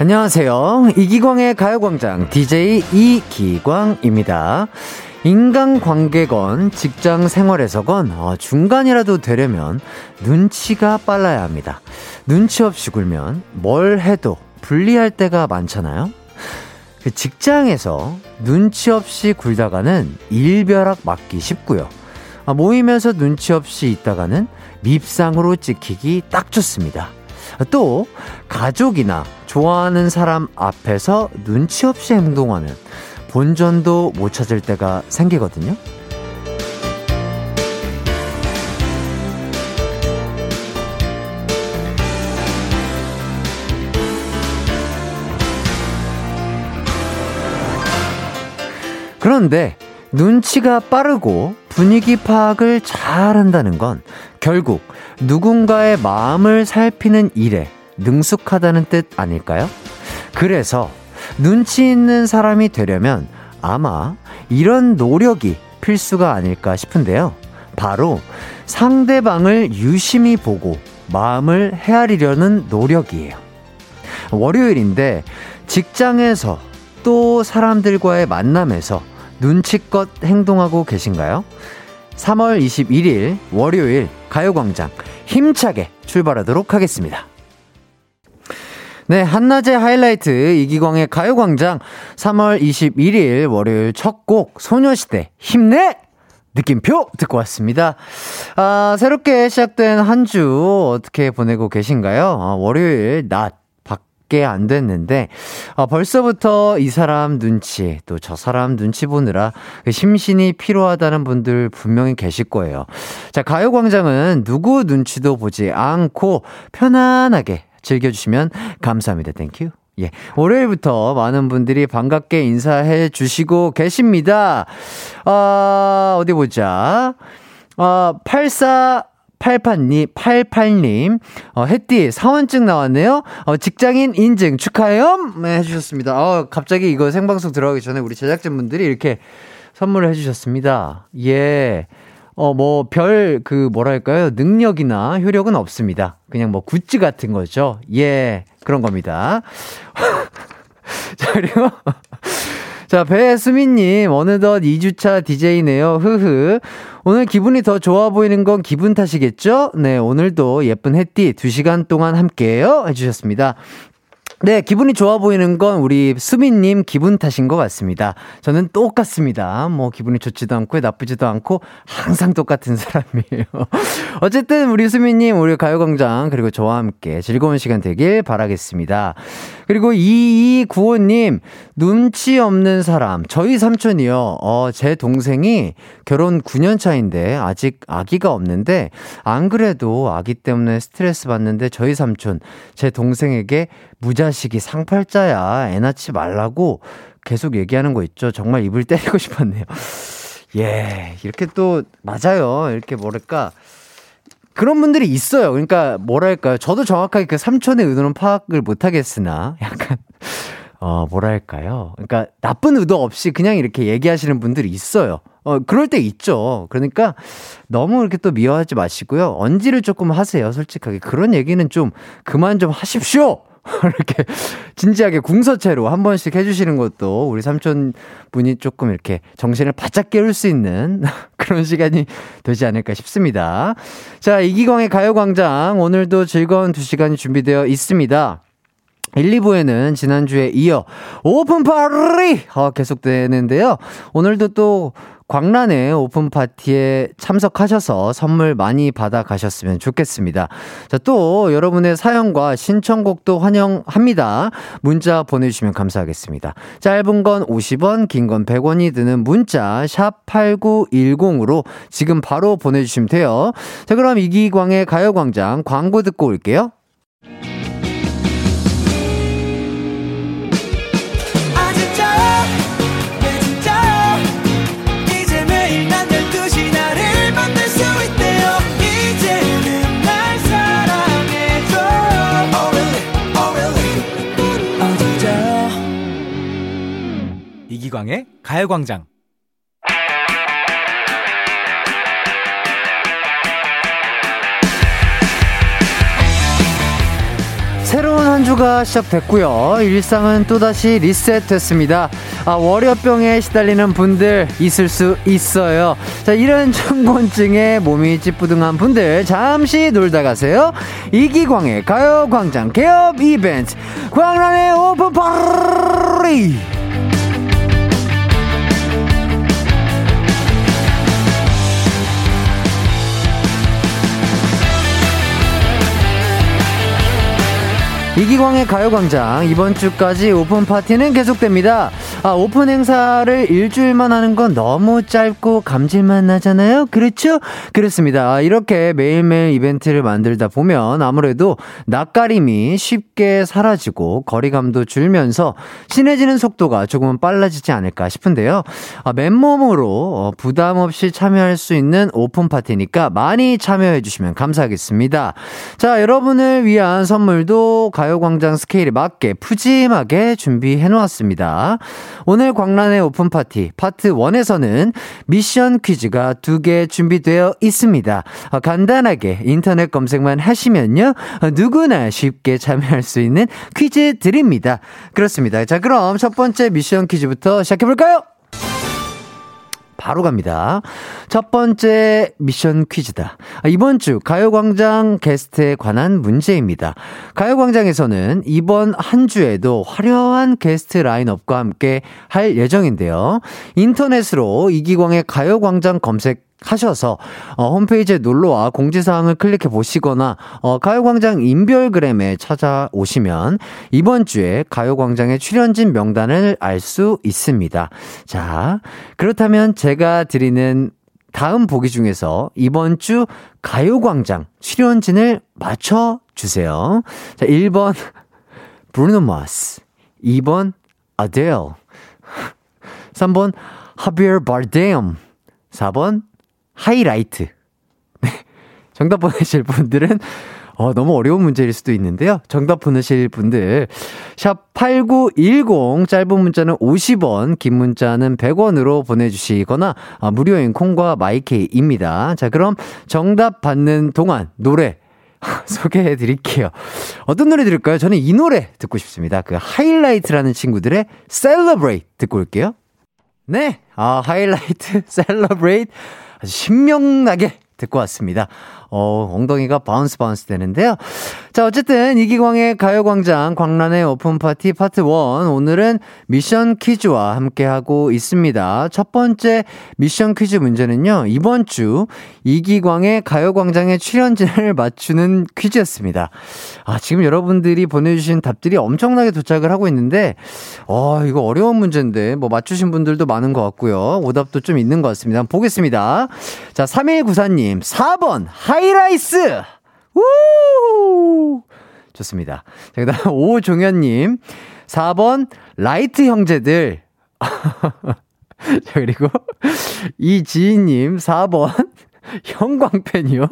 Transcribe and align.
안녕하세요. 0.00 0.92
이기광의 0.96 1.54
가요광장 1.56 2.30
DJ 2.30 2.82
이기광입니다. 2.90 4.68
인간관계건 5.24 6.70
직장 6.70 7.28
생활에서건 7.28 8.10
어, 8.12 8.34
중간이라도 8.34 9.18
되려면 9.18 9.78
눈치가 10.22 10.96
빨라야 10.96 11.42
합니다. 11.42 11.82
눈치 12.26 12.62
없이 12.62 12.88
굴면 12.88 13.42
뭘 13.52 14.00
해도 14.00 14.38
불리할 14.62 15.10
때가 15.10 15.46
많잖아요. 15.46 16.08
그 17.02 17.10
직장에서 17.10 18.16
눈치 18.42 18.90
없이 18.90 19.34
굴다가는 19.34 20.16
일벼락 20.30 21.00
맞기 21.02 21.40
쉽고요. 21.40 21.90
아, 22.46 22.54
모이면서 22.54 23.12
눈치 23.12 23.52
없이 23.52 23.90
있다가는 23.90 24.48
밉상으로 24.80 25.56
찍히기 25.56 26.22
딱 26.30 26.50
좋습니다. 26.50 27.19
또 27.70 28.06
가족이나 28.48 29.24
좋아하는 29.46 30.10
사람 30.10 30.48
앞에서 30.56 31.28
눈치 31.44 31.86
없이 31.86 32.14
행동하면 32.14 32.76
본전도 33.28 34.12
못 34.16 34.32
찾을 34.32 34.60
때가 34.60 35.02
생기거든요. 35.08 35.76
그런데 49.20 49.76
눈치가 50.12 50.80
빠르고 50.80 51.54
분위기 51.68 52.16
파악을 52.16 52.80
잘 52.80 53.36
한다는 53.36 53.78
건 53.78 54.02
결국 54.40 54.82
누군가의 55.20 55.98
마음을 55.98 56.66
살피는 56.66 57.30
일에 57.34 57.68
능숙하다는 57.96 58.86
뜻 58.88 59.06
아닐까요? 59.16 59.68
그래서 60.34 60.90
눈치 61.38 61.88
있는 61.88 62.26
사람이 62.26 62.70
되려면 62.70 63.28
아마 63.62 64.16
이런 64.48 64.96
노력이 64.96 65.56
필수가 65.80 66.32
아닐까 66.32 66.76
싶은데요. 66.76 67.34
바로 67.76 68.20
상대방을 68.66 69.74
유심히 69.74 70.36
보고 70.36 70.76
마음을 71.12 71.72
헤아리려는 71.74 72.66
노력이에요. 72.68 73.36
월요일인데 74.32 75.24
직장에서 75.66 76.58
또 77.02 77.42
사람들과의 77.42 78.26
만남에서 78.26 79.02
눈치껏 79.40 80.08
행동하고 80.22 80.84
계신가요? 80.84 81.44
3월 82.16 82.60
21일 82.60 83.38
월요일 83.52 84.08
가요광장 84.28 84.90
힘차게 85.26 85.88
출발하도록 86.04 86.74
하겠습니다. 86.74 87.26
네, 89.06 89.22
한낮의 89.22 89.76
하이라이트 89.78 90.30
이기광의 90.54 91.08
가요광장 91.08 91.80
3월 92.16 92.60
21일 92.60 93.50
월요일 93.50 93.92
첫 93.92 94.24
곡 94.26 94.60
소녀시대 94.60 95.30
힘내! 95.38 95.96
느낌표 96.54 97.10
듣고 97.16 97.36
왔습니다. 97.38 97.94
아, 98.56 98.96
새롭게 98.98 99.48
시작된 99.48 100.00
한 100.00 100.24
주 100.26 100.92
어떻게 100.94 101.30
보내고 101.30 101.68
계신가요? 101.68 102.24
아, 102.40 102.54
월요일 102.56 103.26
낮 103.28 103.59
밖에 104.30 104.44
안 104.44 104.68
됐는데, 104.68 105.28
어, 105.74 105.86
벌써부터 105.86 106.78
이 106.78 106.88
사람 106.88 107.38
눈치, 107.40 107.98
또 108.06 108.20
저 108.20 108.36
사람 108.36 108.76
눈치 108.76 109.06
보느라 109.06 109.52
그 109.84 109.90
심신이 109.90 110.52
피로하다는 110.52 111.24
분들 111.24 111.70
분명히 111.70 112.14
계실 112.14 112.44
거예요. 112.44 112.86
자, 113.32 113.42
가요광장은 113.42 114.44
누구 114.44 114.84
눈치도 114.84 115.36
보지 115.36 115.72
않고 115.72 116.44
편안하게 116.72 117.64
즐겨주시면 117.82 118.50
감사합니다. 118.80 119.32
Thank 119.32 119.53
you. 119.53 119.70
예. 120.00 120.10
월요일부터 120.36 121.14
많은 121.14 121.48
분들이 121.48 121.86
반갑게 121.86 122.42
인사해 122.42 123.08
주시고 123.08 123.72
계십니다. 123.72 124.66
아, 125.24 126.16
어디 126.20 126.32
보자. 126.34 127.14
아, 127.76 128.14
84 128.24 129.04
88님, 129.40 130.14
88님, 130.14 131.18
어, 131.54 131.64
햇띠, 131.64 132.10
사원증 132.10 132.66
나왔네요? 132.66 133.22
어, 133.46 133.56
직장인 133.56 134.14
인증 134.14 134.58
축하해요? 134.58 135.32
네, 135.42 135.58
해주셨습니다. 135.58 136.14
어, 136.14 136.48
갑자기 136.50 136.90
이거 136.90 137.10
생방송 137.10 137.50
들어가기 137.52 137.80
전에 137.80 138.00
우리 138.00 138.14
제작진분들이 138.14 138.84
이렇게 138.84 139.18
선물을 139.72 140.08
해주셨습니다. 140.10 141.08
예. 141.24 141.86
어, 142.36 142.54
뭐, 142.54 142.84
별, 142.90 143.40
그, 143.42 143.68
뭐랄까요. 143.72 144.30
능력이나 144.34 145.18
효력은 145.20 145.56
없습니다. 145.56 146.18
그냥 146.30 146.50
뭐, 146.50 146.60
굿즈 146.60 146.98
같은 146.98 147.32
거죠. 147.32 147.80
예. 147.94 148.44
그런 148.64 148.82
겁니다. 148.82 149.42
자, 151.16 151.32
그리고. 151.32 151.70
자, 152.90 153.04
배수민님, 153.04 154.10
어느덧 154.10 154.62
2주차 154.62 155.24
DJ네요. 155.24 156.00
흐흐. 156.02 156.58
오늘 157.04 157.24
기분이 157.24 157.62
더 157.62 157.78
좋아 157.78 158.10
보이는 158.10 158.42
건 158.42 158.62
기분 158.62 158.94
탓이겠죠? 158.94 159.70
네, 159.76 159.96
오늘도 159.96 160.64
예쁜 160.64 160.96
햇띠 160.96 161.34
2시간 161.34 161.86
동안 161.86 162.16
함께해요. 162.16 162.86
해주셨습니다. 162.88 163.54
네, 164.42 164.62
기분이 164.62 164.94
좋아 164.94 165.18
보이는 165.18 165.58
건 165.58 165.80
우리 165.80 166.14
수민님 166.16 166.82
기분 166.84 167.18
탓인 167.18 167.46
것 167.46 167.56
같습니다. 167.56 168.14
저는 168.40 168.70
똑같습니다. 168.72 169.68
뭐, 169.68 169.90
기분이 169.90 170.18
좋지도 170.18 170.56
않고 170.56 170.80
나쁘지도 170.80 171.26
않고 171.26 171.60
항상 171.86 172.32
똑같은 172.32 172.74
사람이에요. 172.74 173.44
어쨌든 174.22 174.70
우리 174.70 174.88
수민님, 174.88 175.38
우리 175.38 175.56
가요광장, 175.56 176.30
그리고 176.30 176.50
저와 176.50 176.78
함께 176.78 177.20
즐거운 177.20 177.58
시간 177.58 177.82
되길 177.82 178.22
바라겠습니다. 178.22 179.14
그리고 179.70 179.92
2295님, 179.92 181.38
눈치 181.76 182.40
없는 182.40 182.82
사람, 182.82 183.24
저희 183.26 183.56
삼촌이요. 183.56 184.38
어, 184.42 184.70
제 184.72 184.96
동생이 184.96 185.74
결혼 186.04 186.42
9년 186.42 186.76
차인데 186.76 187.36
아직 187.36 187.78
아기가 187.86 188.32
없는데 188.32 188.90
안 189.22 189.48
그래도 189.48 190.10
아기 190.10 190.34
때문에 190.34 190.80
스트레스 190.80 191.28
받는데 191.28 191.68
저희 191.68 191.94
삼촌, 191.94 192.40
제 192.74 192.90
동생에게 192.90 193.68
무자식이 194.00 194.58
상팔자야. 194.58 195.70
애 195.70 195.78
낳지 195.78 196.10
말라고 196.10 196.80
계속 197.24 197.54
얘기하는 197.54 197.94
거 197.94 198.02
있죠. 198.02 198.32
정말 198.32 198.64
입을 198.64 198.82
때리고 198.82 199.18
싶었네요. 199.18 199.62
예, 200.56 201.14
이렇게 201.22 201.46
또, 201.46 201.84
맞아요. 202.02 202.72
이렇게 202.72 202.96
뭐랄까. 202.96 203.52
그런 204.54 204.80
분들이 204.80 205.06
있어요. 205.06 205.52
그러니까 205.52 205.98
뭐랄까요. 205.98 206.58
저도 206.58 206.84
정확하게 206.84 207.26
그 207.26 207.38
삼촌의 207.38 207.86
의도는 207.86 208.14
파악을 208.14 208.62
못 208.62 208.84
하겠으나 208.84 209.56
약간, 209.62 209.98
어, 210.80 211.06
뭐랄까요. 211.10 211.92
그러니까 211.96 212.26
나쁜 212.40 212.76
의도 212.76 213.02
없이 213.02 213.30
그냥 213.30 213.56
이렇게 213.56 213.86
얘기하시는 213.86 214.40
분들이 214.40 214.68
있어요. 214.68 215.20
어, 215.44 215.58
그럴 215.60 215.88
때 215.88 215.98
있죠. 215.98 216.66
그러니까 216.70 217.14
너무 217.68 218.00
이렇게 218.00 218.16
또 218.16 218.30
미워하지 218.30 218.74
마시고요. 218.74 219.36
언지를 219.38 219.82
조금 219.82 220.10
하세요. 220.10 220.50
솔직하게. 220.52 220.98
그런 220.98 221.32
얘기는 221.34 221.68
좀 221.68 221.90
그만 222.24 222.58
좀 222.58 222.70
하십시오! 222.70 223.42
이렇게 223.82 224.24
진지하게 224.76 225.20
궁서체로 225.20 225.88
한 225.88 226.02
번씩 226.02 226.34
해주시는 226.34 226.76
것도 226.76 227.28
우리 227.28 227.42
삼촌 227.42 227.92
분이 228.32 228.56
조금 228.56 228.90
이렇게 228.90 229.20
정신을 229.36 229.72
바짝 229.72 230.10
깨울 230.10 230.34
수 230.34 230.48
있는 230.48 231.02
그런 231.36 231.64
시간이 231.64 232.06
되지 232.42 232.66
않을까 232.66 232.94
싶습니다. 232.94 233.74
자, 234.20 234.40
이기광의 234.40 234.88
가요광장 234.88 235.80
오늘도 235.80 236.26
즐거운 236.26 236.72
두 236.72 236.80
시간이 236.80 237.16
준비되어 237.16 237.66
있습니다. 237.66 238.42
1, 239.16 239.30
2부에는 239.40 239.96
지난주에 239.96 240.50
이어 240.54 240.84
오픈 241.24 241.64
파티 241.64 242.40
어, 242.54 242.70
계속되는데요. 242.70 243.76
오늘도 244.12 244.48
또 244.48 244.92
광란의 245.30 245.92
오픈 245.92 246.28
파티에 246.28 247.10
참석하셔서 247.16 248.12
선물 248.12 248.56
많이 248.56 248.90
받아 248.90 249.22
가셨으면 249.22 249.78
좋겠습니다. 249.78 250.48
자, 250.88 250.98
또 250.98 251.52
여러분의 251.54 251.96
사연과 251.96 252.56
신청곡도 252.56 253.38
환영합니다. 253.38 254.50
문자 254.82 255.22
보내주시면 255.22 255.72
감사하겠습니다. 255.72 256.54
짧은 256.80 257.22
건 257.22 257.46
50원, 257.46 258.08
긴 258.08 258.26
건 258.26 258.44
100원이 258.44 258.92
드는 258.92 259.22
문자, 259.22 259.84
샵8910으로 259.86 261.64
지금 261.90 262.20
바로 262.20 262.56
보내주시면 262.56 263.08
돼요. 263.08 263.52
자, 263.86 263.94
그럼 263.94 264.18
이기광의 264.18 264.84
가요광장 264.84 265.62
광고 265.64 266.02
듣고 266.02 266.26
올게요. 266.26 266.72
이기광의 287.90 288.26
가요광장. 288.42 289.04
새로운 297.82 298.24
한 298.24 298.44
주가 298.44 298.84
시작됐고요. 298.84 299.78
일상은 299.82 300.46
또다시 300.46 301.00
리셋됐습니다. 301.00 302.08
아, 302.44 302.52
월요병에 302.52 303.40
시달리는 303.40 303.92
분들 303.92 304.46
있을 304.60 304.88
수 304.88 305.16
있어요. 305.26 305.96
자, 306.24 306.32
이런 306.32 306.70
충곤증에 306.72 307.80
몸이 307.80 308.20
찌뿌둥한 308.20 308.76
분들 308.76 309.24
잠시 309.24 309.90
놀다 309.90 310.22
가세요. 310.22 310.72
이기광의 311.10 311.84
가요광장 311.84 312.72
개업 312.72 313.20
이벤트 313.20 313.74
광란의 314.12 314.72
오픈 314.72 315.12
파티! 315.12 316.79
이기광의 328.20 328.66
가요광장 328.66 329.46
이번 329.46 329.74
주까지 329.74 330.30
오픈 330.32 330.66
파티는 330.66 331.14
계속됩니다. 331.14 331.90
아, 332.22 332.32
오픈 332.32 332.68
행사를 332.68 333.50
일주일만 333.50 334.12
하는 334.12 334.36
건 334.36 334.52
너무 334.52 335.02
짧고 335.02 335.62
감질만 335.62 336.26
나잖아요? 336.26 336.84
그렇죠? 336.90 337.40
그렇습니다. 337.72 338.34
아, 338.34 338.42
이렇게 338.42 338.92
매일매일 338.92 339.54
이벤트를 339.54 340.02
만들다 340.02 340.48
보면 340.48 341.00
아무래도 341.00 341.56
낯가림이 341.86 342.76
쉽게 342.76 343.46
사라지고 343.46 344.24
거리감도 344.24 344.84
줄면서 344.84 345.54
친해지는 345.88 346.36
속도가 346.36 346.84
조금은 346.84 347.20
빨라지지 347.20 347.72
않을까 347.72 348.10
싶은데요. 348.10 348.64
아, 349.02 349.12
맨몸으로 349.14 349.88
어, 349.88 350.30
부담 350.36 350.76
없이 350.76 351.12
참여할 351.12 351.56
수 351.56 351.72
있는 351.72 352.10
오픈 352.12 352.50
파티니까 352.50 353.08
많이 353.08 353.56
참여해 353.56 354.02
주시면 354.02 354.34
감사하겠습니다. 354.34 355.32
자, 355.78 356.02
여러분을 356.02 356.66
위한 356.66 357.06
선물도 357.06 357.92
가요광장 357.94 358.58
스케일에 358.58 358.90
맞게 358.90 359.34
푸짐하게 359.34 360.36
준비해 360.36 360.86
놓았습니다. 360.88 361.78
오늘 362.26 362.52
광란의 362.52 363.00
오픈 363.00 363.30
파티 363.30 363.72
파트 363.76 364.12
1에서는 364.12 364.92
미션 365.26 365.80
퀴즈가 365.80 366.34
두 366.34 366.60
개 366.60 366.86
준비되어 366.86 367.54
있습니다. 367.60 368.24
아, 368.50 368.60
간단하게 368.60 369.40
인터넷 369.44 369.90
검색만 369.90 370.38
하시면요. 370.38 371.14
누구나 371.54 372.10
쉽게 372.10 372.58
참여할 372.58 373.02
수 373.02 373.20
있는 373.20 373.46
퀴즈 373.74 374.18
드립니다. 374.18 374.80
그렇습니다. 375.14 375.64
자, 375.64 375.78
그럼 375.78 376.18
첫 376.18 376.34
번째 376.36 376.70
미션 376.70 377.06
퀴즈부터 377.06 377.62
시작해 377.62 377.86
볼까요? 377.86 378.22
바로 380.00 380.22
갑니다. 380.22 380.80
첫 381.28 381.50
번째 381.50 382.32
미션 382.38 382.86
퀴즈다. 382.90 383.36
아, 383.62 383.68
이번 383.68 383.98
주 383.98 384.18
가요광장 384.18 385.18
게스트에 385.20 385.76
관한 385.76 386.22
문제입니다. 386.22 386.94
가요광장에서는 387.34 388.42
이번 388.46 388.94
한 388.96 389.28
주에도 389.28 389.84
화려한 389.86 390.56
게스트 390.56 390.98
라인업과 390.98 391.58
함께 391.58 392.00
할 392.28 392.56
예정인데요. 392.56 393.40
인터넷으로 393.76 394.70
이기광의 394.70 395.24
가요광장 395.26 396.00
검색 396.00 396.49
하셔서 396.62 397.18
어, 397.56 397.70
홈페이지에 397.70 398.18
놀러와 398.18 398.70
공지사항을 398.70 399.34
클릭해 399.36 399.70
보시거나 399.70 400.36
어, 400.60 400.78
가요광장 400.78 401.42
인별그램에 401.42 402.36
찾아오시면 402.36 403.58
이번 403.90 404.26
주에 404.26 404.64
가요광장의 404.68 405.38
출연진 405.38 405.92
명단을 405.92 406.56
알 406.60 406.80
수 406.80 407.18
있습니다. 407.22 407.90
자, 408.24 408.80
그렇다면 409.16 409.74
제가 409.74 410.24
드리는 410.24 410.90
다음 411.32 411.66
보기 411.66 411.90
중에서 411.90 412.50
이번 412.54 412.98
주 412.98 413.26
가요광장 413.62 414.46
출연진을 414.60 415.42
맞춰주세요. 415.54 417.02
자, 417.36 417.46
1번 417.46 417.94
브루노 418.92 419.20
마스 419.20 419.82
2번 420.24 420.72
아델 421.16 421.54
3번 423.12 423.52
하비에르 423.96 424.40
바르뎀 424.40 425.16
4번 425.70 426.22
하이라이트. 426.80 427.46
네. 428.22 428.30
정답 428.92 429.20
보내실 429.20 429.62
분들은 429.62 430.18
어, 430.76 430.94
너무 430.94 431.14
어려운 431.14 431.42
문제일 431.42 431.74
수도 431.74 431.92
있는데요. 431.92 432.40
정답 432.48 432.80
보내실 432.80 433.28
분들, 433.28 433.86
샵 434.38 434.72
8910, 434.72 436.08
짧은 436.08 436.40
문자는 436.40 436.78
50원, 436.78 437.58
긴 437.58 437.74
문자는 437.74 438.38
100원으로 438.38 439.06
보내 439.06 439.28
주시거나, 439.28 439.94
아, 440.20 440.30
무료인 440.30 440.72
콩과 440.72 441.16
마이케이입니다. 441.16 442.34
자, 442.36 442.48
그럼 442.48 442.76
정답 443.06 443.60
받는 443.60 444.12
동안 444.14 444.48
노래 444.56 444.96
소개해 445.66 446.16
드릴게요. 446.16 446.70
어떤 447.26 447.50
노래 447.50 447.64
들을까요? 447.64 447.98
저는 447.98 448.16
이 448.16 448.32
노래 448.32 448.70
듣고 448.78 448.96
싶습니다. 448.96 449.42
그 449.42 449.58
하이라이트라는 449.60 450.54
친구들의 450.54 451.04
Celebrate 451.28 452.06
듣고 452.16 452.38
올게요. 452.38 452.74
네, 453.44 453.80
아, 453.96 454.22
하이라이트, 454.24 455.02
Celebrate. 455.08 455.92
아주 456.42 456.52
신명나게 456.52 457.58
듣고 457.76 457.98
왔습니다. 458.00 458.48
어, 458.90 459.30
엉덩이가 459.32 459.80
bounce 459.80 460.18
bounce 460.18 460.46
되는데요. 460.46 460.96
자, 461.52 461.66
어쨌든 461.66 462.18
이기광의 462.18 462.76
가요광장 462.76 463.54
광란의 463.54 464.04
오픈파티 464.04 464.72
파트 464.72 465.00
1. 465.00 465.06
오늘은 465.06 465.98
미션 466.26 466.76
퀴즈와 466.76 467.36
함께하고 467.36 468.12
있습니다. 468.12 468.88
첫 468.90 469.12
번째 469.12 469.64
미션 469.96 470.34
퀴즈 470.34 470.56
문제는요, 470.56 471.24
이번 471.28 471.66
주 471.66 472.06
이기광의 472.44 473.22
가요광장의 473.22 473.98
출연진을 473.98 474.74
맞추는 474.74 475.46
퀴즈였습니다. 475.56 476.30
아, 476.84 476.98
지금 476.98 477.24
여러분들이 477.24 477.86
보내주신 477.86 478.40
답들이 478.40 478.76
엄청나게 478.76 479.30
도착을 479.32 479.70
하고 479.70 479.88
있는데, 479.88 480.34
어, 480.86 481.24
이거 481.26 481.42
어려운 481.42 481.76
문제인데, 481.76 482.36
뭐 482.36 482.48
맞추신 482.48 482.90
분들도 482.90 483.26
많은 483.26 483.52
것 483.52 483.62
같고요. 483.62 484.20
오답도 484.24 484.60
좀 484.60 484.78
있는 484.78 485.02
것 485.02 485.08
같습니다. 485.08 485.42
보겠습니다. 485.42 486.28
자, 486.72 486.84
3194님, 486.84 487.80
4번, 487.82 488.46
하이 488.48 488.79
라이스! 488.92 489.62
우! 490.14 491.62
좋습니다. 492.12 492.64
자, 492.94 493.04
그 493.04 493.06
다음, 493.06 493.34
오종현님, 493.36 494.38
4번, 494.86 495.48
라이트 495.76 496.26
형제들. 496.26 497.02
자, 497.40 498.92
그리고, 498.92 499.28
이지인님, 500.18 501.16
4번, 501.16 501.90
형광펜이요? 502.44 503.48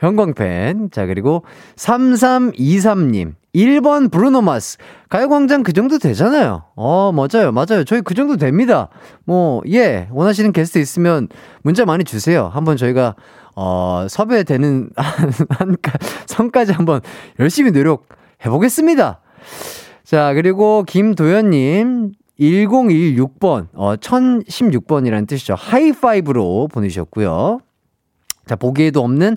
형광펜. 0.00 0.90
자, 0.90 1.06
그리고 1.06 1.44
3323님. 1.76 3.34
1번 3.54 4.10
브루노마스. 4.10 4.78
가요광장 5.08 5.62
그 5.62 5.72
정도 5.72 5.98
되잖아요. 5.98 6.64
어, 6.74 7.12
맞아요. 7.12 7.52
맞아요. 7.52 7.84
저희 7.84 8.00
그 8.00 8.14
정도 8.14 8.36
됩니다. 8.36 8.88
뭐, 9.24 9.60
예. 9.68 10.08
원하시는 10.10 10.52
게스트 10.52 10.78
있으면 10.78 11.28
문자 11.62 11.84
많이 11.84 12.04
주세요. 12.04 12.50
한번 12.52 12.76
저희가, 12.76 13.14
어, 13.56 14.06
섭외되는 14.08 14.90
한, 14.96 15.32
한, 15.50 15.76
선까지 16.26 16.72
한번 16.72 17.00
열심히 17.38 17.70
노력해보겠습니다. 17.72 19.20
자, 20.04 20.34
그리고 20.34 20.84
김도현님. 20.86 22.12
1016번, 22.40 23.66
어, 23.74 23.96
1016번이라는 23.96 25.28
뜻이죠. 25.28 25.54
하이파이브로 25.58 26.68
보내주셨고요. 26.72 27.60
자, 28.46 28.56
보기에도 28.56 29.02
없는 29.02 29.36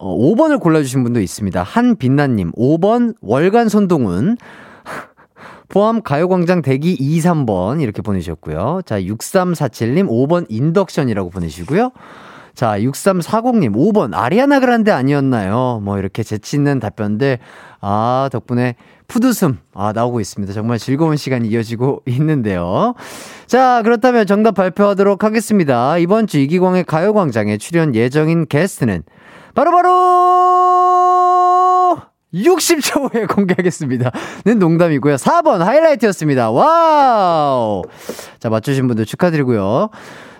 어, 0.00 0.16
5번을 0.16 0.60
골라주신 0.60 1.04
분도 1.04 1.20
있습니다. 1.20 1.62
한빛나님, 1.62 2.52
5번 2.52 3.14
월간 3.20 3.68
손동훈, 3.68 4.38
포함 5.68 6.00
가요광장 6.00 6.62
대기 6.62 6.96
2, 6.98 7.20
3번 7.20 7.82
이렇게 7.82 8.00
보내주셨고요. 8.00 8.80
자, 8.86 8.98
6347님, 8.98 10.08
5번 10.08 10.46
인덕션이라고 10.48 11.28
보내시고요. 11.28 11.92
자, 12.54 12.78
6340님, 12.80 13.74
5번 13.76 14.14
아리아나 14.14 14.58
그란데 14.58 14.90
아니었나요? 14.90 15.80
뭐 15.84 15.98
이렇게 15.98 16.22
재치있는 16.22 16.80
답변들, 16.80 17.38
아, 17.82 18.30
덕분에 18.32 18.76
푸드숨, 19.06 19.58
아, 19.74 19.92
나오고 19.92 20.20
있습니다. 20.20 20.54
정말 20.54 20.78
즐거운 20.78 21.18
시간이 21.18 21.46
이어지고 21.48 22.02
있는데요. 22.08 22.94
자, 23.46 23.82
그렇다면 23.82 24.26
정답 24.26 24.54
발표하도록 24.54 25.22
하겠습니다. 25.22 25.98
이번 25.98 26.26
주 26.26 26.38
이기광의 26.38 26.84
가요광장에 26.84 27.58
출연 27.58 27.94
예정인 27.94 28.46
게스트는 28.46 29.02
바로바로 29.54 31.30
60초 32.32 33.12
후에 33.12 33.26
공개하겠습니다. 33.34 34.10
는 34.44 34.58
농담이고요. 34.58 35.16
4번 35.16 35.58
하이라이트였습니다. 35.58 36.50
와우! 36.50 37.82
자, 38.38 38.48
맞추신 38.48 38.86
분들 38.86 39.04
축하드리고요. 39.04 39.90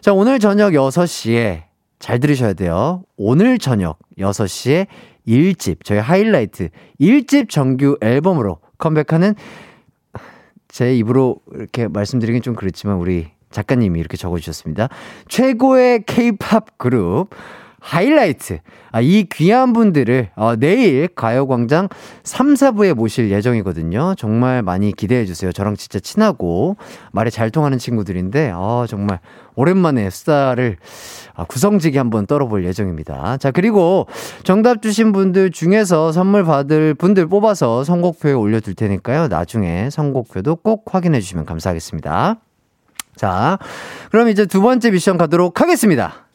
자, 0.01 0.13
오늘 0.13 0.39
저녁 0.39 0.73
6시에 0.73 1.65
잘 1.99 2.21
들으셔야 2.21 2.53
돼요. 2.55 3.03
오늘 3.17 3.59
저녁 3.59 3.99
6시에 4.19 4.87
1집, 5.27 5.85
저희 5.85 5.99
하이라이트 5.99 6.71
1집 7.01 7.51
정규 7.51 7.99
앨범으로 8.01 8.59
컴백하는 8.79 9.35
제 10.69 10.95
입으로 10.97 11.37
이렇게 11.53 11.89
말씀드리긴 11.89 12.43
좀 12.43 12.55
그렇지만 12.55 12.97
우리 12.97 13.29
작가님이 13.51 13.99
이렇게 13.99 14.17
적어주셨습니다. 14.17 14.89
최고의 15.29 16.05
케이팝 16.07 16.79
그룹 16.79 17.31
하이라이트. 17.81 18.59
아, 18.93 19.01
이 19.01 19.25
귀한 19.31 19.73
분들을 19.73 20.31
어, 20.37 20.57
내일 20.57 21.09
가요광장 21.09 21.89
3, 22.23 22.55
4부에 22.55 22.95
모실 22.95 23.31
예정이거든요. 23.31 24.15
정말 24.17 24.63
많이 24.63 24.93
기대해 24.93 25.25
주세요. 25.25 25.53
저랑 25.53 25.77
진짜 25.77 25.99
친하고 25.99 26.77
말이 27.13 27.31
잘 27.31 27.51
통하는 27.51 27.79
친구들인데, 27.79 28.53
어, 28.55 28.87
정말 28.89 29.21
오랜만에 29.55 30.11
수다를 30.11 30.77
아, 31.35 31.45
구성지게 31.45 31.99
한번 31.99 32.27
떨어볼 32.27 32.65
예정입니다. 32.65 33.37
자, 33.39 33.51
그리고 33.51 34.07
정답 34.45 34.83
주신 34.83 35.13
분들 35.13 35.51
중에서 35.51 36.13
선물 36.13 36.45
받을 36.45 36.95
분들 36.95 37.27
뽑아서 37.29 37.85
선곡표에 37.85 38.33
올려둘 38.33 38.75
테니까요. 38.75 39.29
나중에 39.29 39.91
선곡표도 39.91 40.57
꼭 40.57 40.85
확인해 40.95 41.21
주시면 41.21 41.47
감사하겠습니다. 41.47 42.37
자, 43.17 43.59
그럼 44.11 44.29
이제 44.29 44.47
두 44.47 44.63
번째 44.63 44.91
미션 44.91 45.19
가도록 45.19 45.61
하겠습니다. 45.61 46.30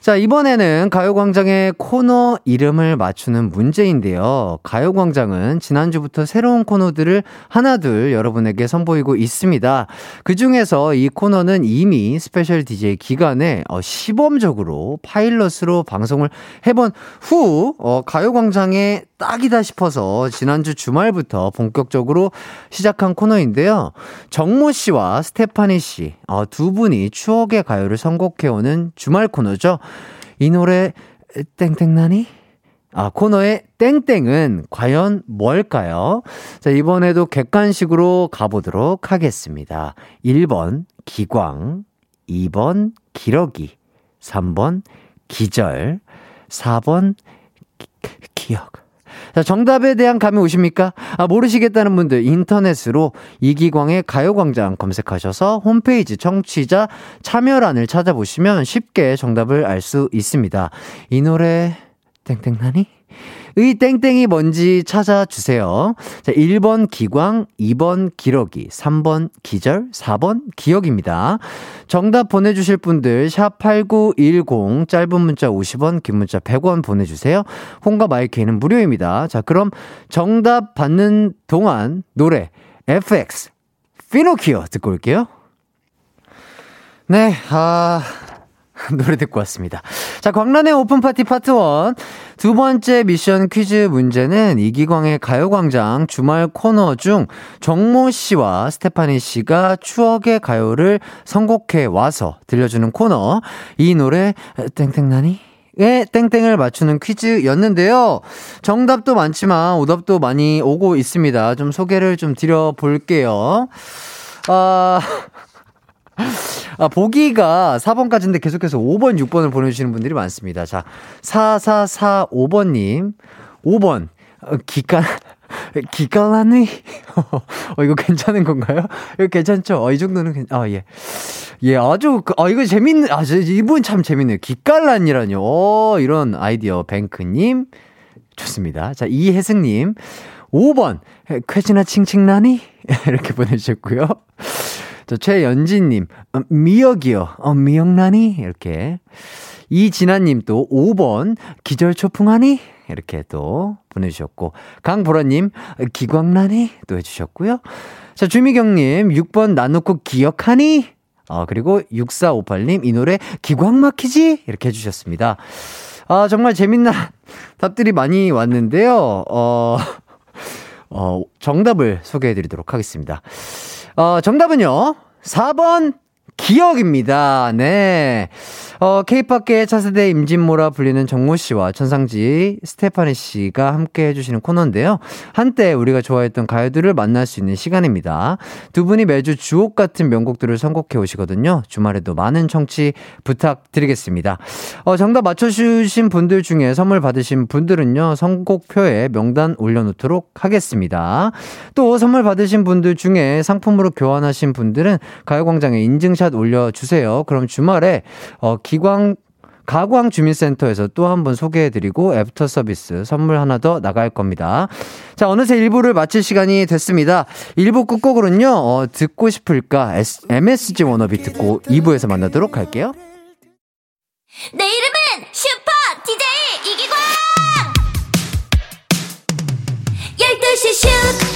자, 0.00 0.16
이번에는 0.16 0.88
가요광장의 0.88 1.74
코너 1.76 2.38
이름을 2.46 2.96
맞추는 2.96 3.50
문제인데요. 3.50 4.58
가요광장은 4.62 5.60
지난주부터 5.60 6.24
새로운 6.24 6.64
코너들을 6.64 7.22
하나둘 7.48 8.10
여러분에게 8.12 8.66
선보이고 8.66 9.16
있습니다. 9.16 9.86
그 10.24 10.34
중에서 10.36 10.94
이 10.94 11.10
코너는 11.10 11.64
이미 11.64 12.18
special 12.18 12.64
DJ 12.64 12.96
기간에 12.96 13.62
어, 13.68 13.82
시범적으로 13.82 14.98
파일럿으로 15.02 15.82
방송을 15.82 16.30
해본 16.66 16.92
후, 17.20 17.74
어, 17.78 18.00
가요광장에 18.00 19.02
딱이다 19.20 19.62
싶어서 19.62 20.30
지난주 20.30 20.74
주말부터 20.74 21.50
본격적으로 21.50 22.32
시작한 22.70 23.14
코너인데요. 23.14 23.92
정모 24.30 24.72
씨와 24.72 25.20
스테파니 25.22 25.78
씨, 25.78 26.14
어, 26.26 26.48
두 26.48 26.72
분이 26.72 27.10
추억의 27.10 27.62
가요를 27.62 27.98
선곡해오는 27.98 28.92
주말 28.96 29.28
코너죠. 29.28 29.78
이 30.38 30.50
노래, 30.50 30.94
땡땡나니? 31.56 32.26
아, 32.92 33.10
코너의 33.10 33.64
땡땡은 33.78 34.64
과연 34.70 35.22
뭘까요? 35.26 36.22
자, 36.58 36.70
이번에도 36.70 37.26
객관식으로 37.26 38.30
가보도록 38.32 39.12
하겠습니다. 39.12 39.94
1번, 40.24 40.86
기광. 41.04 41.84
2번, 42.28 42.92
기러기. 43.12 43.76
3번, 44.20 44.82
기절. 45.28 46.00
4번, 46.48 47.14
기, 47.78 47.86
기억. 48.34 48.89
자, 49.34 49.42
정답에 49.42 49.94
대한 49.94 50.18
감이 50.18 50.38
오십니까? 50.38 50.92
아, 51.16 51.26
모르시겠다는 51.26 51.96
분들 51.96 52.24
인터넷으로 52.26 53.12
이기광의 53.40 54.04
가요광장 54.06 54.76
검색하셔서 54.76 55.58
홈페이지 55.64 56.16
청취자 56.16 56.88
참여란을 57.22 57.86
찾아보시면 57.86 58.64
쉽게 58.64 59.16
정답을 59.16 59.66
알 59.66 59.80
수 59.80 60.08
있습니다. 60.12 60.70
이 61.08 61.22
노래 61.22 61.74
땡땡나니? 62.24 62.99
의 63.56 63.74
땡땡이 63.74 64.26
뭔지 64.26 64.84
찾아주세요. 64.84 65.94
자, 66.22 66.32
1번 66.32 66.90
기광, 66.90 67.46
2번 67.58 68.10
기러기, 68.16 68.68
3번 68.68 69.30
기절, 69.42 69.90
4번 69.92 70.42
기억입니다. 70.56 71.38
정답 71.88 72.28
보내주실 72.28 72.76
분들, 72.78 73.28
샵8910, 73.28 74.88
짧은 74.88 75.20
문자 75.20 75.48
50원, 75.48 76.02
긴 76.02 76.16
문자 76.16 76.38
100원 76.38 76.84
보내주세요. 76.84 77.42
홍과 77.84 78.06
마이크는 78.06 78.60
무료입니다. 78.60 79.26
자, 79.28 79.40
그럼 79.40 79.70
정답 80.08 80.74
받는 80.74 81.34
동안 81.46 82.02
노래, 82.14 82.50
FX, 82.86 83.50
피노키오 84.10 84.64
듣고 84.70 84.90
올게요. 84.90 85.26
네, 87.06 87.34
아, 87.50 88.02
노래 88.96 89.16
듣고 89.16 89.38
왔습니다. 89.40 89.82
자, 90.20 90.32
광란의 90.32 90.72
오픈파티 90.72 91.24
파트 91.24 91.50
1. 91.50 91.94
두 92.36 92.54
번째 92.54 93.04
미션 93.04 93.48
퀴즈 93.48 93.88
문제는 93.90 94.58
이기광의 94.58 95.18
가요광장 95.18 96.06
주말 96.06 96.48
코너 96.48 96.94
중 96.94 97.26
정모 97.60 98.10
씨와 98.10 98.70
스테파니 98.70 99.18
씨가 99.18 99.76
추억의 99.80 100.40
가요를 100.40 101.00
선곡해 101.24 101.86
와서 101.86 102.38
들려주는 102.46 102.90
코너. 102.92 103.40
이 103.76 103.94
노래, 103.94 104.34
땡땡나니? 104.74 105.40
의 105.76 106.04
땡땡을 106.12 106.56
맞추는 106.56 106.98
퀴즈였는데요. 106.98 108.20
정답도 108.60 109.14
많지만 109.14 109.76
오답도 109.76 110.18
많이 110.18 110.60
오고 110.60 110.96
있습니다. 110.96 111.54
좀 111.54 111.72
소개를 111.72 112.16
좀 112.16 112.34
드려 112.34 112.74
볼게요. 112.76 113.68
아, 114.48 115.00
아, 116.78 116.88
보기가 116.88 117.78
4번까지인데 117.78 118.40
계속해서 118.40 118.78
5번, 118.78 119.18
6번을 119.24 119.52
보내주시는 119.52 119.92
분들이 119.92 120.14
많습니다. 120.14 120.64
자, 120.66 120.84
4445번님, 121.22 123.12
5번, 123.64 124.08
어, 124.42 124.56
기가, 124.66 125.02
기가라니? 125.90 126.68
어, 127.76 127.84
이거 127.84 127.94
괜찮은 127.94 128.44
건가요? 128.44 128.86
이거 129.14 129.26
괜찮죠? 129.26 129.82
어, 129.84 129.92
이 129.92 129.98
정도는 129.98 130.32
괜, 130.32 130.46
아, 130.50 130.68
예. 130.68 130.84
예, 131.62 131.76
아주, 131.76 132.22
그, 132.24 132.32
아, 132.38 132.48
이거 132.48 132.64
재밌는, 132.64 133.10
아, 133.10 133.22
이분 133.22 133.82
참 133.82 134.02
재밌네요. 134.02 134.38
기깔란이라뇨. 134.40 135.38
어, 135.42 135.98
이런 136.00 136.34
아이디어, 136.34 136.84
뱅크님. 136.84 137.66
좋습니다. 138.36 138.94
자, 138.94 139.06
이혜승님. 139.06 139.94
5번, 140.52 141.00
쾌지나 141.46 141.84
칭칭나니? 141.84 142.60
이렇게 143.06 143.34
보내주셨고요. 143.34 144.08
저 145.10 145.16
최연진님, 145.16 146.06
어, 146.34 146.40
미역이요. 146.48 147.30
어, 147.38 147.52
미역나니? 147.52 148.36
이렇게. 148.38 149.00
이진아님 149.68 150.42
또 150.42 150.68
5번, 150.70 151.36
기절초풍하니? 151.64 152.60
이렇게 152.88 153.24
또 153.28 153.76
보내주셨고, 153.88 154.52
강보라님, 154.84 155.50
기광나니? 155.92 156.70
또 156.86 156.96
해주셨고요. 156.96 157.58
자, 158.14 158.28
주미경님, 158.28 159.08
6번, 159.08 159.54
나놓고 159.54 160.02
기억하니? 160.04 160.86
어, 161.28 161.44
그리고 161.44 161.80
6458님, 161.90 162.86
이 162.86 162.92
노래 162.92 163.18
기광 163.42 163.80
막히지? 163.80 164.44
이렇게 164.46 164.68
해주셨습니다. 164.68 165.38
아, 166.06 166.28
정말 166.28 166.54
재밌는 166.54 166.92
답들이 167.58 167.90
많이 167.90 168.30
왔는데요. 168.30 169.24
어, 169.28 169.76
어, 170.88 171.22
정답을 171.40 171.98
소개해 172.04 172.34
드리도록 172.34 172.72
하겠습니다. 172.72 173.22
어, 173.96 174.20
정답은요. 174.20 174.94
4번 175.22 175.94
기억입니다. 176.36 177.52
네. 177.54 178.28
어, 178.80 179.02
케이팝계의 179.02 179.66
차세대 179.66 180.08
임진모라 180.08 180.70
불리는 180.70 181.06
정모 181.06 181.36
씨와 181.36 181.70
천상지 181.72 182.58
스테파니 182.64 183.12
씨가 183.12 183.74
함께 183.74 184.08
해주시는 184.08 184.40
코너인데요. 184.40 184.98
한때 185.34 185.74
우리가 185.74 186.00
좋아했던 186.00 186.46
가요들을 186.46 186.94
만날 186.94 187.26
수 187.26 187.40
있는 187.40 187.56
시간입니다. 187.56 188.38
두 188.72 188.86
분이 188.86 189.04
매주 189.04 189.36
주옥 189.36 189.74
같은 189.74 190.08
명곡들을 190.08 190.56
선곡해 190.56 190.96
오시거든요. 190.96 191.62
주말에도 191.68 192.14
많은 192.14 192.48
청취 192.48 192.94
부탁드리겠습니다. 193.22 194.38
어, 194.84 194.96
정답 194.96 195.24
맞춰주신 195.24 196.08
분들 196.08 196.42
중에 196.42 196.72
선물 196.72 197.02
받으신 197.02 197.48
분들은요, 197.48 198.14
선곡표에 198.14 199.10
명단 199.12 199.54
올려놓도록 199.58 200.30
하겠습니다. 200.34 201.32
또 201.74 201.98
선물 201.98 202.22
받으신 202.22 202.64
분들 202.64 202.96
중에 202.96 203.42
상품으로 203.42 203.90
교환하신 203.90 204.54
분들은 204.54 204.96
가요광장에 205.26 205.82
인증 205.82 206.14
샷 206.20 206.34
올려주세요. 206.34 207.24
그럼 207.24 207.46
주말에, 207.46 208.02
어, 208.40 208.58
기광 208.58 209.16
가광 209.64 210.10
주민센터에서 210.10 210.88
또 210.88 211.06
한 211.06 211.24
번 211.24 211.34
소개해드리고 211.34 212.14
애프터 212.14 212.46
서비스 212.46 213.04
선물 213.06 213.38
하나 213.38 213.56
더 213.56 213.80
나갈 213.80 214.10
겁니다. 214.10 214.68
자, 215.16 215.28
어느새 215.30 215.56
1부를 215.56 215.94
마칠 215.94 216.22
시간이 216.22 216.66
됐습니다. 216.66 217.24
1부 217.56 217.86
끝곡으로는요, 217.86 218.48
어, 218.50 218.86
듣고 218.92 219.30
싶을까? 219.30 219.94
MSG 220.28 220.82
워너비 220.82 221.22
듣고 221.22 221.60
2부에서 221.62 222.06
만나도록 222.08 222.56
할게요. 222.58 222.92
내 224.52 224.64
이름은 224.64 225.26
슈퍼 225.32 225.70
DJ 226.04 226.74
이기광! 226.74 226.96
12시 230.18 230.74
슈 230.74 231.29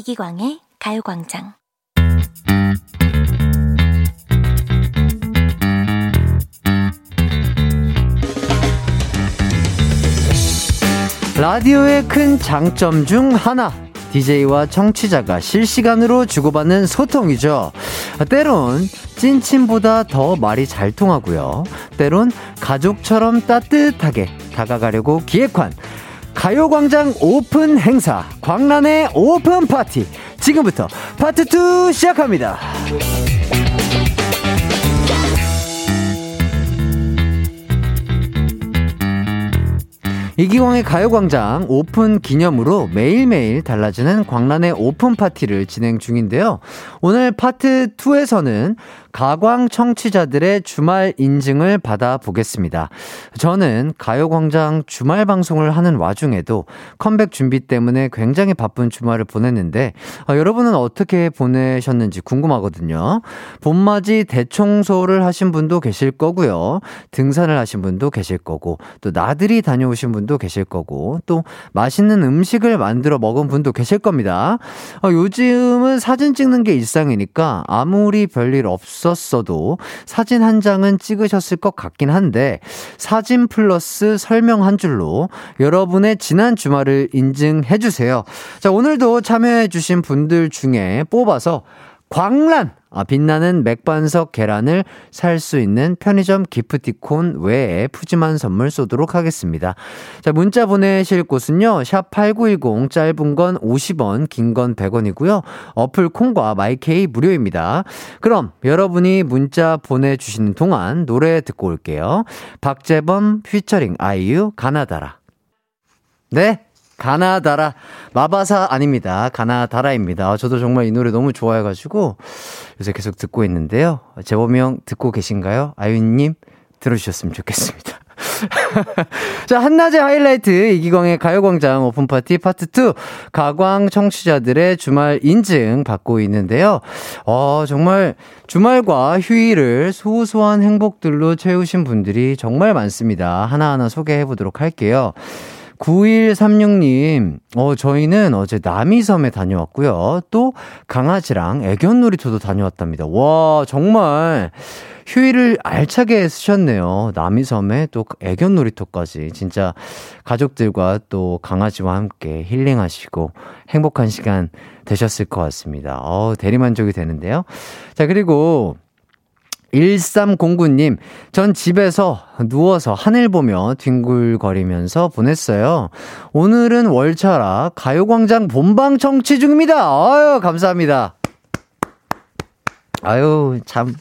이기광의 0.00 0.60
가요광장. 0.78 1.52
라디오의 11.38 12.08
큰 12.08 12.38
장점 12.38 13.04
중 13.04 13.34
하나. 13.34 13.72
DJ와 14.12 14.66
청취자가 14.66 15.38
실시간으로 15.38 16.24
주고받는 16.24 16.86
소통이죠. 16.86 17.72
때론 18.28 18.80
찐친보다 19.16 20.04
더 20.04 20.34
말이 20.34 20.66
잘 20.66 20.92
통하고요. 20.92 21.64
때론 21.98 22.32
가족처럼 22.60 23.42
따뜻하게 23.42 24.30
다가가려고 24.54 25.20
기획한 25.26 25.72
가요광장 26.34 27.14
오픈 27.20 27.78
행사 27.78 28.24
광란의 28.40 29.10
오픈 29.14 29.66
파티 29.66 30.06
지금부터 30.40 30.88
파트 31.18 31.42
2 31.42 31.92
시작합니다. 31.92 32.58
이기광의 40.40 40.84
가요광장 40.84 41.66
오픈 41.68 42.18
기념으로 42.18 42.88
매일매일 42.94 43.60
달라지는 43.60 44.24
광란의 44.24 44.72
오픈 44.72 45.14
파티를 45.14 45.66
진행 45.66 45.98
중인데요. 45.98 46.60
오늘 47.02 47.30
파트 47.30 47.88
2에서는 47.98 48.76
가광 49.12 49.68
청취자들의 49.68 50.62
주말 50.62 51.12
인증을 51.16 51.78
받아보겠습니다. 51.78 52.88
저는 53.36 53.92
가요광장 53.98 54.84
주말 54.86 55.24
방송을 55.24 55.70
하는 55.70 55.96
와중에도 55.96 56.64
컴백 56.98 57.32
준비 57.32 57.60
때문에 57.60 58.08
굉장히 58.12 58.54
바쁜 58.54 58.90
주말을 58.90 59.24
보냈는데 59.24 59.92
어, 60.28 60.36
여러분은 60.36 60.74
어떻게 60.74 61.30
보내셨는지 61.30 62.20
궁금하거든요. 62.20 63.22
봄맞이 63.60 64.24
대청소를 64.24 65.24
하신 65.24 65.52
분도 65.52 65.80
계실 65.80 66.10
거고요. 66.10 66.80
등산을 67.10 67.56
하신 67.58 67.82
분도 67.82 68.10
계실 68.10 68.38
거고 68.38 68.78
또 69.00 69.10
나들이 69.10 69.62
다녀오신 69.62 70.12
분도 70.12 70.38
계실 70.38 70.64
거고 70.64 71.20
또 71.26 71.44
맛있는 71.72 72.22
음식을 72.22 72.78
만들어 72.78 73.18
먹은 73.18 73.48
분도 73.48 73.72
계실 73.72 73.98
겁니다. 73.98 74.58
어, 75.02 75.10
요즘은 75.10 75.98
사진 75.98 76.34
찍는 76.34 76.64
게 76.64 76.74
일상이니까 76.74 77.64
아무리 77.66 78.26
별일 78.26 78.66
없 78.66 78.80
없었어도 79.00 79.78
사진 80.04 80.42
한 80.42 80.60
장은 80.60 80.98
찍으셨을 80.98 81.56
것 81.56 81.74
같긴 81.76 82.10
한데 82.10 82.60
사진 82.98 83.48
플러스 83.48 84.18
설명 84.18 84.64
한 84.64 84.78
줄로 84.78 85.28
여러분의 85.58 86.18
지난 86.18 86.56
주말을 86.56 87.08
인증해 87.12 87.78
주세요. 87.78 88.24
자, 88.60 88.70
오늘도 88.70 89.22
참여해 89.22 89.68
주신 89.68 90.02
분들 90.02 90.50
중에 90.50 91.04
뽑아서 91.10 91.62
광란 92.10 92.72
아, 92.92 93.04
빛나는 93.04 93.62
맥반석 93.62 94.32
계란을 94.32 94.84
살 95.12 95.38
수 95.38 95.60
있는 95.60 95.94
편의점 96.00 96.42
기프티콘 96.42 97.36
외에 97.40 97.86
푸짐한 97.86 98.36
선물 98.36 98.72
쏘도록 98.72 99.14
하겠습니다. 99.14 99.76
자, 100.20 100.32
문자 100.32 100.66
보내실 100.66 101.22
곳은요. 101.22 101.82
샵8910 101.82 102.90
짧은 102.90 103.36
건 103.36 103.58
50원, 103.58 104.28
긴 104.28 104.54
건 104.54 104.74
100원이고요. 104.74 105.42
어플 105.76 106.08
콩과 106.08 106.56
마이케이 106.56 107.06
무료입니다. 107.06 107.84
그럼 108.20 108.50
여러분이 108.64 109.22
문자 109.22 109.76
보내주시는 109.76 110.54
동안 110.54 111.06
노래 111.06 111.40
듣고 111.40 111.68
올게요. 111.68 112.24
박재범 112.60 113.42
피처링 113.42 113.94
아이유 114.00 114.50
가나다라. 114.56 115.18
네, 116.32 116.64
가나다라. 117.00 117.74
마바사 118.12 118.68
아닙니다. 118.70 119.30
가나다라입니다. 119.32 120.36
저도 120.36 120.58
정말 120.60 120.84
이 120.84 120.92
노래 120.92 121.10
너무 121.10 121.32
좋아해가지고 121.32 122.18
요새 122.78 122.92
계속 122.92 123.16
듣고 123.16 123.42
있는데요. 123.44 124.00
재범이 124.22 124.58
형 124.58 124.78
듣고 124.84 125.10
계신가요? 125.10 125.72
아이유님 125.76 126.34
들어주셨으면 126.78 127.32
좋겠습니다. 127.32 127.98
자, 129.46 129.60
한낮의 129.60 130.00
하이라이트 130.00 130.50
이기광의 130.72 131.16
가요광장 131.16 131.84
오픈파티 131.86 132.36
파트 132.38 132.66
2 132.66 132.92
가광 133.32 133.88
청취자들의 133.88 134.76
주말 134.76 135.20
인증 135.22 135.84
받고 135.84 136.20
있는데요. 136.20 136.80
어, 137.24 137.64
정말 137.66 138.14
주말과 138.46 139.20
휴일을 139.20 139.94
소소한 139.94 140.62
행복들로 140.62 141.34
채우신 141.36 141.84
분들이 141.84 142.36
정말 142.36 142.74
많습니다. 142.74 143.46
하나하나 143.46 143.88
소개해 143.88 144.26
보도록 144.26 144.60
할게요. 144.60 145.14
9136님, 145.80 147.38
어, 147.56 147.74
저희는 147.74 148.34
어제 148.34 148.60
남이섬에 148.62 149.30
다녀왔고요. 149.30 150.20
또 150.30 150.52
강아지랑 150.86 151.64
애견 151.64 152.00
놀이터도 152.00 152.38
다녀왔답니다. 152.38 153.06
와, 153.06 153.64
정말 153.66 154.50
휴일을 155.06 155.56
알차게 155.64 156.28
쓰셨네요. 156.28 157.12
남이섬에 157.14 157.88
또 157.90 158.04
애견 158.20 158.54
놀이터까지. 158.54 159.30
진짜 159.32 159.74
가족들과 160.24 161.00
또 161.08 161.40
강아지와 161.42 161.96
함께 161.96 162.44
힐링하시고 162.46 163.32
행복한 163.70 164.08
시간 164.08 164.50
되셨을 164.84 165.24
것 165.24 165.40
같습니다. 165.40 165.98
어, 166.02 166.34
대리만족이 166.38 166.92
되는데요. 166.92 167.44
자, 167.94 168.06
그리고 168.06 168.76
1309님, 169.72 170.98
전 171.32 171.54
집에서 171.54 172.22
누워서 172.48 172.94
하늘 172.94 173.28
보며 173.28 173.74
뒹굴거리면서 173.78 175.08
보냈어요. 175.08 175.90
오늘은 176.32 176.86
월차라 176.86 177.72
가요광장 177.74 178.48
본방 178.48 178.98
청취 178.98 179.38
중입니다. 179.38 179.74
아유, 179.76 180.40
감사합니다. 180.40 181.14
아유, 183.02 183.60
참. 183.64 183.94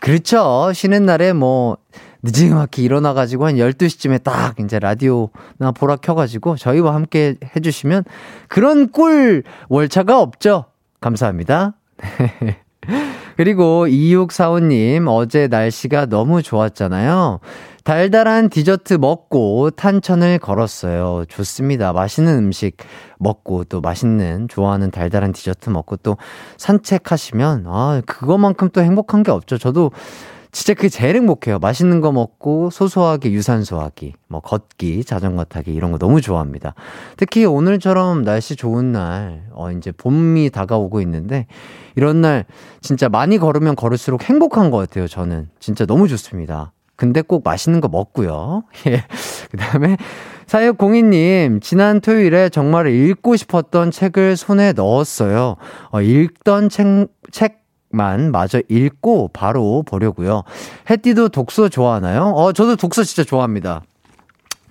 그렇죠. 0.00 0.70
쉬는 0.74 1.06
날에 1.06 1.32
뭐, 1.32 1.78
늦지막히 2.22 2.82
일어나가지고 2.82 3.46
한 3.46 3.56
12시쯤에 3.56 4.22
딱 4.22 4.58
이제 4.58 4.78
라디오나 4.78 5.72
보라 5.74 5.96
켜가지고 5.96 6.56
저희와 6.56 6.94
함께 6.94 7.36
해주시면 7.54 8.04
그런 8.48 8.90
꿀 8.90 9.44
월차가 9.68 10.20
없죠. 10.20 10.64
감사합니다. 11.00 11.74
그리고 13.36 13.86
2645님, 13.86 15.06
어제 15.08 15.48
날씨가 15.48 16.06
너무 16.06 16.42
좋았잖아요. 16.42 17.40
달달한 17.84 18.48
디저트 18.48 18.94
먹고 18.94 19.70
탄천을 19.70 20.38
걸었어요. 20.38 21.24
좋습니다. 21.28 21.92
맛있는 21.92 22.38
음식 22.38 22.78
먹고 23.18 23.64
또 23.64 23.82
맛있는 23.82 24.48
좋아하는 24.48 24.90
달달한 24.90 25.32
디저트 25.32 25.68
먹고 25.68 25.96
또 25.98 26.16
산책하시면 26.56 27.64
아, 27.66 28.00
그거만큼 28.06 28.70
또 28.72 28.80
행복한 28.80 29.22
게 29.22 29.30
없죠. 29.30 29.58
저도 29.58 29.90
진짜 30.54 30.72
그게 30.72 30.88
제일 30.88 31.16
행복해요. 31.16 31.58
맛있는 31.58 32.00
거 32.00 32.12
먹고 32.12 32.70
소소하게 32.70 33.32
유산소 33.32 33.80
하기, 33.80 34.14
뭐 34.28 34.38
걷기, 34.38 35.04
자전거 35.04 35.42
타기 35.42 35.74
이런 35.74 35.90
거 35.90 35.98
너무 35.98 36.20
좋아합니다. 36.20 36.74
특히 37.16 37.44
오늘처럼 37.44 38.22
날씨 38.22 38.54
좋은 38.54 38.92
날, 38.92 39.48
어 39.50 39.72
이제 39.72 39.90
봄이 39.90 40.50
다가오고 40.50 41.00
있는데 41.00 41.48
이런 41.96 42.20
날 42.20 42.44
진짜 42.80 43.08
많이 43.08 43.36
걸으면 43.36 43.74
걸을수록 43.74 44.22
행복한 44.22 44.70
것 44.70 44.78
같아요. 44.78 45.08
저는 45.08 45.48
진짜 45.58 45.86
너무 45.86 46.06
좋습니다. 46.06 46.70
근데 46.94 47.20
꼭 47.20 47.42
맛있는 47.44 47.80
거 47.80 47.88
먹고요. 47.88 48.62
예. 48.86 49.02
그 49.50 49.56
다음에 49.56 49.96
사육공인님, 50.46 51.58
지난 51.62 52.00
토요일에 52.00 52.48
정말 52.48 52.86
읽고 52.86 53.34
싶었던 53.34 53.90
책을 53.90 54.36
손에 54.36 54.72
넣었어요. 54.72 55.56
어, 55.90 56.00
읽던 56.00 56.68
책, 56.68 57.08
책 57.32 57.63
만 57.94 58.30
마저 58.32 58.60
읽고 58.68 59.30
바로 59.32 59.82
보려고요. 59.86 60.42
해띠도 60.90 61.28
독서 61.30 61.68
좋아하나요? 61.68 62.32
어, 62.34 62.52
저도 62.52 62.76
독서 62.76 63.02
진짜 63.04 63.24
좋아합니다. 63.24 63.82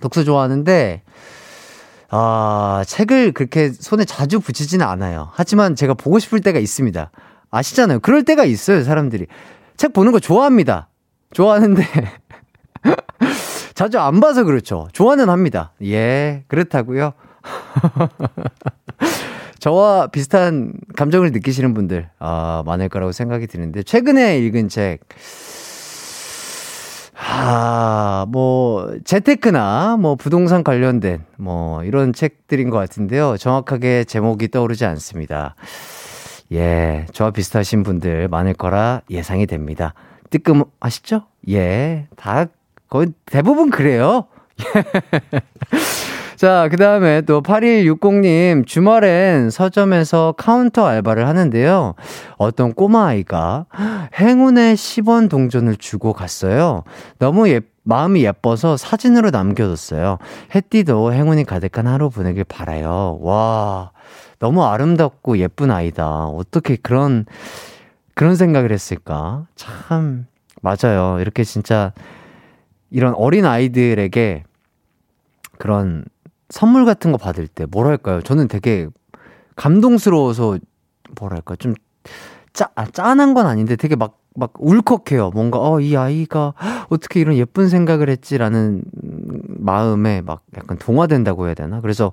독서 0.00 0.24
좋아하는데 0.24 1.02
아, 2.10 2.84
책을 2.86 3.32
그렇게 3.32 3.70
손에 3.72 4.04
자주 4.04 4.38
붙이지는 4.38 4.86
않아요. 4.86 5.30
하지만 5.32 5.74
제가 5.74 5.94
보고 5.94 6.18
싶을 6.18 6.40
때가 6.40 6.58
있습니다. 6.58 7.10
아시잖아요. 7.50 8.00
그럴 8.00 8.22
때가 8.24 8.44
있어요, 8.44 8.84
사람들이. 8.84 9.26
책 9.76 9.92
보는 9.92 10.12
거 10.12 10.20
좋아합니다. 10.20 10.88
좋아하는데 11.32 11.84
자주 13.74 13.98
안 13.98 14.20
봐서 14.20 14.44
그렇죠. 14.44 14.88
좋아는 14.92 15.28
합니다. 15.28 15.72
예, 15.82 16.44
그렇다고요. 16.46 17.14
저와 19.64 20.08
비슷한 20.08 20.74
감정을 20.94 21.32
느끼시는 21.32 21.72
분들 21.72 22.10
아, 22.18 22.62
많을 22.66 22.90
거라고 22.90 23.12
생각이 23.12 23.46
드는데 23.46 23.82
최근에 23.82 24.38
읽은 24.40 24.68
책 24.68 25.00
아, 27.16 28.26
뭐, 28.28 28.94
재테크나, 29.04 29.96
뭐, 29.98 30.16
부동산 30.16 30.62
관련된, 30.62 31.24
뭐, 31.38 31.82
이런 31.84 32.12
책들인 32.12 32.68
것 32.68 32.76
같은데요. 32.76 33.38
정확하게 33.38 34.04
제목이 34.04 34.48
떠오르지 34.48 34.84
않습니다. 34.84 35.54
예, 36.52 37.06
저와 37.12 37.30
비슷하신 37.30 37.84
분들 37.84 38.28
많을 38.28 38.52
거라 38.52 39.00
예상이 39.08 39.46
됩니다. 39.46 39.94
뜨끔하시죠? 40.28 41.22
예, 41.48 42.08
다, 42.16 42.46
거의 42.90 43.08
대부분 43.24 43.70
그래요. 43.70 44.26
자, 46.44 46.68
그 46.70 46.76
다음에 46.76 47.22
또 47.22 47.40
8160님, 47.40 48.66
주말엔 48.66 49.48
서점에서 49.48 50.34
카운터 50.36 50.84
알바를 50.84 51.26
하는데요. 51.26 51.94
어떤 52.36 52.74
꼬마아이가 52.74 53.64
행운의 54.20 54.76
10원 54.76 55.30
동전을 55.30 55.76
주고 55.76 56.12
갔어요. 56.12 56.84
너무 57.18 57.48
예, 57.48 57.62
마음이 57.84 58.26
예뻐서 58.26 58.76
사진으로 58.76 59.30
남겨뒀어요. 59.30 60.18
햇디도 60.54 61.14
행운이 61.14 61.44
가득한 61.44 61.86
하루 61.86 62.10
보내길 62.10 62.44
바라요. 62.44 63.20
와, 63.22 63.92
너무 64.38 64.64
아름답고 64.64 65.38
예쁜 65.38 65.70
아이다. 65.70 66.26
어떻게 66.26 66.76
그런, 66.76 67.24
그런 68.14 68.36
생각을 68.36 68.70
했을까? 68.70 69.46
참, 69.56 70.26
맞아요. 70.60 71.20
이렇게 71.20 71.42
진짜 71.42 71.94
이런 72.90 73.14
어린 73.14 73.46
아이들에게 73.46 74.44
그런 75.56 76.04
선물 76.48 76.84
같은 76.84 77.12
거 77.12 77.18
받을 77.18 77.46
때 77.48 77.66
뭐랄까요? 77.66 78.20
저는 78.22 78.48
되게 78.48 78.88
감동스러워서 79.56 80.58
뭐랄까 81.18 81.56
좀 81.56 81.74
짜, 82.54 82.70
아, 82.76 82.86
짠한 82.86 83.34
건 83.34 83.46
아닌데 83.46 83.76
되게 83.76 83.96
막, 83.96 84.20
막 84.36 84.52
울컥해요. 84.58 85.30
뭔가, 85.30 85.58
어, 85.58 85.80
이 85.80 85.96
아이가 85.96 86.54
어떻게 86.88 87.20
이런 87.20 87.36
예쁜 87.36 87.68
생각을 87.68 88.08
했지라는 88.08 88.82
마음에 89.58 90.22
막 90.22 90.42
약간 90.56 90.78
동화된다고 90.78 91.46
해야 91.46 91.54
되나? 91.54 91.80
그래서 91.80 92.12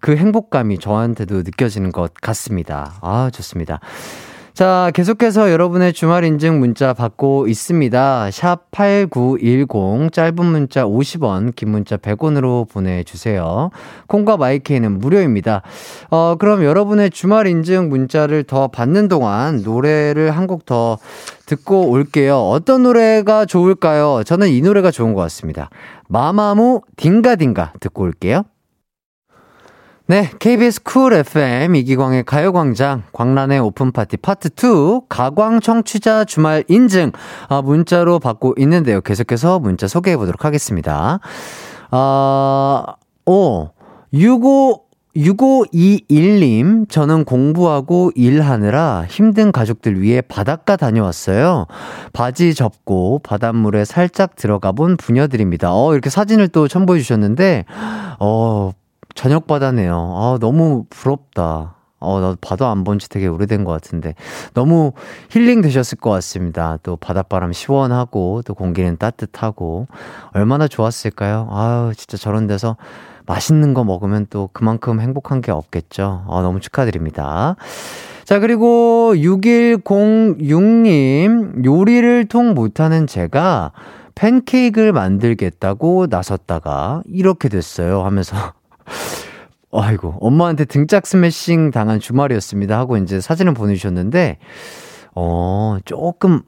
그 0.00 0.16
행복감이 0.16 0.78
저한테도 0.78 1.42
느껴지는 1.42 1.90
것 1.90 2.14
같습니다. 2.14 2.94
아, 3.02 3.30
좋습니다. 3.32 3.80
자, 4.54 4.90
계속해서 4.94 5.50
여러분의 5.50 5.94
주말 5.94 6.24
인증 6.24 6.60
문자 6.60 6.92
받고 6.92 7.46
있습니다. 7.48 8.30
샵 8.30 8.70
8910, 8.70 10.12
짧은 10.12 10.44
문자 10.44 10.84
50원, 10.84 11.56
긴 11.56 11.70
문자 11.70 11.96
100원으로 11.96 12.68
보내주세요. 12.68 13.70
콩과 14.08 14.36
마이케이는 14.36 14.98
무료입니다. 14.98 15.62
어, 16.10 16.36
그럼 16.38 16.64
여러분의 16.64 17.08
주말 17.08 17.46
인증 17.46 17.88
문자를 17.88 18.44
더 18.44 18.68
받는 18.68 19.08
동안 19.08 19.62
노래를 19.62 20.30
한 20.32 20.46
곡 20.46 20.66
더 20.66 20.98
듣고 21.46 21.88
올게요. 21.88 22.36
어떤 22.36 22.82
노래가 22.82 23.46
좋을까요? 23.46 24.22
저는 24.24 24.48
이 24.48 24.60
노래가 24.60 24.90
좋은 24.90 25.14
것 25.14 25.22
같습니다. 25.22 25.70
마마무 26.08 26.82
딩가딩가 26.96 27.72
듣고 27.80 28.02
올게요. 28.02 28.42
네, 30.06 30.28
KBS 30.40 30.82
Cool 30.82 31.12
FM 31.12 31.76
이기광의 31.76 32.24
가요광장 32.24 33.04
광란의 33.12 33.60
오픈파티 33.60 34.16
파트 34.16 34.48
2 34.48 35.02
가광 35.08 35.60
청취자 35.60 36.24
주말 36.24 36.64
인증 36.66 37.12
아, 37.48 37.62
문자로 37.62 38.18
받고 38.18 38.54
있는데요. 38.58 39.00
계속해서 39.00 39.60
문자 39.60 39.86
소개해 39.86 40.16
보도록 40.16 40.44
하겠습니다. 40.44 41.20
아, 41.92 42.84
오, 43.26 43.68
65 44.12 44.82
6521님, 45.14 46.88
저는 46.88 47.24
공부하고 47.24 48.12
일하느라 48.14 49.04
힘든 49.06 49.52
가족들 49.52 50.00
위해 50.00 50.22
바닷가 50.22 50.76
다녀왔어요. 50.76 51.66
바지 52.14 52.54
접고 52.54 53.18
바닷물에 53.22 53.84
살짝 53.84 54.36
들어가 54.36 54.72
본 54.72 54.96
부녀들입니다. 54.96 55.74
어, 55.74 55.92
이렇게 55.92 56.08
사진을 56.08 56.48
또 56.48 56.66
첨부해 56.66 56.98
주셨는데, 56.98 57.66
어, 58.20 58.70
저녁 59.14 59.46
바다네요. 59.46 59.94
아, 59.94 60.38
너무 60.40 60.84
부럽다. 60.90 61.76
어, 62.04 62.18
나도 62.20 62.36
바다 62.40 62.68
안 62.70 62.82
본 62.82 62.98
지 62.98 63.08
되게 63.08 63.28
오래된 63.28 63.62
것 63.64 63.70
같은데. 63.72 64.14
너무 64.54 64.92
힐링 65.30 65.62
되셨을 65.62 65.98
것 65.98 66.10
같습니다. 66.10 66.76
또 66.82 66.96
바닷바람 66.96 67.52
시원하고, 67.52 68.42
또 68.44 68.54
공기는 68.54 68.96
따뜻하고, 68.96 69.86
얼마나 70.32 70.66
좋았을까요? 70.66 71.48
아유, 71.52 71.92
진짜 71.96 72.16
저런 72.16 72.48
데서 72.48 72.76
맛있는 73.26 73.72
거 73.72 73.84
먹으면 73.84 74.26
또 74.30 74.48
그만큼 74.52 75.00
행복한 75.00 75.40
게 75.42 75.52
없겠죠. 75.52 76.24
아, 76.28 76.42
너무 76.42 76.58
축하드립니다. 76.58 77.54
자, 78.24 78.40
그리고 78.40 79.12
6106님, 79.14 81.64
요리를 81.64 82.24
통 82.26 82.54
못하는 82.54 83.06
제가 83.06 83.70
팬케이크를 84.14 84.92
만들겠다고 84.92 86.06
나섰다가 86.10 87.02
이렇게 87.06 87.48
됐어요 87.48 88.04
하면서 88.04 88.36
아이고, 89.72 90.16
엄마한테 90.20 90.64
등짝 90.66 91.06
스매싱 91.06 91.70
당한 91.70 91.98
주말이었습니다. 91.98 92.78
하고 92.78 92.96
이제 92.98 93.20
사진을 93.20 93.54
보내주셨는데, 93.54 94.38
어, 95.14 95.78
조금, 95.84 96.42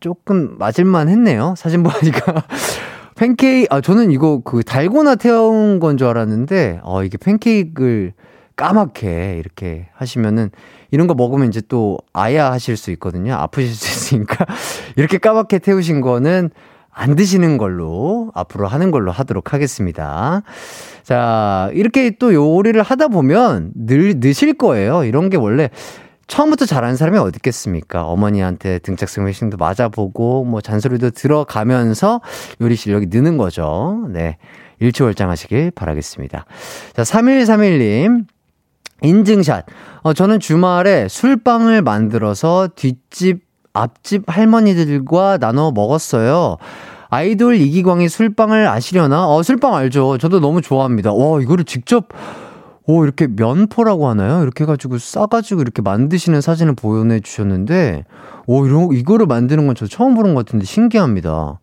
조금 0.00 0.56
맞을만 0.58 1.08
했네요. 1.08 1.54
사진 1.56 1.82
보니까. 1.82 2.44
팬케이크, 3.16 3.66
아, 3.74 3.80
저는 3.80 4.10
이거 4.12 4.40
그 4.44 4.62
달고나 4.62 5.14
태운 5.16 5.80
건 5.80 5.96
줄 5.96 6.06
알았는데, 6.08 6.80
어, 6.84 7.02
이게 7.02 7.16
팬케이크를 7.18 8.12
까맣게 8.56 9.36
이렇게 9.38 9.88
하시면은, 9.94 10.50
이런 10.90 11.06
거 11.06 11.14
먹으면 11.14 11.48
이제 11.48 11.60
또 11.68 11.98
아야 12.12 12.50
하실 12.52 12.76
수 12.76 12.90
있거든요. 12.92 13.34
아프실 13.34 13.74
수 13.74 13.86
있으니까. 14.14 14.44
이렇게 14.96 15.18
까맣게 15.18 15.58
태우신 15.58 16.00
거는 16.00 16.50
안 16.98 17.14
드시는 17.14 17.58
걸로 17.58 18.32
앞으로 18.34 18.66
하는 18.66 18.90
걸로 18.90 19.12
하도록 19.12 19.52
하겠습니다. 19.52 20.42
자, 21.04 21.70
이렇게 21.72 22.10
또 22.10 22.34
요리를 22.34 22.82
하다 22.82 23.06
보면 23.08 23.70
늘 23.76 24.14
느실 24.18 24.54
거예요. 24.54 25.04
이런 25.04 25.30
게 25.30 25.36
원래 25.36 25.70
처음부터 26.26 26.66
잘하는 26.66 26.96
사람이 26.96 27.16
어디 27.18 27.36
있겠습니까? 27.36 28.04
어머니한테 28.04 28.80
등짝 28.80 29.08
스매싱도 29.08 29.58
맞아보고 29.58 30.44
뭐 30.44 30.60
잔소리도 30.60 31.10
들어가면서 31.10 32.20
요리 32.60 32.74
실력이 32.74 33.06
느는 33.10 33.38
거죠. 33.38 34.04
네. 34.10 34.36
일치월장하시길 34.80 35.70
바라겠습니다. 35.70 36.46
자, 36.94 37.02
3131님. 37.02 38.24
인증샷. 39.02 39.66
어, 40.02 40.12
저는 40.12 40.40
주말에 40.40 41.06
술빵을 41.06 41.82
만들어서 41.82 42.68
뒷집 42.74 43.47
앞집 43.82 44.24
할머니들과 44.26 45.38
나눠 45.38 45.70
먹었어요. 45.72 46.56
아이돌 47.10 47.56
이기광이 47.56 48.08
술빵을 48.08 48.66
아시려나? 48.68 49.28
어, 49.28 49.42
술빵 49.42 49.74
알죠. 49.74 50.18
저도 50.18 50.40
너무 50.40 50.60
좋아합니다. 50.60 51.12
와, 51.12 51.40
이거를 51.40 51.64
직접, 51.64 52.08
오, 52.86 53.04
이렇게 53.04 53.26
면포라고 53.26 54.08
하나요? 54.08 54.42
이렇게 54.42 54.64
해가지고 54.64 54.98
싸가지고 54.98 55.62
이렇게 55.62 55.80
만드시는 55.80 56.40
사진을 56.40 56.74
보내주셨는데, 56.74 58.04
오, 58.46 58.66
이런, 58.66 58.92
이거를 58.92 59.26
만드는 59.26 59.66
건 59.66 59.74
저 59.74 59.86
처음 59.86 60.14
보는 60.14 60.34
것 60.34 60.44
같은데 60.44 60.66
신기합니다. 60.66 61.60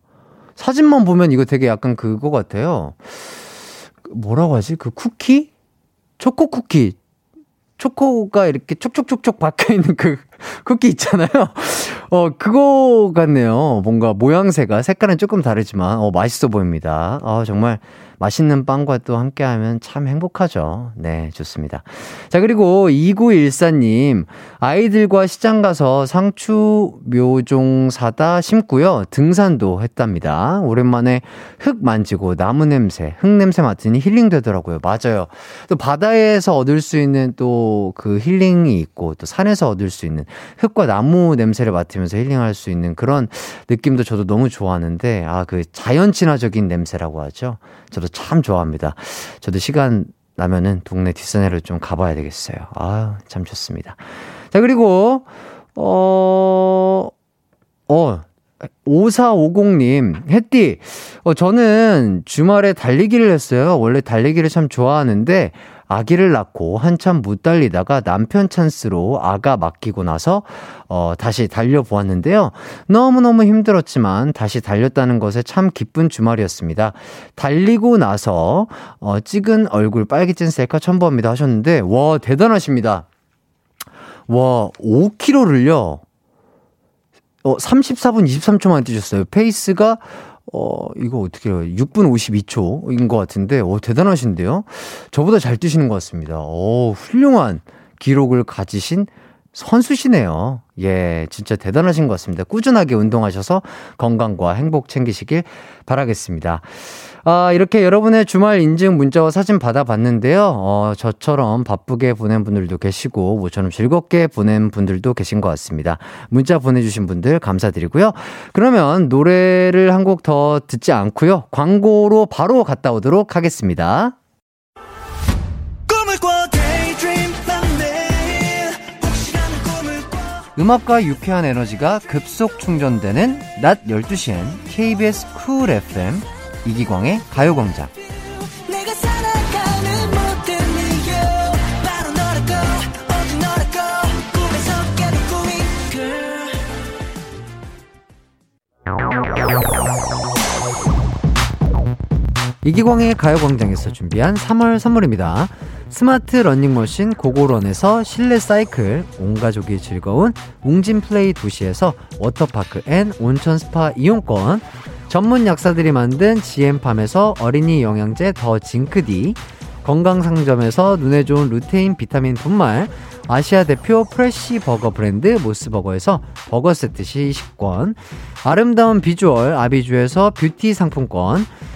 사진만 0.56 1.04
보면 1.04 1.32
이거 1.32 1.44
되게 1.44 1.66
약간 1.68 1.96
그거 1.96 2.30
같아요. 2.30 2.94
뭐라고 4.10 4.56
하지? 4.56 4.74
그 4.76 4.90
쿠키? 4.90 5.52
초코 6.18 6.48
쿠키. 6.48 6.94
초코가 7.78 8.46
이렇게 8.46 8.74
촉촉촉촉 8.74 9.38
박혀 9.38 9.74
있는 9.74 9.96
그 9.96 10.16
쿠키 10.64 10.88
있잖아요. 10.88 11.28
어, 12.10 12.30
그거 12.38 13.12
같네요. 13.14 13.80
뭔가 13.84 14.12
모양새가 14.14 14.82
색깔은 14.82 15.18
조금 15.18 15.42
다르지만, 15.42 15.98
어, 15.98 16.10
맛있어 16.10 16.48
보입니다. 16.48 17.18
어, 17.22 17.44
정말 17.44 17.78
맛있는 18.18 18.64
빵과 18.64 18.98
또 18.98 19.18
함께 19.18 19.44
하면 19.44 19.78
참 19.80 20.08
행복하죠. 20.08 20.92
네, 20.96 21.28
좋습니다. 21.34 21.82
자, 22.30 22.40
그리고 22.40 22.88
2914님, 22.88 24.24
아이들과 24.58 25.26
시장 25.26 25.60
가서 25.60 26.06
상추 26.06 26.92
묘종 27.04 27.90
사다 27.90 28.40
심고요. 28.40 29.04
등산도 29.10 29.82
했답니다. 29.82 30.60
오랜만에 30.60 31.20
흙 31.58 31.76
만지고 31.84 32.36
나무 32.36 32.64
냄새, 32.64 33.14
흙 33.18 33.28
냄새 33.28 33.60
맡으니 33.60 33.98
힐링 33.98 34.30
되더라고요. 34.30 34.78
맞아요. 34.82 35.26
또 35.68 35.76
바다에서 35.76 36.56
얻을 36.56 36.80
수 36.80 36.98
있는 36.98 37.34
또 37.36 37.92
그 37.94 38.18
힐링이 38.18 38.78
있고, 38.80 39.14
또 39.14 39.26
산에서 39.26 39.68
얻을 39.70 39.90
수 39.90 40.06
있는 40.06 40.24
흙과 40.58 40.86
나무 40.86 41.34
냄새를 41.36 41.72
맡으면서 41.72 42.16
힐링할 42.16 42.54
수 42.54 42.70
있는 42.70 42.94
그런 42.94 43.28
느낌도 43.68 44.04
저도 44.04 44.24
너무 44.24 44.48
좋아하는데, 44.48 45.24
아, 45.26 45.44
그 45.44 45.62
자연 45.72 46.12
친화적인 46.12 46.68
냄새라고 46.68 47.22
하죠. 47.22 47.58
저도 47.90 48.08
참 48.08 48.42
좋아합니다. 48.42 48.94
저도 49.40 49.58
시간 49.58 50.04
나면은 50.36 50.82
동네 50.84 51.12
뒷산에를 51.12 51.62
좀 51.62 51.78
가봐야 51.80 52.14
되겠어요. 52.14 52.56
아, 52.74 53.18
참 53.26 53.44
좋습니다. 53.44 53.96
자, 54.50 54.60
그리고, 54.60 55.24
어, 55.76 57.08
어, 57.88 58.20
5450님, 58.86 60.28
햇띠, 60.30 60.78
어, 61.24 61.34
저는 61.34 62.22
주말에 62.24 62.72
달리기를 62.72 63.30
했어요. 63.30 63.78
원래 63.78 64.00
달리기를 64.00 64.48
참 64.48 64.68
좋아하는데, 64.68 65.52
아기를 65.88 66.32
낳고 66.32 66.78
한참 66.78 67.22
못 67.22 67.42
달리다가 67.42 68.00
남편 68.00 68.48
찬스로 68.48 69.20
아가 69.22 69.56
맡기고 69.56 70.02
나서 70.02 70.42
어, 70.88 71.14
다시 71.16 71.48
달려보았는데요. 71.48 72.50
너무너무 72.88 73.44
힘들었지만 73.44 74.32
다시 74.32 74.60
달렸다는 74.60 75.18
것에 75.18 75.42
참 75.42 75.70
기쁜 75.72 76.08
주말이었습니다. 76.08 76.92
달리고 77.34 77.98
나서 77.98 78.66
어, 78.98 79.20
찍은 79.20 79.68
얼굴 79.68 80.04
빨개진 80.04 80.50
셀카 80.50 80.78
첨부합니다 80.78 81.30
하셨는데 81.30 81.80
와 81.84 82.18
대단하십니다. 82.18 83.06
와 84.28 84.70
5km를요. 84.78 86.00
어, 87.44 87.56
34분 87.56 88.26
23초 88.26 88.68
만에 88.68 88.82
뛰셨어요. 88.82 89.24
페이스가 89.26 89.98
어, 90.52 90.88
이거 90.96 91.18
어떻게 91.20 91.50
해요? 91.50 91.60
6분 91.60 92.10
52초인 92.12 93.08
것 93.08 93.16
같은데, 93.16 93.60
오, 93.60 93.78
대단하신데요? 93.78 94.64
저보다 95.10 95.38
잘 95.38 95.56
뛰시는 95.56 95.88
것 95.88 95.94
같습니다. 95.94 96.38
오, 96.38 96.92
훌륭한 96.92 97.60
기록을 97.98 98.44
가지신 98.44 99.06
선수시네요. 99.52 100.60
예, 100.80 101.26
진짜 101.30 101.56
대단하신 101.56 102.08
것 102.08 102.14
같습니다. 102.14 102.44
꾸준하게 102.44 102.94
운동하셔서 102.94 103.62
건강과 103.96 104.52
행복 104.52 104.88
챙기시길 104.88 105.44
바라겠습니다. 105.86 106.60
아, 107.28 107.50
이렇게 107.52 107.82
여러분의 107.82 108.24
주말 108.24 108.60
인증 108.60 108.96
문자와 108.96 109.32
사진 109.32 109.58
받아봤는데요. 109.58 110.44
어, 110.44 110.92
저처럼 110.96 111.64
바쁘게 111.64 112.14
보낸 112.14 112.44
분들도 112.44 112.78
계시고, 112.78 113.38
모처럼 113.38 113.72
즐겁게 113.72 114.28
보낸 114.28 114.70
분들도 114.70 115.12
계신 115.14 115.40
것 115.40 115.48
같습니다. 115.48 115.98
문자 116.30 116.60
보내주신 116.60 117.06
분들 117.06 117.40
감사드리고요. 117.40 118.12
그러면 118.52 119.08
노래를 119.08 119.92
한 119.92 120.04
곡 120.04 120.22
더 120.22 120.60
듣지 120.68 120.92
않고요. 120.92 121.46
광고로 121.50 122.26
바로 122.26 122.62
갔다 122.62 122.92
오도록 122.92 123.34
하겠습니다. 123.34 124.18
음악과 130.58 131.04
유쾌한 131.04 131.44
에너지가 131.44 131.98
급속 132.06 132.58
충전되는 132.58 133.38
낮 133.60 133.84
12시엔 133.84 134.42
KBS 134.68 135.26
쿨 135.34 135.70
FM 135.70 136.14
이기광의 136.66 137.20
가요광장. 137.30 137.88
이기광의 152.64 153.14
가요광장에서 153.14 153.92
준비한 153.92 154.34
3월 154.34 154.80
선물입니다. 154.80 155.48
스마트 155.88 156.36
러닝머신 156.38 157.14
고고런에서 157.14 158.02
실내 158.02 158.40
사이클, 158.40 159.04
온 159.20 159.34
가족이 159.34 159.80
즐거운 159.80 160.32
웅진 160.64 161.00
플레이 161.00 161.32
도시에서 161.32 161.94
워터파크 162.18 162.82
and 162.86 163.12
온천 163.20 163.58
스파 163.58 163.92
이용권, 163.96 164.60
전문 165.08 165.46
약사들이 165.46 165.92
만든 165.92 166.40
GM팜에서 166.40 167.34
어린이 167.40 167.82
영양제 167.82 168.32
더 168.32 168.58
징크디, 168.58 169.34
건강상점에서 169.84 170.96
눈에 170.96 171.22
좋은 171.24 171.48
루테인 171.48 171.96
비타민 171.96 172.34
분말, 172.34 172.88
아시아 173.28 173.64
대표 173.64 174.04
fresh 174.04 174.58
버거 174.58 174.90
브랜드 174.90 175.28
모스버거에서 175.28 176.22
버거 176.50 176.74
세트 176.74 177.04
시식권, 177.04 177.94
아름다운 178.44 179.00
비주얼 179.00 179.54
아비주에서 179.54 180.30
뷰티 180.30 180.74
상품권, 180.74 181.46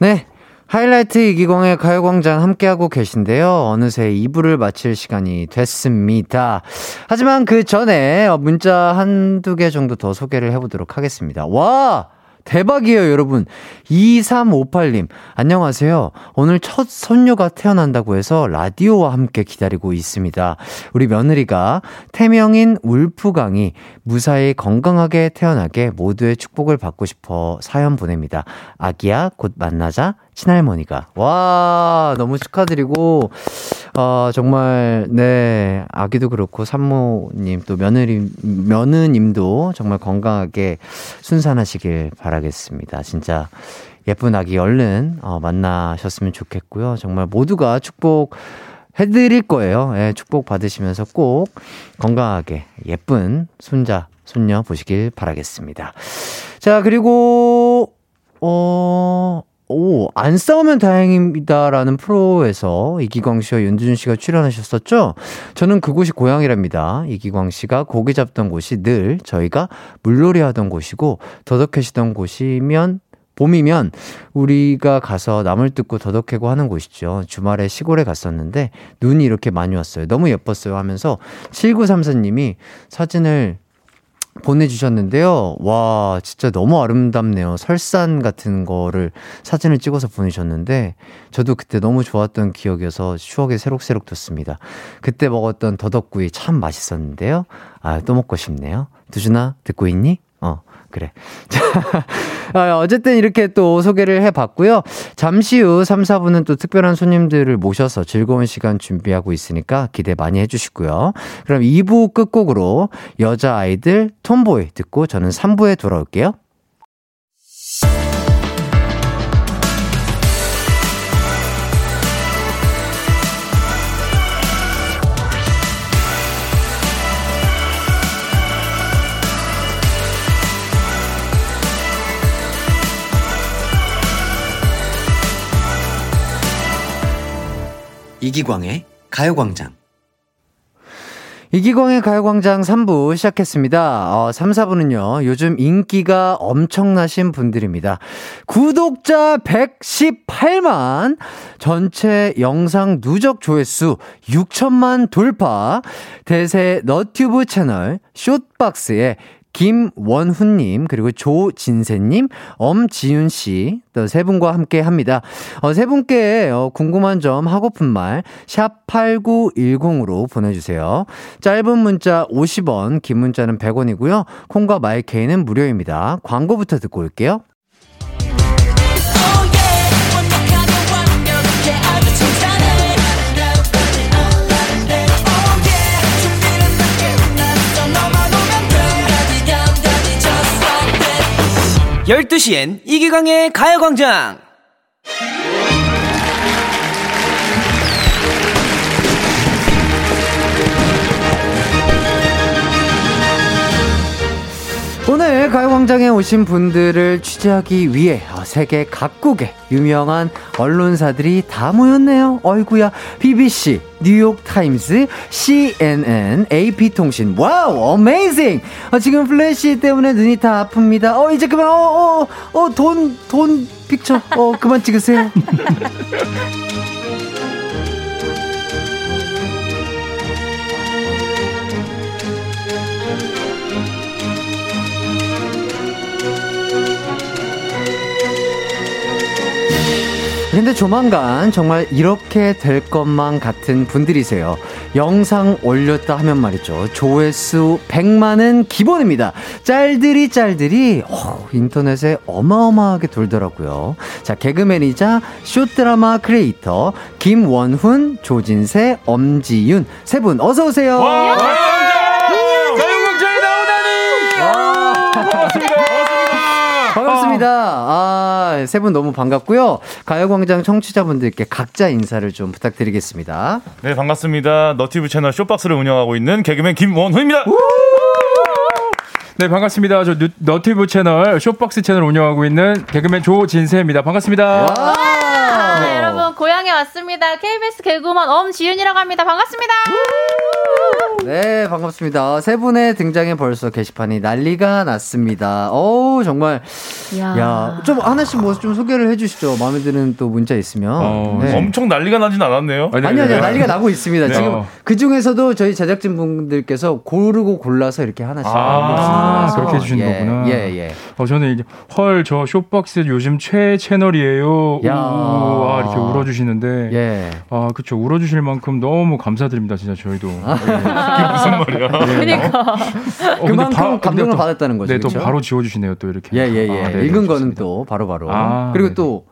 네. 0.00 0.26
하이라이트 0.66 1.18
이기광의 1.18 1.76
가요광장 1.76 2.40
함께하고 2.40 2.88
계신데요. 2.88 3.50
어느새 3.50 4.10
2부를 4.10 4.56
마칠 4.56 4.96
시간이 4.96 5.48
됐습니다. 5.50 6.62
하지만 7.06 7.44
그 7.44 7.64
전에 7.64 8.28
문자 8.38 8.74
한두 8.74 9.56
개 9.56 9.68
정도 9.68 9.96
더 9.96 10.14
소개를 10.14 10.52
해보도록 10.52 10.96
하겠습니다. 10.96 11.44
와! 11.44 12.08
대박이에요, 12.44 13.10
여러분. 13.10 13.46
2358님, 13.84 15.08
안녕하세요. 15.34 16.10
오늘 16.34 16.60
첫 16.60 16.88
손녀가 16.88 17.48
태어난다고 17.48 18.16
해서 18.16 18.46
라디오와 18.46 19.12
함께 19.12 19.42
기다리고 19.44 19.92
있습니다. 19.92 20.56
우리 20.92 21.06
며느리가 21.06 21.82
태명인 22.12 22.76
울프강이 22.82 23.72
무사히 24.02 24.54
건강하게 24.54 25.30
태어나게 25.34 25.90
모두의 25.90 26.36
축복을 26.36 26.76
받고 26.76 27.06
싶어 27.06 27.58
사연 27.62 27.96
보냅니다. 27.96 28.44
아기야, 28.78 29.30
곧 29.36 29.52
만나자. 29.56 30.16
친할머니가. 30.40 31.08
와, 31.16 32.14
너무 32.16 32.38
축하드리고, 32.38 33.30
어, 33.98 34.30
정말, 34.32 35.06
네, 35.10 35.84
아기도 35.90 36.30
그렇고, 36.30 36.64
산모님, 36.64 37.62
또 37.66 37.76
며느리, 37.76 38.26
며느님도 38.42 39.74
정말 39.76 39.98
건강하게 39.98 40.78
순산하시길 41.20 42.12
바라겠습니다. 42.18 43.02
진짜 43.02 43.48
예쁜 44.08 44.34
아기 44.34 44.56
얼른, 44.56 45.18
어, 45.20 45.40
만나셨으면 45.40 46.32
좋겠고요. 46.32 46.96
정말 46.96 47.26
모두가 47.26 47.78
축복, 47.78 48.34
해드릴 48.98 49.42
거예요. 49.42 49.92
예, 49.96 50.12
축복 50.16 50.46
받으시면서 50.46 51.04
꼭 51.12 51.50
건강하게 51.98 52.64
예쁜 52.86 53.46
손자, 53.58 54.08
손녀 54.24 54.62
보시길 54.62 55.10
바라겠습니다. 55.14 55.92
자, 56.58 56.82
그리고, 56.82 57.92
어, 58.40 59.42
오, 59.72 60.08
안 60.16 60.36
싸우면 60.36 60.80
다행입니다라는 60.80 61.96
프로에서 61.96 63.00
이기광 63.00 63.40
씨와 63.40 63.62
윤두준 63.62 63.94
씨가 63.94 64.16
출연하셨었죠? 64.16 65.14
저는 65.54 65.80
그곳이 65.80 66.10
고향이랍니다. 66.10 67.04
이기광 67.06 67.50
씨가 67.50 67.84
고기 67.84 68.12
잡던 68.12 68.50
곳이 68.50 68.82
늘 68.82 69.20
저희가 69.22 69.68
물놀이 70.02 70.40
하던 70.40 70.70
곳이고, 70.70 71.20
더덕해시던 71.44 72.14
곳이면 72.14 72.98
봄이면 73.36 73.92
우리가 74.32 74.98
가서 74.98 75.44
나물 75.44 75.70
뜯고 75.70 75.98
더덕해고 75.98 76.48
하는 76.48 76.66
곳이죠. 76.66 77.22
주말에 77.28 77.68
시골에 77.68 78.02
갔었는데 78.02 78.70
눈이 79.00 79.22
이렇게 79.22 79.52
많이 79.52 79.76
왔어요. 79.76 80.06
너무 80.06 80.30
예뻤어요 80.30 80.76
하면서 80.76 81.18
7934님이 81.52 82.56
사진을 82.88 83.58
보내주셨는데요. 84.42 85.56
와, 85.60 86.20
진짜 86.22 86.50
너무 86.50 86.80
아름답네요. 86.80 87.56
설산 87.56 88.22
같은 88.22 88.64
거를 88.64 89.12
사진을 89.42 89.78
찍어서 89.78 90.08
보내셨는데, 90.08 90.94
저도 91.30 91.54
그때 91.54 91.80
너무 91.80 92.04
좋았던 92.04 92.52
기억이어서 92.52 93.16
추억이 93.16 93.58
새록새록 93.58 94.06
돋습니다. 94.06 94.58
그때 95.00 95.28
먹었던 95.28 95.76
더덕구이 95.76 96.30
참 96.30 96.60
맛있었는데요. 96.60 97.44
아, 97.82 98.00
또 98.00 98.14
먹고 98.14 98.36
싶네요. 98.36 98.86
두준아, 99.10 99.56
듣고 99.64 99.88
있니? 99.88 100.20
어, 100.40 100.62
그래. 100.90 101.12
자, 101.48 101.60
아, 102.52 102.78
어쨌든 102.78 103.16
이렇게 103.16 103.48
또 103.48 103.80
소개를 103.80 104.22
해봤고요. 104.22 104.82
잠시 105.16 105.60
후 105.60 105.84
3, 105.84 106.02
4분은 106.02 106.44
또 106.44 106.56
특별한 106.56 106.94
손님들을 106.94 107.56
모셔서 107.56 108.04
즐거운 108.04 108.46
시간 108.46 108.78
준비하고 108.78 109.32
있으니까 109.32 109.88
기대 109.92 110.14
많이 110.14 110.40
해주시고요. 110.40 111.12
그럼 111.46 111.62
2부 111.62 112.12
끝곡으로 112.12 112.88
여자아이들 113.18 114.10
톰보이 114.22 114.68
듣고 114.74 115.06
저는 115.06 115.30
3부에 115.30 115.78
돌아올게요. 115.78 116.34
이기광의 138.20 138.84
가요광장. 139.10 139.72
이기광의 141.52 142.00
가요광장 142.02 142.60
3부 142.60 143.16
시작했습니다. 143.16 144.14
어, 144.14 144.30
3, 144.30 144.52
4부는요, 144.52 145.24
요즘 145.24 145.58
인기가 145.58 146.36
엄청나신 146.36 147.32
분들입니다. 147.32 147.98
구독자 148.46 149.38
118만, 149.38 151.16
전체 151.58 152.34
영상 152.38 153.00
누적 153.00 153.40
조회수 153.40 153.96
6천만 154.28 155.10
돌파, 155.10 155.82
대세 156.24 156.82
너튜브 156.84 157.46
채널 157.46 157.98
숏박스에 158.14 159.16
김원훈님, 159.52 160.86
그리고 160.86 161.10
조진세님, 161.12 162.28
엄지윤씨, 162.56 163.82
또 163.92 164.06
세 164.06 164.22
분과 164.22 164.52
함께 164.52 164.80
합니다. 164.80 165.20
어, 165.62 165.72
세 165.72 165.86
분께 165.86 166.50
어, 166.50 166.70
궁금한 166.72 167.20
점, 167.20 167.46
하고픈 167.46 167.86
말, 167.86 168.22
샵8910으로 168.46 170.30
보내주세요. 170.30 171.06
짧은 171.40 171.78
문자 171.78 172.26
50원, 172.30 173.02
긴 173.02 173.18
문자는 173.18 173.58
100원이고요. 173.58 174.24
콩과 174.48 174.78
마이케이는 174.78 175.44
무료입니다. 175.44 176.18
광고부터 176.22 176.78
듣고 176.78 177.00
올게요. 177.00 177.42
열두 192.10 192.40
시엔 192.40 192.80
이기광의 192.84 193.52
가요광장 193.52 194.40
오늘 205.08 205.50
가요광장에 205.50 206.08
오신 206.08 206.46
분들을 206.46 207.22
취재하기 207.22 207.94
위해 207.94 208.22
어, 208.32 208.44
세계 208.44 208.84
각국의 208.86 209.54
유명한 209.70 210.30
언론사들이 210.58 211.44
다 211.48 211.70
모였네요. 211.70 212.40
어이구야. 212.42 212.90
BBC, 213.20 213.80
뉴욕타임스, 214.02 215.06
CNN, 215.30 216.46
AP통신. 216.52 217.34
Wow, 217.36 217.94
amazing! 217.94 218.60
어, 218.90 218.98
지금 218.98 219.26
플래시 219.26 219.80
때문에 219.80 220.12
눈이 220.12 220.36
다 220.36 220.68
아픕니다. 220.68 221.16
어, 221.16 221.30
이제 221.32 221.46
그만, 221.46 221.66
어, 221.66 221.72
어, 221.72 222.28
어, 222.52 222.70
don't, 222.74 223.16
don't 223.28 223.68
picture. 223.88 224.20
어, 224.36 224.52
그만 224.58 224.82
찍으세요. 224.82 225.30
근데 240.60 240.74
조만간 240.74 241.50
정말 241.50 241.86
이렇게 241.90 242.52
될 242.52 242.84
것만 242.90 243.40
같은 243.40 243.86
분들이세요. 243.86 244.58
영상 244.94 245.56
올렸다 245.62 246.16
하면 246.18 246.36
말이죠. 246.36 246.92
조회수 246.92 247.78
100만은 247.88 248.68
기본입니다. 248.68 249.32
짤들이 249.64 250.28
짤들이 250.28 251.02
오, 251.08 251.46
인터넷에 251.52 252.18
어마어마하게 252.26 253.06
돌더라고요. 253.06 253.96
자, 254.22 254.34
개그맨이자 254.34 255.22
쇼드라마 255.44 256.18
크리에이터 256.18 256.92
김원훈, 257.18 258.18
조진세, 258.20 258.98
엄지윤 259.06 259.86
세 260.04 260.20
분 260.20 260.38
어서 260.42 260.66
오세요. 260.66 260.98
나오다니! 261.00 261.48
반갑습니다. 265.14 265.74
반갑습니다. 266.92 267.46
아, 267.48 268.09
세 268.66 268.80
분 268.80 268.92
너무 268.92 269.12
반갑고요. 269.12 269.78
가요광장 270.06 270.62
청취자분들께 270.62 271.44
각자 271.50 271.88
인사를 271.88 272.30
좀 272.32 272.50
부탁드리겠습니다. 272.52 273.60
네, 273.82 273.94
반갑습니다. 273.94 274.74
유튜브 274.78 275.08
채널 275.08 275.32
쇼박스를 275.32 275.76
운영하고 275.76 276.16
있는 276.16 276.42
개그맨 276.42 276.74
김원훈입니다. 276.74 277.44
네, 279.36 279.48
반갑습니다. 279.48 280.04
저 280.04 280.14
유튜브 280.38 280.86
채널, 280.86 281.40
쇼박스 281.40 281.82
채널 281.82 282.02
운영하고 282.04 282.44
있는 282.44 282.84
개그맨 282.86 283.22
조진세입니다. 283.22 284.02
반갑습니다. 284.02 284.74
네, 286.30 286.32
여러분 286.32 286.34
고향에 286.36 286.70
왔습니다. 286.70 287.36
KBS 287.36 287.82
개그우먼 287.82 288.28
엄지윤이라고 288.28 288.96
합니다. 288.98 289.24
반갑습니다. 289.24 289.72
네, 291.24 291.68
반갑습니다. 291.68 292.40
세 292.40 292.56
분의 292.56 292.94
등장에 292.94 293.34
벌써 293.34 293.70
게시판이 293.70 294.20
난리가 294.20 294.84
났습니다. 294.84 295.70
어우, 295.72 296.22
정말. 296.24 296.62
야. 297.18 297.38
야, 297.38 297.80
좀 297.84 297.98
하나씩 297.98 298.40
뭐 298.40 298.54
좀 298.60 298.74
소개를 298.74 299.10
해주시죠. 299.10 299.56
마음에 299.58 299.80
드는 299.80 300.16
또 300.16 300.28
문자 300.28 300.54
있으면. 300.54 300.92
어, 300.94 301.38
네. 301.42 301.56
엄청 301.56 301.88
난리가 301.88 302.18
나진 302.18 302.40
않았네요. 302.40 302.90
아니, 302.92 303.06
아니. 303.06 303.20
아니. 303.22 303.40
난리가 303.40 303.66
나고 303.66 303.88
있습니다. 303.88 304.28
네. 304.28 304.32
지금 304.34 304.54
어. 304.54 304.66
그 304.84 304.96
중에서도 304.96 305.54
저희 305.54 305.74
제작진 305.74 306.16
분들께서 306.16 307.00
고르고 307.02 307.58
골라서 307.58 308.02
이렇게 308.04 308.22
하나씩. 308.22 308.50
아, 308.54 309.48
올려주시는 309.48 309.56
그렇게 309.56 309.76
해주시는 309.76 310.06
예, 310.06 310.18
거구나. 310.18 310.48
예, 310.48 310.52
예. 310.78 310.94
어, 311.16 311.26
저는 311.26 311.54
이제, 311.54 311.64
헐, 311.96 312.22
저 312.24 312.44
쇼박스 312.46 313.04
요즘 313.06 313.38
최애 313.38 313.76
채널이에요. 313.78 314.80
야. 314.84 314.94
우와, 314.94 315.80
이렇게 315.82 315.96
울어 315.98 316.19
주시는데. 316.24 316.90
예. 316.92 317.30
아, 317.50 317.68
그쵸. 317.74 317.96
울어주실 317.96 318.42
만큼 318.42 318.80
너무 318.80 319.18
감사드립니다, 319.18 319.76
진짜 319.76 319.94
저희도. 319.94 320.28
그게 320.28 320.72
무슨 321.32 321.50
말이야? 321.50 321.88
그러니까 322.06 322.60
어, 322.60 322.74
근데 323.40 323.50
그만큼 323.50 323.70
바- 323.70 324.00
감동을 324.00 324.30
또- 324.32 324.36
받았다는 324.36 324.78
거죠. 324.78 324.92
네, 324.92 324.98
또 325.00 325.08
그렇죠? 325.08 325.24
바로 325.24 325.40
지워주시네요, 325.40 325.94
또 325.96 326.08
이렇게. 326.08 326.36
예, 326.36 326.48
예, 326.48 326.68
예. 326.68 326.84
아, 326.84 326.88
네, 326.90 327.04
읽은 327.06 327.22
네, 327.22 327.26
거는. 327.26 327.54
또 327.54 327.84
바로 327.88 328.06
바로. 328.06 328.30
아, 328.30 328.70
그리고 328.72 328.88
네네. 328.88 328.94
또, 328.94 329.24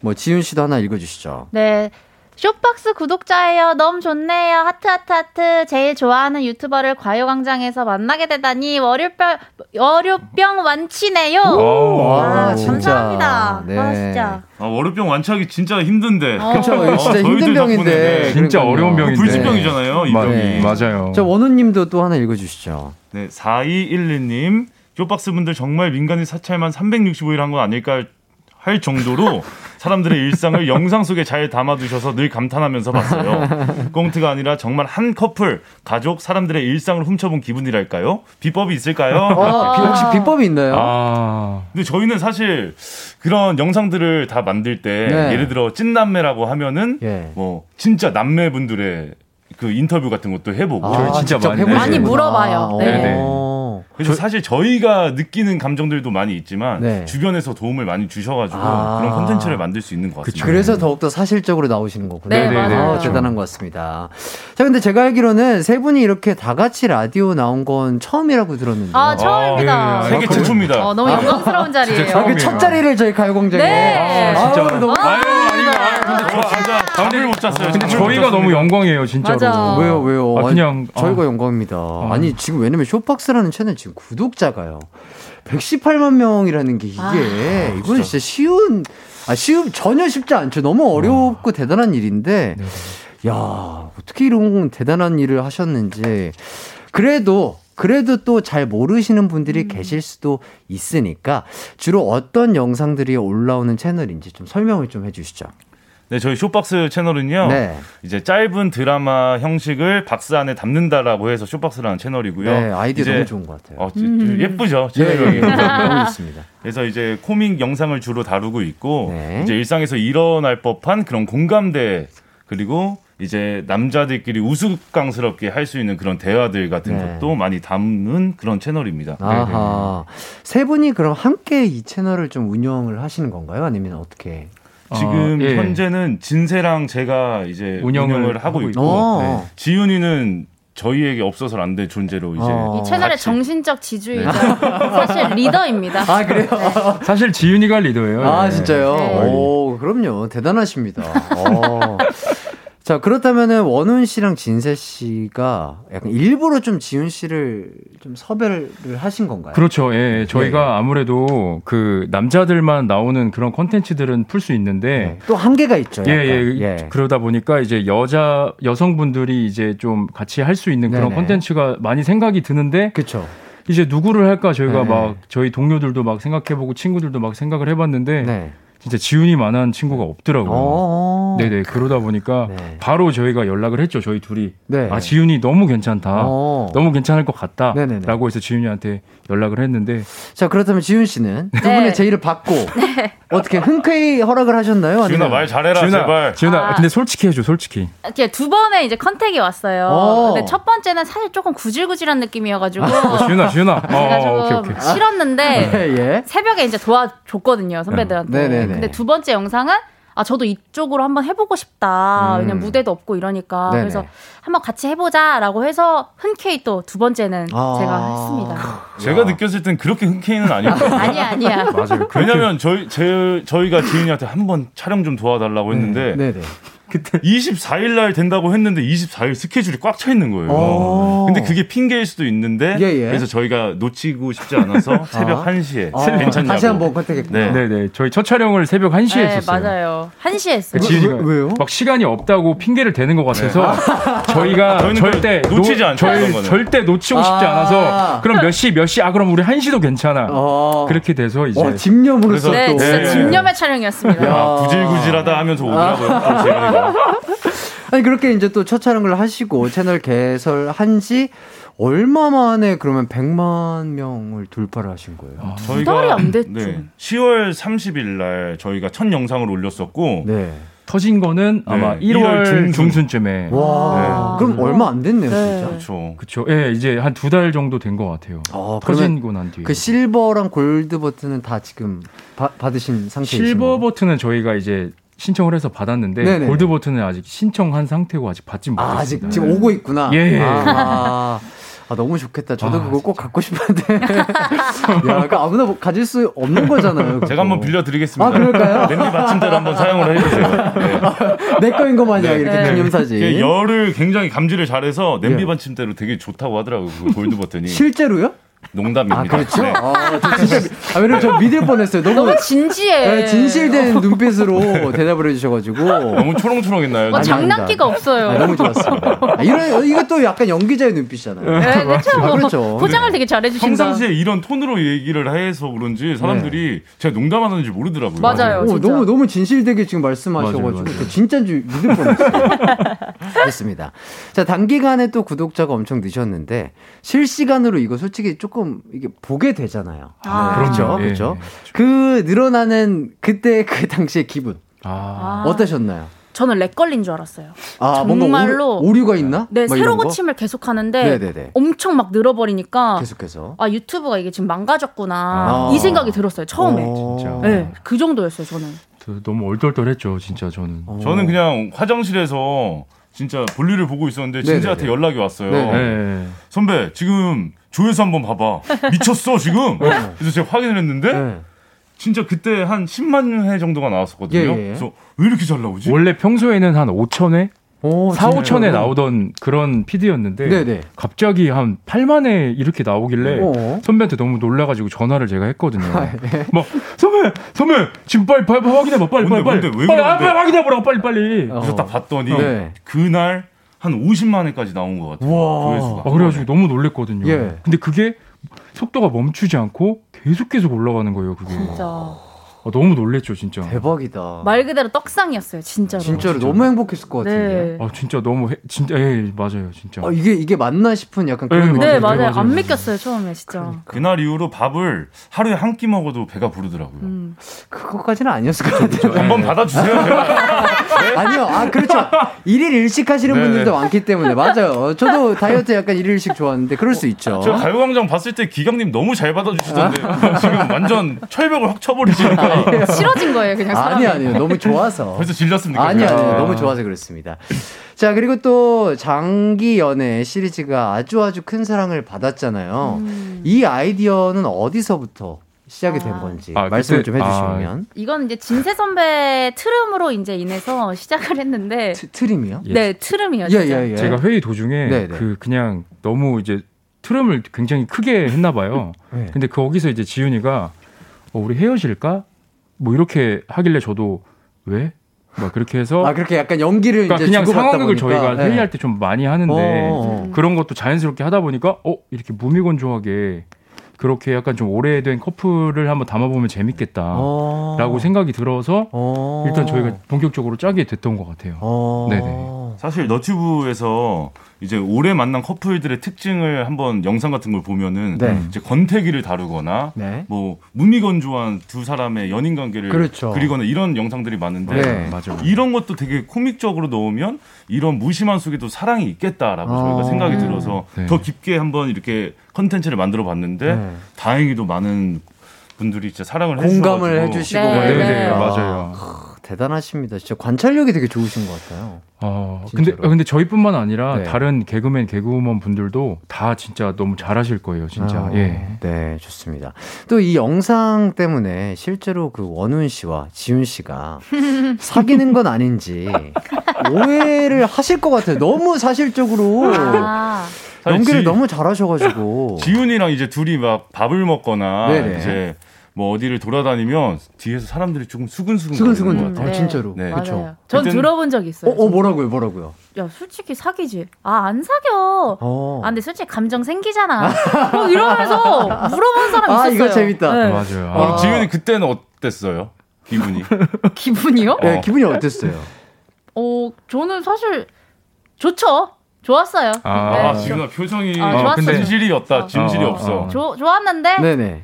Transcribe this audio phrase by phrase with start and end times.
[0.00, 1.48] 뭐, 지윤 씨도 하나 읽어주시죠.
[1.52, 1.90] 네.
[2.36, 3.74] 쇼박스 구독자예요.
[3.74, 4.58] 너무 좋네요.
[4.58, 5.66] 하트 하트 하트.
[5.66, 9.38] 제일 좋아하는 유튜버를 가요광장에서 만나게 되다니 월요병
[9.76, 11.40] 월요병 완치네요.
[11.40, 12.10] 오.
[12.20, 12.72] 아, 와, 진짜.
[12.72, 13.62] 감사합니다.
[13.66, 13.78] 네.
[13.78, 14.42] 아 진짜.
[14.58, 16.38] 아, 월요병 완치하기 진짜 힘든데.
[16.40, 16.52] 어.
[16.52, 17.84] 이거 진짜 어, 힘든 병인데.
[17.84, 18.32] 네.
[18.32, 18.72] 진짜 그러니까요.
[18.72, 19.16] 어려운 병인데.
[19.16, 20.36] 불치병이잖아요, 이 마- 병이.
[20.36, 20.60] 네.
[20.60, 21.12] 맞아요.
[21.14, 22.92] 저 원우님도 또 하나 읽어주시죠.
[23.12, 24.66] 네, 4212님.
[24.96, 28.02] 쇼박스 분들 정말 민간인 사찰만 365일 한 건 아닐까
[28.56, 29.42] 할 정도로
[29.84, 33.48] 사람들의 일상을 영상 속에 잘 담아두셔서 늘 감탄하면서 봤어요.
[33.92, 38.20] 꽁트가 아니라 정말 한 커플, 가족, 사람들의 일상을 훔쳐본 기분이랄까요?
[38.40, 39.16] 비법이 있을까요?
[39.16, 40.74] 어, 비- 혹시 비법이 있나요?
[40.78, 42.74] 아, 근데 저희는 사실
[43.18, 45.32] 그런 영상들을 다 만들 때 네.
[45.32, 47.30] 예를 들어 찐남매라고 하면은 예.
[47.34, 49.10] 뭐 진짜 남매분들의
[49.58, 51.86] 그 인터뷰 같은 것도 해보고 저희 진짜 직접 많이 해보시는구나.
[51.86, 52.76] 많이 물어봐요.
[52.80, 53.14] 네.
[53.96, 54.02] 네.
[54.02, 54.06] 어.
[54.06, 57.04] 그래서 사실 저희가 느끼는 감정들도 많이 있지만 네.
[57.04, 58.98] 주변에서 도움을 많이 주셔가지고 아.
[59.00, 60.46] 그런 콘텐츠를 만들 수 있는 것 같습니다.
[60.46, 62.36] 그래서 더욱더 사실적으로 나오시는 거군요.
[62.36, 62.82] 네, 맞아요.
[62.82, 63.08] 아, 그렇죠.
[63.08, 64.08] 대단한 것 같습니다.
[64.54, 68.90] 자, 근데 제가 알기로는 세 분이 이렇게 다 같이 라디오 나온 건 처음이라고 들었는데.
[68.94, 69.74] 아 처음입니다.
[69.74, 70.10] 아, 네.
[70.10, 70.86] 세계 아, 최초입니다.
[70.86, 72.16] 어, 너무 영광스러운 자리예요.
[72.18, 73.62] 아, 그첫 자리를 저희 가요공장에.
[73.62, 74.34] 네.
[74.36, 74.78] 아, 진짜.
[74.80, 75.22] 너무 아유,
[75.52, 75.80] 아닙니다.
[75.80, 76.43] 아유, 근데 저 진짜
[76.96, 77.72] 잠을 못 잤어요.
[77.72, 78.58] 근데 저희가 너무 잤습니다.
[78.60, 79.34] 영광이에요, 진짜로.
[79.34, 79.76] 맞아.
[79.78, 80.36] 왜요, 왜요?
[80.38, 81.24] 아, 아니, 그냥, 저희가 아.
[81.26, 81.76] 영광입니다.
[82.10, 84.78] 아니, 지금 왜냐면 쇼박스라는 채널 지금 구독자가요.
[85.44, 88.84] 118만 명이라는 게 이게, 아, 이건 진짜 쉬운,
[89.28, 90.62] 아, 쉬운, 전혀 쉽지 않죠.
[90.62, 92.56] 너무 어렵고 대단한 일인데,
[93.26, 96.32] 야 어떻게 이런 대단한 일을 하셨는지.
[96.92, 100.38] 그래도, 그래도 또 잘 모르시는 분들이 계실 수도
[100.68, 101.44] 있으니까
[101.76, 105.46] 주로 어떤 영상들이 올라오는 채널인지 좀 설명을 좀 해주시죠.
[106.14, 107.48] 네, 저희 쇼박스 채널은요.
[107.48, 107.76] 네.
[108.04, 112.48] 이제 짧은 드라마 형식을 박스 안에 담는다라고 해서 쇼박스라는 채널이고요.
[112.48, 113.80] 네, 아이디어 너무 좋은 것 같아요.
[113.80, 114.90] 어, 지- 지- 예쁘죠?
[114.96, 115.36] 예, 채널명이.
[115.38, 116.42] 예, 너무 좋습니다.
[116.62, 119.40] 그래서 이제 코믹 영상을 주로 다루고 있고 네.
[119.42, 122.06] 이제 일상에서 일어날 법한 그런 공감대
[122.46, 127.14] 그리고 이제 남자들끼리 우스꽝스럽게 할 수 있는 그런 대화들 같은 네.
[127.18, 129.16] 것도 많이 담는 그런 채널입니다.
[129.18, 130.04] 아하.
[130.44, 133.64] 세 분이 그럼 함께 이 채널을 좀 운영을 하시는 건가요?
[133.64, 134.46] 아니면 어떻게?
[134.94, 135.56] 지금 어, 예.
[135.56, 139.22] 현재는 진세랑 제가 이제 운영을 운영을, 하고 하고 있고 어.
[139.44, 139.50] 네.
[139.56, 142.80] 지윤이는 저희에게 없어서는 안 될 존재로 이제 어.
[142.80, 143.24] 이 채널의 같이.
[143.24, 144.32] 정신적 지주이자
[145.06, 146.00] 사실 리더입니다.
[146.12, 146.48] 아, 그래요?
[147.02, 148.22] 사실 지윤이가 리더예요.
[148.28, 148.50] 아, 예.
[148.50, 148.96] 진짜요?
[148.96, 149.20] 네.
[149.32, 150.28] 오, 그럼요.
[150.28, 151.02] 대단하십니다.
[152.84, 152.86] 어.
[152.86, 157.70] 자, 그렇다면은 원훈 씨랑 진세 씨가 약간 일부러 좀 지훈 씨를
[158.00, 159.54] 좀 섭외를 하신 건가요?
[159.54, 159.94] 그렇죠.
[159.94, 165.18] 예, 저희가 아무래도 그 남자들만 나오는 그런 컨텐츠들은 풀 수 있는데 네.
[165.26, 166.02] 또 한계가 있죠.
[166.06, 166.60] 예, 약간.
[166.60, 171.14] 예, 그러다 보니까 이제 여자 여성분들이 이제 좀 같이 할 수 있는 그런 네네.
[171.16, 173.26] 컨텐츠가 많이 생각이 드는데 그렇죠.
[173.68, 174.88] 이제 누구를 할까 저희가 네.
[174.88, 178.52] 막 저희 동료들도 막 생각해보고 친구들도 막 생각을 해봤는데 네.
[178.78, 180.52] 진짜 지윤이 만한 친구가 없더라고요.
[181.34, 181.36] 어.
[181.38, 182.76] 네네 그러다 보니까 네.
[182.80, 184.88] 바로 저희가 연락을 했죠 저희 둘이 네.
[184.90, 186.68] 아 지윤이 너무 괜찮다 어.
[186.74, 187.34] 너무 괜찮을 것.
[187.34, 190.02] 같다라고 해서 지윤이한테 연락을 했는데
[190.34, 191.74] 자, 그렇다면 지훈 씨는 두 네.
[191.76, 192.54] 분의 제의를 받고
[193.32, 194.94] 어떻게 흔쾌히 허락을 하셨나요?
[194.94, 196.34] 지윤아 아니면 말 잘해라 지훈아 제발.
[196.34, 196.74] 지훈아 아.
[196.74, 199.88] 근데 솔직히 해줘 솔직히 이렇게 두 번의 이제 컨택이 왔어요.
[199.90, 200.32] 어.
[200.32, 204.92] 근데 첫 번째는 사실 조금 구질구질한 느낌이어가지고 어, 지훈아 지훈아 제가 어, 조금 오케이 오케이
[204.92, 206.22] 싫었는데 예, 예.
[206.26, 208.30] 새벽에 이제 도와줬거든요 선배들한테.
[208.38, 208.66] 네네네.
[208.66, 209.74] 근데 두 번째 영상은
[210.14, 212.34] 아 저도 이쪽으로 한번 해보고 싶다.
[212.36, 212.40] 음.
[212.40, 213.82] 왜냐면 무대도 없고 이러니까 네네.
[213.82, 214.04] 그래서
[214.42, 217.76] 한번 같이 해보자라고 해서 흔쾌히 또 두 번째는 아.
[217.78, 218.80] 제가 했습니다.
[218.98, 220.94] 제가 느꼈을 땐 그렇게 흔쾌히는 아니었거든요.
[221.00, 221.64] 아니야 아니야.
[221.70, 226.40] 맞아요 왜냐면 저희 제 저희가 지윤이한테 한번 촬영 좀 도와달라고 했는데 네, 네.
[227.02, 230.48] 24일 날 된다고 했는데 24일 스케줄이 꽉 차 있는 거예요.
[230.50, 231.24] 어.
[231.26, 233.06] 근데 그게 핑계일 수도 있는데 예, 예.
[233.06, 235.50] 그래서 저희가 놓치고 싶지 않아서 새벽 아.
[235.52, 236.48] 1시에 아, 괜찮냐고.
[236.52, 237.52] 다시 한번 컨택했구나.
[237.52, 237.52] 네.
[237.68, 240.10] 네네 저희 첫 촬영을 새벽 1시에 네 했었어요 맞아요.
[240.18, 240.80] 한 시에 했어요.
[240.80, 241.48] 그 지은이가 왜- 왜요?
[241.58, 243.74] 막 시간이 없다고 핑계를 대는 것 같아서
[244.32, 246.42] 저희가 저희는 절대 놓치지 않죠, 저희.
[246.44, 247.50] 절대 놓치고 싶지 아.
[247.50, 250.86] 않아서 그럼 몇 시 몇 시 아 그럼 우리 1시도 괜찮아 어.
[250.88, 252.78] 그렇게 돼서 이제 어, 집념으로서 그래서- 네 또.
[252.78, 253.04] 진짜 네.
[253.10, 254.24] 집념의 촬영이었습니다.
[254.26, 256.83] 아, 구질구질하다 하면서 오더라고요.
[257.92, 261.28] 아니 그렇게 이제 또 첫 촬영을 하시고 채널 개설한 지
[261.76, 265.56] 얼마 만에 그러면 100만 명을 돌파를 하신 거예요?
[265.66, 266.50] 저희가 달이 안 됐죠.
[266.52, 270.52] 네, 10월 30일 날 저희가 첫 영상을 올렸었고 네.
[270.86, 272.72] 터진 거는 아마 네, 1월 1월 중순.
[272.72, 273.08] 중순.
[273.08, 274.36] 쯤에 와.
[274.38, 274.44] 네.
[274.46, 275.36] 그럼 얼마 안 됐네요, 네.
[275.58, 275.66] 진짜.
[275.68, 276.14] 그렇죠.
[276.16, 279.64] 그쵸 예 이제 한 두 달 정도 된 것 같아요 어, 그러면 터진고 난 뒤에
[279.64, 282.02] 그 실버랑 골드 버튼은 다 지금
[282.36, 283.78] 바- 받으신 상태이신 실버?
[283.80, 286.46] 버튼은 저희가 이제 신청을 해서 받았는데 네네.
[286.46, 289.26] 골드 버튼은 아직 신청한 상태고 아직 받지 아, 못했습니다.
[289.26, 290.10] 아직 지금 오고 있구나.
[290.12, 290.40] 예.
[290.40, 291.40] 아,
[291.88, 292.56] 아, 너무 좋겠다.
[292.56, 293.94] 저도 아, 그거 꼭 갖고 싶은데.
[295.08, 297.14] 야, 그 아무나 뭐 가질 수 없는 거잖아요.
[297.14, 297.26] 그거.
[297.26, 298.26] 제가 한번 빌려드리겠습니다.
[298.26, 298.86] 아, 그럴까요?
[298.88, 300.48] 냄비 받침대로 한번 사용을 해주세요.
[300.48, 301.00] 네.
[301.60, 302.40] 내 거인 거 마냥 네.
[302.40, 302.74] 이렇게 네.
[302.74, 303.38] 기념사진.
[303.38, 305.46] 열을 굉장히 감지를 잘해서 냄비 예.
[305.46, 306.90] 받침대로 되게 좋다고 하더라고요.
[307.06, 307.68] 그 골드 버튼이.
[307.68, 308.32] 실제로요?
[308.74, 309.20] 농담입니다.
[309.20, 309.62] 아, 그렇죠?
[309.62, 309.72] 네.
[309.76, 312.02] 아, 저 진짜, 미- 아, 왜냐면 저 믿을 뻔했어요.
[312.02, 313.06] 너무, 너무 진지해.
[313.16, 315.84] 네, 진실된 눈빛으로 대답을 해주셔가지고.
[315.84, 317.10] 너무 초롱초롱했나요?
[317.10, 318.30] 뭐 아니, 장난기가 없어요.
[318.30, 319.18] 아, 너무 좋았습니다.
[319.38, 321.58] 아, 이런, 이것도 약간 연기자의 눈빛이잖아요.
[321.60, 322.10] 네, 그렇죠.
[322.20, 322.76] 아, 그렇죠.
[322.78, 323.66] 포장을 되게 잘해주신다.
[323.66, 328.20] 평상시에 이런 톤으로 얘기를 해서 그렇지 사람들이 제가 농담하는지 모르더라고요.
[328.20, 328.62] 맞아요.
[328.62, 328.88] 오, 진짜.
[328.88, 330.98] 너무 너무 진실되게 지금 말씀하셔가지고 맞아요, 맞아요.
[330.98, 332.28] 저 진짜인 줄 믿을 뻔했어요.
[333.44, 333.92] 됐습니다.
[334.32, 336.72] 자 단기간에 또 구독자가 엄청 늦었는데
[337.02, 340.12] 실시간으로 이거 솔직히 조금 이게 보게 되잖아요.
[340.24, 340.54] 아.
[340.56, 341.00] 그렇죠, 그럼요.
[341.00, 341.36] 예, 그렇죠.
[341.38, 341.70] 예.
[341.72, 345.48] 그 늘어나는 그때 그 당시의 기분 아, 아.
[345.48, 346.06] 어떠셨나요?
[346.34, 347.52] 저는 렉 걸린 줄 알았어요.
[347.78, 348.78] 아 뭔가 정말로.
[348.80, 349.46] 오류, 오류가 있나?
[349.50, 349.96] 네, 막 새로?
[349.96, 351.50] 고침을 계속 하는데 네네네.
[351.54, 353.54] 엄청 막 늘어버리니까 계속해서.
[353.56, 355.70] 아 유튜브가 이게 지금 망가졌구나 아.
[355.72, 356.82] 이 생각이 들었어요 처음에.
[356.84, 357.16] 어.
[357.20, 357.40] 진짜.
[357.48, 358.66] 네, 그 정도였어요 저는.
[358.98, 360.82] 저 너무 얼떨떨했죠 진짜 저는.
[360.86, 360.98] 어.
[361.00, 364.88] 저는 그냥 화장실에서 진짜 볼일을 보고 있었는데 진지한테.
[364.88, 365.52] 연락이 왔어요.
[365.52, 365.72] 네네.
[365.72, 366.26] 네.
[366.50, 368.60] 선배 지금 조회수 한번 봐봐.
[368.92, 369.78] 미쳤어 지금.
[370.16, 371.40] 그래서 제가 확인을 했는데 네.
[371.98, 374.40] 진짜 그때 한 10만 회 정도가 나왔었거든요.
[374.40, 374.54] 예, 예.
[374.68, 375.90] 그래서 왜 이렇게 잘 나오지?
[375.90, 377.50] 원래 평소에는 한 5천 회,
[377.82, 378.60] 오, 4, 진짜요?
[378.60, 380.80] 5천 회 나오던 그런 PD였는데 네네.
[380.94, 383.80] 갑자기 한 8만 회 이렇게 나오길래 어.
[383.82, 385.84] 선배한테 너무 놀라가지고 전화를 제가 했거든요.
[385.98, 386.46] 아, 네.
[386.52, 386.64] 막
[386.96, 387.74] 선배, 선배
[388.06, 389.70] 지금 빨리 빨리 확인해봐, 빨리 뭔데, 빨리 뭔데?
[389.70, 391.50] 빨리, 왜 빨리, 빨리 확인해보라고 빨리 빨리.
[391.50, 391.54] 어.
[391.54, 392.72] 그래서 딱 봤더니 네.
[392.84, 393.48] 그날
[393.84, 395.30] 한 50만 회까지 나온 것 같아요.
[395.30, 395.78] 우와.
[395.78, 396.02] 조회수가.
[396.06, 397.28] 아, 그래가지고 너무 놀랬거든요.
[397.28, 397.58] 예.
[397.62, 398.14] 근데 그게
[398.72, 401.36] 속도가 멈추지 않고 계속 계속 올라가는 거예요.
[401.36, 401.52] 그게.
[401.52, 402.16] 진짜.
[402.64, 403.60] 어, 너무 놀랬죠, 진짜.
[403.68, 404.42] 대박이다.
[404.44, 406.02] 말 그대로 떡상이었어요, 진짜로.
[406.02, 407.76] 진짜로 너무 행복했을 것 같은데.
[407.78, 407.84] 네.
[407.84, 410.00] 아, 진짜 너무 해, 진짜 예, 맞아요, 진짜.
[410.02, 412.00] 어, 이게 이게 맞나 싶은 약간 네, 그런 네, 느낌.
[412.00, 412.18] 맞아요.
[412.18, 412.32] 맞아요.
[412.36, 413.72] 안 믿겼어요, 처음에, 진짜.
[413.84, 417.00] 그날 이후로 밥을 하루에 한 끼 먹어도 배가 부르더라고요.
[417.02, 417.36] 음.
[417.68, 419.20] 그것까지는 아니었을 것 같아요.
[419.20, 419.92] 한번 받아주세요.
[421.16, 421.98] 아니요, 아 그렇죠.
[422.44, 423.76] 일일 일식 하시는 네, 분들도 네.
[423.76, 424.94] 많기 때문에 맞아요.
[424.94, 427.40] 저도 다이어트 약간 일일 일식 좋아하는데 그럴 수 있죠.
[427.44, 430.00] 저 가요광장 봤을 때 기강님 너무 잘 받아주시던데
[430.40, 432.22] 지금 완전 철벽을 확 쳐버리시
[432.70, 434.06] 니까 싫어진 거예요, 그냥 사람이.
[434.06, 435.14] 아니 아니요, 너무 좋아서.
[435.16, 435.82] 벌써 질렸습니까?
[435.86, 436.04] 아니?
[436.04, 437.36] 아니요, 너무 좋아서 그렇습니다.
[437.94, 442.98] 자 그리고 또 장기 연애 시리즈가 아주 아주 큰 사랑을 받았잖아요.
[443.00, 443.40] 음.
[443.44, 446.20] 이 아이디어는 어디서부터 시작이 된 아.
[446.20, 447.86] 건지 아, 말씀을 그때- 좀 해주시면.
[447.94, 451.92] 이건 이제 진세 선배 트름으로 이제 인해서 시작을 했는데.
[451.92, 452.62] 트, 트림이요?
[452.66, 452.72] 예.
[452.72, 453.46] 네, 트름이요.
[453.50, 453.56] 예.
[453.56, 453.96] 예, 예.
[453.96, 455.08] 제가 회의 도중에 네, 네.
[455.08, 456.60] 그 그냥 너무 이제
[457.02, 458.92] 트럼을 굉장히 크게 했나 봐요.
[459.10, 459.26] 네.
[459.32, 460.70] 근데 거기서 이제 지윤이가
[461.32, 462.24] 어, 우리 헤어질까?
[462.76, 464.22] 뭐 이렇게 하길래 저도
[464.66, 464.92] 왜?
[465.36, 467.96] 막 그렇게 해서 아 그렇게 약간 연기를 그러니까 그냥 상황극을.
[467.96, 468.44] 저희가 네.
[468.50, 469.52] 회의할 때 좀 많이 하는데
[469.90, 470.30] 어.
[470.32, 473.44] 그런 것도 자연스럽게 하다 보니까 어 이렇게 무미건조하게
[473.96, 477.16] 그렇게 약간 좀 오래된 커플을 한번 담아보면 재밌겠다라고
[477.94, 477.98] 어.
[478.00, 479.44] 생각이 들어서 어.
[479.46, 481.56] 일단 저희가 본격적으로 짜게 됐던 것 같아요.
[481.60, 482.06] 어.
[482.10, 482.22] 네네.
[482.78, 488.40] 사실 너튜브에서 이제 오래 만난 커플들의 특징을 한번 영상 같은 걸 보면은 네.
[488.48, 490.24] 이제 권태기를 다루거나 네.
[490.28, 493.30] 뭐 무미건조한 두 사람의 연인 관계를 그렇죠.
[493.32, 495.10] 그리거나 이런 영상들이 많은데 네.
[495.10, 495.38] 맞아요.
[495.44, 499.78] 이런 것도 되게 코믹적으로 넣으면 이런 무심한 속에도 사랑이 있겠다라고 아.
[499.78, 501.06] 저희가 생각이 들어서 네.
[501.06, 503.90] 더 깊게 한번 이렇게 컨텐츠를 만들어 봤는데 네.
[504.16, 505.20] 다행히도 많은
[505.76, 507.96] 분들이 진짜 사랑을 공감을 해주셔가지고 해주시고 네, 막 네.
[507.96, 508.92] 네, 맞아요.
[509.44, 510.18] 크, 대단하십니다.
[510.18, 512.00] 진짜 관찰력이 되게 좋으신 것 같아요.
[512.22, 513.08] 어, 근데 진짜로.
[513.10, 514.24] 근데 저희뿐만 아니라 네.
[514.24, 518.18] 다른 개그맨 개그우먼 분들도 다 진짜 너무 잘하실 거예요, 진짜.
[518.18, 518.66] 아, 예.
[518.80, 519.72] 네, 좋습니다.
[520.08, 524.20] 또 이 영상 때문에 실제로 그 원훈 씨와 지훈 씨가
[524.78, 526.08] 사귀는 건 아닌지
[526.90, 528.38] 오해를 하실 것 같아요.
[528.38, 530.46] 너무 사실적으로 아,
[530.86, 532.58] 연기를 지- 너무 잘하셔가지고.
[532.64, 535.18] 지훈이랑 이제 둘이 막 밥을 먹거나 네네.
[535.18, 535.54] 이제
[535.96, 539.12] 뭐 어디를 돌아다니면 뒤에서 사람들이 조금 수근수근 수근수근.
[539.12, 539.54] 거리는 것 아, 같아요.
[539.56, 539.94] 진짜로.
[539.96, 540.10] 네.
[540.12, 540.56] 그쵸.
[540.66, 541.70] 전 그땐- 들어본 적 어, 있어요.
[541.72, 542.74] 어, 뭐라고요, 뭐라고요?
[542.98, 544.06] 야, 솔직히 사귀지.
[544.24, 545.38] 아, 안 사겨.
[545.40, 545.80] 어.
[545.84, 547.30] 아, 근데 솔직히 감정 생기잖아.
[547.72, 549.74] 뭐 이러면서 물어본 사람 아, 있었어요.
[549.74, 550.32] 이거 재밌다.
[550.34, 550.48] 네.
[550.50, 550.64] 맞아요.
[550.92, 551.16] 그럼 아.
[551.16, 552.70] 지훈이 그때는 어땠어요?
[553.06, 553.42] 기분이?
[553.94, 554.56] 기분이요?
[554.62, 554.80] 네, 어.
[554.80, 555.52] 기분이 어땠어요?
[556.34, 557.66] 어, 저는 사실
[558.36, 558.90] 좋죠.
[559.22, 559.70] 좋았어요.
[559.84, 560.18] 아, 네.
[560.28, 561.54] 아, 지훈아 표정이 아, 좋았어요.
[561.54, 562.48] 근데- 진실이 없다.
[562.48, 563.14] 진실이 어, 어, 없어.
[563.20, 563.28] 어.
[563.28, 564.62] 좋 좋았는데 네네.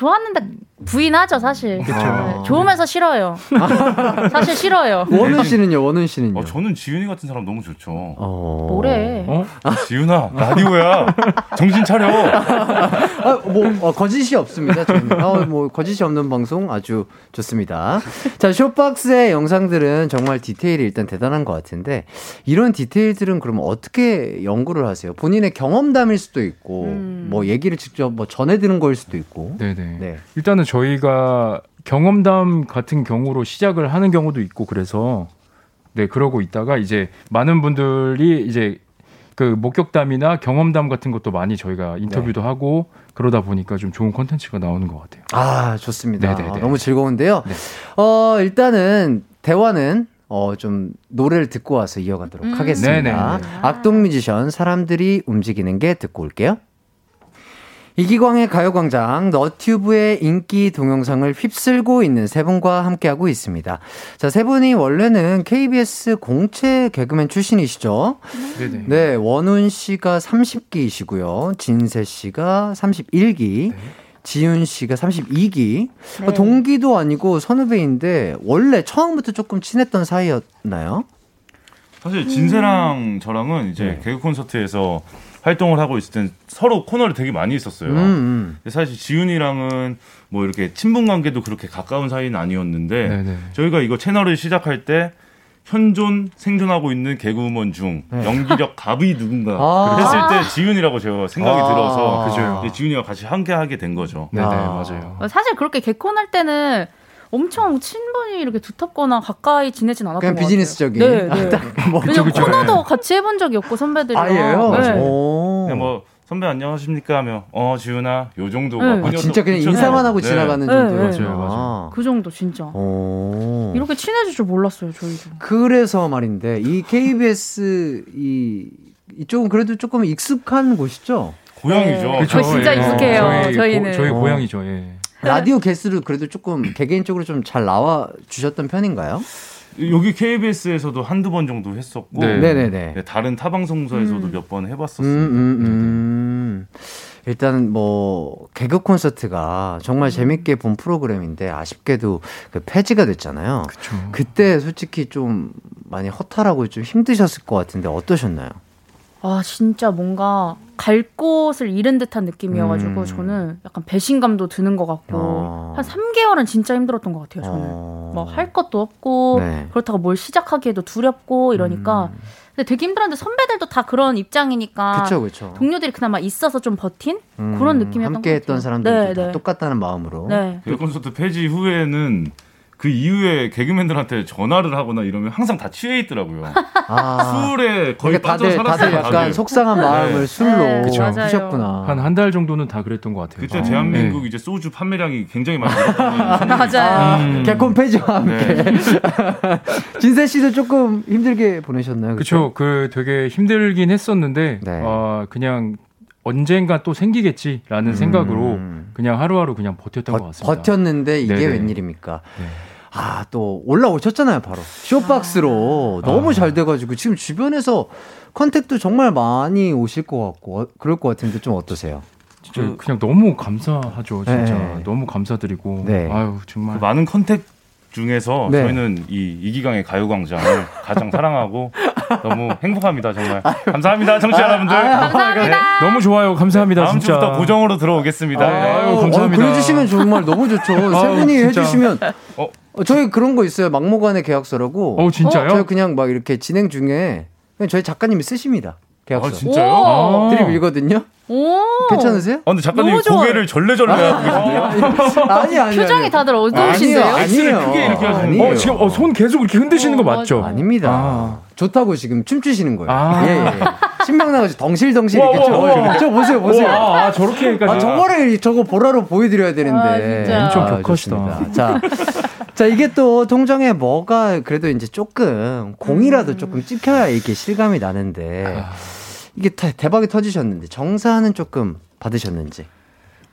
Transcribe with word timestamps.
좋았는데 0.00 0.40
부인하죠 0.84 1.38
사실. 1.38 1.78
네, 1.78 1.84
좋으면서 2.46 2.86
싫어요. 2.86 3.36
사실 4.32 4.56
싫어요. 4.56 5.06
원훈 5.10 5.44
씨는요, 5.44 5.84
원훈 5.84 6.06
씨는요? 6.06 6.40
어, 6.40 6.44
저는 6.44 6.74
지훈이 6.74 7.06
같은 7.06 7.28
사람 7.28 7.44
너무 7.44 7.62
좋죠. 7.62 7.90
어. 7.90 8.66
뭐래? 8.70 9.24
어? 9.28 9.44
지훈아, 9.86 10.30
라디오야. 10.34 11.06
정신 11.56 11.84
차려. 11.84 12.08
아, 12.30 13.42
뭐, 13.44 13.72
어, 13.82 13.92
거짓이 13.92 14.34
없습니다. 14.36 14.84
저희는. 14.84 15.22
어, 15.22 15.44
뭐, 15.46 15.68
거짓이 15.68 16.02
없는 16.02 16.30
방송 16.30 16.72
아주 16.72 17.06
좋습니다. 17.32 18.00
자, 18.38 18.52
쇼박스의 18.52 19.32
영상들은 19.32 20.08
정말 20.08 20.40
디테일이 20.40 20.82
일단 20.82 21.06
대단한 21.06 21.44
것 21.44 21.52
같은데, 21.52 22.04
이런 22.46 22.72
디테일들은 22.72 23.40
그러면 23.40 23.64
어떻게 23.64 24.44
연구를 24.44 24.86
하세요? 24.86 25.12
본인의 25.12 25.52
경험담일 25.52 26.16
수도 26.18 26.42
있고, 26.42 26.84
음. 26.84 27.26
뭐, 27.30 27.46
얘기를 27.46 27.76
직접 27.76 28.12
뭐 28.12 28.26
전해 28.26 28.58
들은 28.58 28.80
거일 28.80 28.96
수도 28.96 29.16
있고. 29.18 29.56
네네. 29.58 29.98
네. 30.00 30.18
일단은 30.36 30.64
저희가 30.70 31.62
경험담 31.84 32.66
같은 32.66 33.02
경우로 33.02 33.42
시작을 33.42 33.92
하는 33.92 34.10
경우도 34.12 34.40
있고 34.42 34.66
그래서 34.66 35.26
네 35.94 36.06
그러고 36.06 36.40
있다가 36.40 36.76
이제 36.76 37.10
많은 37.30 37.60
분들이 37.60 38.46
이제 38.46 38.78
그 39.34 39.42
목격담이나 39.42 40.38
경험담 40.38 40.88
같은 40.88 41.10
것도 41.10 41.32
많이 41.32 41.56
저희가 41.56 41.96
인터뷰도 41.98 42.42
하고 42.42 42.90
그러다 43.14 43.40
보니까 43.40 43.78
좀 43.78 43.90
좋은 43.90 44.12
컨텐츠가 44.12 44.58
나오는 44.58 44.86
것 44.86 45.00
같아요. 45.00 45.24
아, 45.32 45.76
좋습니다. 45.78 46.34
네네네. 46.34 46.50
아, 46.50 46.60
너무 46.60 46.78
즐거운데요. 46.78 47.42
네. 47.46 47.54
어, 47.96 48.36
일단은 48.40 49.24
대화는 49.42 50.06
어, 50.28 50.54
좀 50.56 50.92
노래를 51.08 51.48
듣고 51.48 51.74
와서 51.74 51.98
이어가도록 51.98 52.46
음. 52.46 52.52
하겠습니다. 52.52 52.92
네네네. 52.92 53.58
악동 53.62 54.02
뮤지션 54.02 54.50
사람들이 54.50 55.22
움직이는 55.26 55.78
게 55.80 55.94
듣고 55.94 56.22
올게요. 56.22 56.58
이기광의 57.96 58.48
가요광장 58.48 59.30
너튜브의 59.30 60.22
인기 60.22 60.70
동영상을 60.70 61.30
휩쓸고 61.32 62.02
있는 62.02 62.26
세 62.26 62.42
분과 62.42 62.84
함께하고 62.84 63.28
있습니다. 63.28 63.78
자, 64.16 64.30
세 64.30 64.44
분이 64.44 64.74
원래는 64.74 65.44
KBS 65.44 66.16
공채 66.16 66.88
개그맨 66.92 67.28
출신이시죠? 67.28 68.18
네네. 68.58 68.84
네, 68.86 69.14
원훈 69.16 69.68
씨가 69.68 70.18
30기이시고요. 70.18 71.58
진세 71.58 72.04
씨가 72.04 72.72
31기. 72.76 73.72
지윤 74.22 74.64
씨가 74.64 74.94
32기. 74.94 75.88
네. 76.20 76.34
동기도 76.34 76.98
아니고 76.98 77.40
선후배인데 77.40 78.36
원래 78.42 78.82
처음부터 78.82 79.32
조금 79.32 79.60
친했던 79.60 80.04
사이였나요? 80.04 81.04
사실 82.00 82.28
진세랑 82.28 83.20
저랑은 83.22 83.70
이제 83.72 83.84
네. 83.84 84.00
개그 84.02 84.20
콘서트에서 84.20 85.02
활동을 85.42 85.78
하고 85.78 85.98
있을 85.98 86.12
땐 86.12 86.32
서로 86.46 86.84
코너를 86.84 87.14
되게 87.14 87.32
많이 87.32 87.54
했었어요. 87.54 87.90
음, 87.90 87.96
음. 88.64 88.70
사실 88.70 88.96
지훈이랑은 88.96 89.98
뭐 90.28 90.44
이렇게 90.44 90.72
친분 90.74 91.06
관계도 91.06 91.42
그렇게 91.42 91.66
가까운 91.68 92.08
사이는 92.08 92.38
아니었는데 92.38 93.08
네네. 93.08 93.36
저희가 93.52 93.80
이거 93.80 93.96
채널을 93.96 94.36
시작할 94.36 94.84
때 94.84 95.12
현존 95.64 96.30
생존하고 96.36 96.90
있는 96.90 97.16
개그우먼 97.16 97.72
중 97.72 98.02
네. 98.10 98.24
연기력 98.24 98.74
갑이 98.76 99.16
누군가 99.16 99.52
아. 99.52 99.96
했을 99.98 100.42
때 100.42 100.48
지훈이라고 100.48 100.98
제가 100.98 101.28
생각이 101.28 101.60
아. 101.60 101.68
들어서 101.68 102.24
그죠. 102.28 102.62
이제 102.64 102.74
지훈이와 102.74 103.02
같이 103.02 103.26
함께 103.26 103.52
하게 103.52 103.76
된 103.76 103.94
거죠. 103.94 104.28
네네 104.32 104.46
아. 104.46 104.50
맞아요. 104.50 105.16
어, 105.20 105.28
사실 105.28 105.54
그렇게 105.54 105.80
개콘할 105.80 106.30
때는 106.30 106.86
엄청 107.30 107.78
친분이 107.78 108.40
이렇게 108.40 108.58
두텁거나 108.58 109.20
가까이 109.20 109.70
지내진 109.72 110.06
않았던 110.06 110.20
그냥 110.20 110.34
것 110.34 110.40
비즈니스적인. 110.40 111.00
같아요. 111.00 111.34
네, 111.34 111.48
네. 111.48 111.90
뭐, 111.90 112.00
왜냐면 112.04 112.24
그쵸. 112.32 112.44
코너도 112.44 112.82
같이 112.82 113.14
해본 113.14 113.38
적이 113.38 113.56
없고 113.58 113.76
선배들이랑. 113.76 114.22
아예요? 114.24 114.70
네. 115.68 115.74
뭐 115.74 116.02
선배 116.26 116.46
안녕하십니까 116.46 117.16
하며 117.18 117.44
어 117.52 117.76
지훈아 117.78 118.30
요 118.38 118.50
정도가 118.50 118.96
네. 118.96 119.08
아, 119.08 119.10
진짜 119.12 119.42
그냥? 119.42 119.60
인사만 119.60 120.06
하고 120.06 120.20
네. 120.20 120.28
지나가는 120.28 120.64
네, 120.66 120.72
정도였구나. 120.72 121.28
맞아요, 121.28 121.38
맞아요. 121.38 121.90
그 121.92 122.02
정도 122.04 122.30
진짜. 122.30 122.64
오. 122.66 123.72
이렇게 123.74 123.94
친해질 123.96 124.34
줄 124.34 124.44
몰랐어요 124.46 124.92
저희도. 124.92 125.30
그래서 125.40 126.08
말인데 126.08 126.60
이 126.60 126.82
KBS 126.82 128.04
이 128.14 128.68
이쪽은 129.18 129.48
그래도 129.48 129.74
조금 129.76 130.04
익숙한 130.04 130.76
곳이죠. 130.76 131.34
고향이죠. 131.62 132.06
네. 132.08 132.20
그쵸. 132.20 132.42
진짜 132.42 132.74
예. 132.74 132.78
익숙해요, 132.80 133.22
저희 133.44 133.54
저희는. 133.54 133.90
고, 133.90 133.96
저희 133.96 134.08
어. 134.10 134.14
고향이죠. 134.14 134.64
예. 134.64 134.92
라디오 135.22 135.58
게스트로 135.58 136.00
그래도 136.02 136.26
조금 136.26 136.62
개개인적으로 136.74 137.24
좀 137.24 137.42
잘 137.44 137.64
나와 137.64 138.08
주셨던 138.28 138.68
편인가요? 138.68 139.20
여기 139.90 140.12
KBS에서도 140.12 141.02
한두 141.02 141.30
번 141.30 141.46
정도 141.46 141.76
했었고 141.76 142.20
네. 142.20 142.38
네네네. 142.38 142.92
네, 142.94 143.04
다른 143.04 143.36
타 143.36 143.50
방송사에서도 143.50 144.26
음. 144.26 144.32
몇번 144.32 144.64
음, 144.66 144.70
해봤었습니다. 144.70 145.26
음, 145.26 145.30
음. 145.64 146.66
일단 147.26 147.70
뭐 147.70 148.48
개그 148.54 148.80
콘서트가 148.80 149.78
정말 149.82 150.10
재밌게 150.10 150.56
본 150.56 150.76
프로그램인데 150.76 151.48
아쉽게도 151.50 152.20
그 152.50 152.60
폐지가 152.60 153.06
됐잖아요. 153.06 153.64
그쵸. 153.68 153.96
그때 154.12 154.58
솔직히 154.58 155.06
좀 155.06 155.52
많이 155.84 156.08
허탈하고 156.08 156.66
좀 156.68 156.82
힘드셨을 156.82 157.44
것 157.44 157.56
같은데 157.56 157.88
어떠셨나요? 157.88 158.48
아 159.22 159.42
진짜 159.44 159.90
뭔가 159.90 160.56
갈 160.76 161.02
곳을 161.02 161.68
잃은 161.68 161.98
듯한 161.98 162.24
느낌이어가지고 162.24 163.00
음. 163.00 163.04
저는 163.04 163.60
약간 163.66 163.84
배신감도 163.84 164.48
드는 164.48 164.76
것 164.76 164.86
같고 164.86 165.16
어. 165.18 165.74
한 165.76 165.84
3개월은 165.84 166.46
진짜 166.46 166.74
힘들었던 166.74 167.12
것 167.12 167.20
같아요. 167.20 167.44
저는 167.44 167.66
어. 167.70 168.10
뭐할 168.14 168.52
것도 168.52 168.80
없고 168.80 169.40
네. 169.40 169.66
그렇다고 169.70 169.98
뭘 169.98 170.16
시작하기에도 170.16 170.82
두렵고 170.82 171.52
이러니까 171.52 172.10
음. 172.12 172.18
근데 172.56 172.66
되게 172.66 172.86
힘들었는데 172.86 173.16
선배들도 173.16 173.66
다 173.66 173.82
그런 173.82 174.16
입장이니까 174.16 175.02
그쵸 175.02 175.20
그쵸. 175.20 175.54
동료들이 175.56 175.92
그나마 175.92 176.18
있어서 176.18 176.58
좀 176.58 176.76
버틴 176.76 177.20
음, 177.38 177.56
그런 177.58 177.78
느낌이었던 177.78 178.14
함께 178.16 178.30
것 178.30 178.34
했던 178.36 178.56
같아요. 178.56 178.60
사람들도 178.62 179.00
네, 179.04 179.14
다 179.14 179.26
네. 179.26 179.32
똑같다는 179.32 179.78
마음으로. 179.78 180.28
네. 180.28 180.60
그 180.64 180.76
콘서트 180.76 181.12
폐지 181.12 181.46
후에는 181.46 182.26
그 182.80 182.88
이후에 182.88 183.50
개그맨들한테 183.50 184.24
전화를 184.24 184.74
하거나 184.74 185.02
이러면 185.02 185.30
항상 185.32 185.58
다 185.58 185.68
취해 185.68 185.98
있더라고요. 185.98 186.50
아. 186.88 187.50
술에 187.52 187.96
거의 187.96 188.18
그러니까 188.18 188.28
빠져 188.28 188.44
다들 188.44 188.56
살았어요. 188.56 188.76
다들 188.78 188.92
약간 188.98 189.12
다들. 189.12 189.32
속상한 189.34 189.78
마음을 189.78 190.20
네. 190.20 190.26
술로 190.26 190.56
네, 190.56 190.82
그쵸. 190.82 191.02
맞아요. 191.02 191.14
푸셨구나. 191.26 191.84
한 191.86 191.98
한 191.98 192.14
달 192.14 192.32
정도는 192.32 192.68
다 192.68 192.82
그랬던 192.82 193.12
것 193.12 193.20
같아요. 193.20 193.46
그때 193.46 193.58
아, 193.58 193.62
대한민국 193.62 194.22
네. 194.22 194.28
이제 194.28 194.38
소주 194.38 194.70
판매량이 194.70 195.26
굉장히 195.26 195.58
많이. 195.58 195.74
맞아요. 196.48 197.22
음. 197.22 197.42
개콘 197.44 197.74
폐지와 197.74 198.16
함께. 198.16 198.54
네. 198.54 198.72
진세 200.00 200.26
씨도 200.26 200.52
조금 200.52 201.02
힘들게 201.06 201.60
보내셨나요? 201.60 202.16
그쵸. 202.16 202.52
그 202.54 202.88
되게 202.92 203.28
힘들긴 203.28 203.90
했었는데, 203.90 204.60
네. 204.62 204.80
어, 204.82 205.26
그냥 205.28 205.76
언젠가 206.22 206.82
또 206.82 206.92
생기겠지라는 206.94 207.94
생각으로 207.96 208.58
그냥 208.92 209.20
하루하루 209.20 209.54
그냥 209.54 209.76
버텼던 209.76 210.12
것 210.12 210.18
버, 210.18 210.26
같습니다. 210.26 210.54
버텼는데 210.54 211.20
이게 211.22 211.34
네네. 211.34 211.46
웬일입니까? 211.54 212.20
네. 212.38 212.44
아, 212.92 213.24
또 213.30 213.62
올라오셨잖아요, 213.66 214.40
바로. 214.40 214.60
쇼박스로. 214.62 216.02
너무 216.04 216.30
아. 216.30 216.32
잘 216.32 216.52
돼가지고 216.54 216.96
지금 216.96 217.14
주변에서 217.16 217.88
contact도 218.34 218.78
정말 218.78 219.12
많이 219.12 219.72
오실 219.72 220.02
것 220.02 220.32
같고, 220.32 220.60
어, 220.60 220.66
그럴 220.78 220.96
것 220.96 221.08
같은데 221.08 221.40
좀 221.40 221.54
어떠세요? 221.54 222.02
진짜 222.42 222.74
그냥 222.78 222.98
너무 222.98 223.36
감사하죠. 223.36 224.24
진짜 224.24 224.58
네. 224.58 224.82
너무 224.84 225.06
감사드리고. 225.06 225.84
네. 225.86 226.08
아유 226.10 226.38
그 226.40 226.46
정말. 226.46 226.78
많은 226.80 227.04
contact 227.04 227.44
중에서 227.92 228.48
네. 228.50 228.62
저희는 228.62 229.04
이 229.08 229.38
이기광의 229.42 229.84
가요광장을 229.84 230.44
가장 230.82 231.10
사랑하고 231.10 231.72
너무 232.22 232.50
행복합니다 232.62 233.12
정말 233.12 233.42
감사합니다 233.42 234.18
청취자 234.18 234.42
여러분들 234.42 234.74
감사합니다. 234.76 235.80
너무 235.80 236.00
좋아요. 236.00 236.34
감사합니다. 236.34 236.84
다음 236.84 236.98
진짜. 237.00 237.14
주부터 237.14 237.38
고정으로 237.38 237.76
들어오겠습니다 237.78 238.44
아유, 238.44 238.94
네. 238.96 239.00
감사합니다. 239.00 239.42
어, 239.42 239.46
그래주시면 239.46 239.86
정말 239.86 240.24
너무 240.24 240.48
좋죠. 240.48 240.64
세 240.90 240.96
아유, 240.96 241.16
분이 241.16 241.32
진짜. 241.38 241.60
해주시면. 241.60 241.98
어? 242.36 242.48
어, 242.72 242.84
저희 242.84 243.10
그런 243.10 243.36
거 243.36 243.44
있어요. 243.44 243.70
막무가내 243.70 244.22
계약서라고. 244.22 244.96
어 245.00 245.10
진짜요? 245.10 245.48
저희 245.48 245.62
그냥 245.64 245.94
막 245.94 246.10
이렇게 246.10 246.36
진행 246.38 246.68
중에 246.68 247.26
저희 247.68 247.82
작가님이 247.82 248.22
쓰십니다. 248.22 248.78
계약서. 249.10 249.26
아 249.26 249.30
진짜요? 249.32 249.72
오. 249.72 249.86
아. 249.86 250.30
드립 250.30 250.48
읽거든요. 250.54 251.02
오. 251.28 251.58
괜찮으세요? 251.90 252.36
아, 252.38 252.40
근데 252.46 252.62
작가님. 252.62 253.00
고개를 253.02 253.46
절레절레 253.46 253.92
하고 253.92 254.22
계신데요? 254.24 255.24
아니, 255.28 255.58
아니. 255.58 255.76
표정이 255.76 256.10
다들 256.10 256.34
어두우신데요? 256.34 257.04
아니에요. 257.04 257.16
아니에요. 257.16 257.66
크게 257.66 257.86
이렇게 257.86 258.06
하시는. 258.06 258.40
어 258.40 258.54
지금 258.54 258.80
어, 258.80 258.88
손 258.88 259.12
계속 259.12 259.40
이렇게 259.40 259.58
흔드시는 259.58 259.96
거 259.96 260.02
어, 260.02 260.16
맞죠? 260.16 260.42
아닙니다. 260.44 260.90
아. 260.92 261.38
좋다고 261.56 261.94
지금 261.96 262.24
춤추시는 262.24 262.76
거예요. 262.76 262.90
아. 262.90 263.22
예, 263.26 263.46
예. 263.46 263.52
신명 264.06 264.32
나가지고 264.32 264.58
덩실덩실 264.58 265.20
이렇게 265.20 265.38
저. 265.38 265.98
저 265.98 266.08
보세요, 266.10 266.40
보세요. 266.40 266.66
우와, 266.66 267.02
아, 267.06 267.12
저렇게까지. 267.12 267.72
아, 267.74 267.78
저거를 267.78 268.38
저거 268.38 268.62
보라로 268.62 269.04
보여드려야 269.06 269.54
되는데. 269.54 270.32
아. 270.32 270.44
엄청 270.44 270.62
아, 270.62 270.76
격하시다. 270.78 271.52
자, 271.52 271.80
자, 272.54 272.66
이게 272.66 272.88
또 272.92 273.26
통정에 273.26 273.72
뭐가 273.72 274.40
그래도 274.40 274.68
이제 274.68 274.86
조금 274.86 275.74
공이라도 275.78 276.36
조금 276.38 276.64
찍혀야 276.64 277.08
이게 277.08 277.34
실감이 277.34 277.78
나는데 277.78 278.64
이게 279.36 279.48
다- 279.50 279.70
대박이 279.72 280.08
터지셨는데 280.08 280.66
정사는 280.68 281.32
조금 281.34 281.78
받으셨는지 281.98 282.66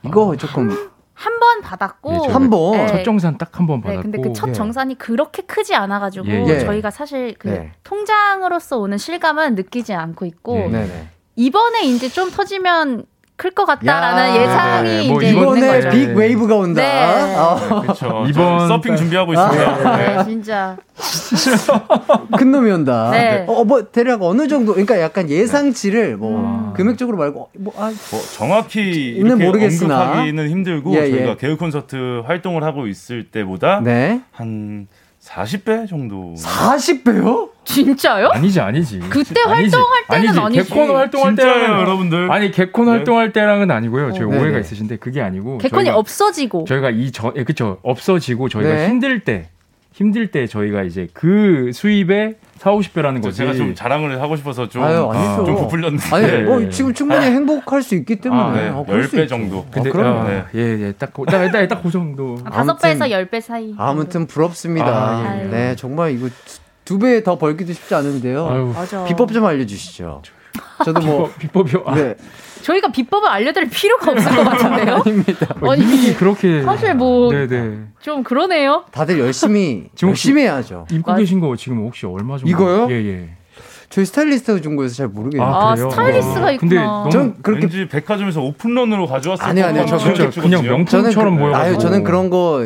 이거 0.04 0.36
조금 0.36 0.70
한 1.14 1.40
번 1.40 1.60
받았고 1.62 2.12
예, 2.14 2.18
저희가 2.18 2.34
한 2.34 2.50
번. 2.50 2.72
네. 2.72 2.86
첫 2.86 3.02
정산 3.02 3.38
딱 3.38 3.58
한번 3.58 3.80
네, 3.80 3.88
받았고. 3.88 4.02
근데 4.02 4.20
그첫 4.20 4.50
예. 4.50 4.52
정산이 4.52 4.96
그렇게 4.98 5.42
크지 5.42 5.74
않아 5.74 5.98
가지고 5.98 6.28
예, 6.28 6.44
예. 6.46 6.60
저희가 6.60 6.90
사실 6.92 7.34
그 7.38 7.48
네. 7.48 7.72
통장으로서 7.82 8.78
오는 8.78 8.98
실감은 8.98 9.54
느끼지 9.56 9.94
않고 9.94 10.26
있고 10.26 10.56
예. 10.58 10.68
네네. 10.68 11.08
이번에 11.36 11.82
이제 11.86 12.08
좀 12.08 12.30
터지면 12.30 13.04
클 13.38 13.52
것 13.52 13.64
같다라는 13.66 14.34
야, 14.36 14.42
예상이 14.42 14.88
네네. 14.90 15.08
뭐 15.12 15.22
이제 15.22 15.30
있는 15.30 15.42
이번에. 15.58 15.90
big 15.90 16.08
wave가 16.16 16.56
온다. 16.56 16.82
네. 16.82 17.34
아, 17.36 17.80
그렇죠 17.82 18.24
이번 18.28 18.66
서핑 18.66 18.90
달- 18.90 18.96
준비하고 18.98 19.32
있습니다 19.32 19.96
네. 19.96 20.16
네, 20.16 20.24
진짜. 20.24 20.76
큰 22.36 22.50
놈이 22.50 22.68
온다. 22.72 23.10
네. 23.12 23.44
어, 23.46 23.62
뭐 23.64 23.82
대략 23.84 24.22
어느 24.22 24.48
정도? 24.48 24.72
그러니까 24.72 25.00
약간 25.00 25.30
예상치를 25.30 26.16
뭐 26.16 26.40
음. 26.40 26.72
금액적으로 26.74 27.16
말고 27.16 27.50
뭐 27.58 27.72
아, 27.76 27.92
뭐 28.10 28.20
정확히 28.36 28.80
이렇게 29.10 29.44
모르겠으나. 29.44 30.00
언급하기는 30.02 30.48
힘들고 30.50 30.94
예, 30.96 31.02
예. 31.06 31.10
저희가 31.10 31.36
개그 31.36 31.56
콘서트 31.58 32.22
활동을 32.26 32.64
하고 32.64 32.88
있을 32.88 33.30
때보다 33.30 33.80
네. 33.84 34.20
한 34.32 34.88
40배 35.28 35.86
정도 35.88 36.34
40배요? 36.38 37.50
진짜요? 37.64 38.28
아니지 38.32 38.60
아니지. 38.60 38.98
그때 39.10 39.40
아니지. 39.46 39.76
활동할 39.76 40.04
때는 40.08 40.38
아니지. 40.38 40.70
개콘 40.70 40.96
활동할 40.96 41.34
때랑은 41.34 41.80
여러분들 41.80 42.32
아니 42.32 42.50
개콘 42.50 42.86
네. 42.86 42.90
활동할 42.92 43.32
때랑은 43.34 43.70
아니고요. 43.70 44.12
저희 44.12 44.22
어. 44.24 44.28
오해가 44.28 44.44
네네. 44.46 44.60
있으신데 44.60 44.96
그게 44.96 45.20
아니고 45.20 45.58
개콘이 45.58 45.90
저희가- 45.90 45.94
없어지고. 45.96 46.64
저희가 46.64 46.90
이전 46.90 47.32
예, 47.36 47.44
그쵸 47.44 47.78
없어지고 47.82 48.48
저희가 48.48 48.72
네. 48.72 48.88
힘들 48.88 49.20
때 49.20 49.48
힘들 49.92 50.30
때 50.30 50.46
저희가 50.46 50.82
이제 50.84 51.08
그 51.12 51.72
수입에 51.74 52.36
4, 52.58 52.72
50 52.72 52.92
배라는 52.94 53.20
거지. 53.20 53.36
제가 53.38 53.54
좀 53.54 53.74
자랑을 53.74 54.20
하고 54.20 54.36
싶어서 54.36 54.68
좀, 54.68 54.82
아유, 54.82 55.08
아니죠. 55.12 55.44
좀 55.44 55.56
부풀렸는데 55.56 56.14
아니, 56.14 56.26
네. 56.26 56.42
뭐 56.42 56.68
지금 56.70 56.92
충분히 56.92 57.24
행복할 57.26 57.82
수 57.82 57.94
있기 57.94 58.16
때문에 58.16 58.42
아, 58.42 58.52
네. 58.52 58.68
어, 58.68 58.84
그럴 58.86 59.04
수 59.04 59.16
10배 59.16 59.22
있죠. 59.22 59.28
정도. 59.28 59.66
근데 59.70 59.88
아, 59.90 59.92
그럼 59.92 60.26
네. 60.26 60.44
예 60.54 60.84
예 60.86 60.92
딱 60.92 61.12
딱딱그 61.14 61.90
정도. 61.90 62.36
다섯 62.44 62.60
아무튼- 62.72 62.78
배에서 62.82 63.10
열배 63.10 63.40
사이. 63.40 63.74
아무튼 63.78 64.26
부럽습니다. 64.26 64.86
아, 64.88 65.38
예. 65.40 65.44
네, 65.44 65.76
정말 65.76 66.12
이거 66.12 66.28
두 66.84 66.98
배 66.98 67.22
더 67.22 67.36
벌기도 67.38 67.72
쉽지 67.72 67.94
않은데요. 67.94 68.48
아유 68.48 68.72
맞아. 68.74 69.04
비법 69.04 69.32
좀 69.32 69.44
알려주시죠. 69.44 70.22
저도 70.84 71.00
뭐, 71.00 71.32
비법. 71.38 71.66
아, 71.86 71.94
네, 71.94 72.14
저희가 72.62 72.90
비법을 72.92 73.28
알려드릴 73.28 73.68
필요가 73.70 74.10
없을 74.12 74.30
것 74.34 74.44
같은데요? 74.44 75.02
아닙니다. 75.06 75.46
어, 75.60 75.72
아니, 75.72 75.82
이미 75.82 76.14
그렇게 76.14 76.62
사실 76.62 76.94
뭐- 76.94 77.30
좀 78.00 78.22
그러네요. 78.22 78.84
다들 78.90 79.18
열심히 79.20 79.88
지금 79.96 80.10
열심히 80.10 80.42
해야죠. 80.42 80.86
입고 80.90 81.10
맞- 81.12 81.18
계신 81.18 81.40
거 81.40 81.54
지금 81.56 81.78
혹시 81.78 82.06
얼마 82.06 82.36
정도? 82.38 82.48
이거요? 82.50 82.88
예예. 82.90 83.30
저희 83.90 84.04
스타일리스트가 84.04 84.60
준 84.60 84.76
거여서 84.76 84.94
잘 84.94 85.08
모르겠는데. 85.08 85.50
아, 85.50 85.74
그래요? 85.74 85.90
스타일리스트가 85.90 86.46
어. 86.46 86.52
있구나. 86.52 87.08
전 87.10 87.36
그렇게 87.42 87.62
왠지 87.62 87.88
백화점에서 87.88 88.42
오픈런으로 88.42 89.06
가져왔을 89.06 89.42
아니요, 89.44 89.64
아니요. 89.66 89.86
저 89.86 89.96
진짜 89.96 90.28
그냥 90.28 90.30
찍었지요. 90.60 90.62
명품 90.62 90.86
저는 90.86 91.10
처럼 91.10 91.36
그, 91.36 91.40
보여가지고. 91.42 91.66
아유, 91.74 91.78
저는 91.78 92.04
그런 92.04 92.28
거 92.30 92.62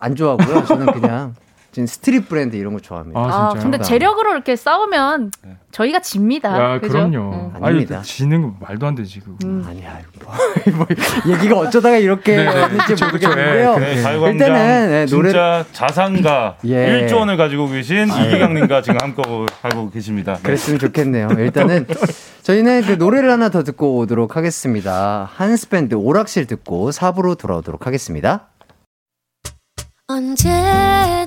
안 0.00 0.14
좋아하고요. 0.14 0.64
저는 0.64 0.86
그냥 0.92 1.34
지금 1.78 1.86
street 1.86 2.28
브랜드 2.28 2.56
이런 2.56 2.72
거 2.72 2.80
좋아합니다. 2.80 3.20
아, 3.20 3.22
아, 3.22 3.48
진짜요? 3.50 3.62
근데 3.70 3.78
재력으로 3.84 4.32
이렇게 4.32 4.56
싸우면 4.56 5.30
저희가 5.70 6.00
집니다. 6.00 6.74
야, 6.74 6.80
그죠? 6.80 6.94
그럼요. 6.94 7.32
응. 7.32 7.52
아유, 7.54 7.64
아닙니다. 7.66 8.02
지는 8.02 8.42
거 8.42 8.54
말도 8.58 8.84
안 8.84 8.96
되지 8.96 9.20
그. 9.20 9.36
음. 9.44 9.64
아니야, 9.64 10.00
뭐, 10.24 10.34
뭐, 10.76 10.86
얘기가 11.32 11.56
어쩌다가 11.56 11.98
이렇게 11.98 12.34
네, 12.36 12.44
네. 12.46 12.76
그쵸. 12.84 13.06
모르겠는데요. 13.06 13.76
예, 13.76 13.78
네, 13.78 14.30
일단은, 14.32 14.88
네, 14.90 15.06
노래- 15.06 15.28
진짜 15.30 15.64
자산가 15.70 16.56
예. 16.66 17.06
1조 17.06 17.18
원을 17.18 17.36
가지고 17.36 17.68
계신 17.68 18.08
이기강님과 18.08 18.82
지금 18.82 18.98
함께 19.00 19.22
하고 19.62 19.90
계십니다. 19.90 20.34
네. 20.34 20.42
그랬으면 20.42 20.80
좋겠네요. 20.80 21.28
일단은 21.38 21.86
저희는 22.42 22.82
그 22.86 22.92
노래를 22.94 23.30
하나 23.30 23.50
더 23.50 23.62
듣고 23.62 23.98
오도록 23.98 24.36
하겠습니다. 24.36 25.30
한스밴드 25.32 25.94
오락실 25.94 26.48
듣고 26.48 26.90
4부로 26.90 27.38
돌아오도록 27.38 27.86
하겠습니다. 27.86 28.48
언제나 30.10 31.26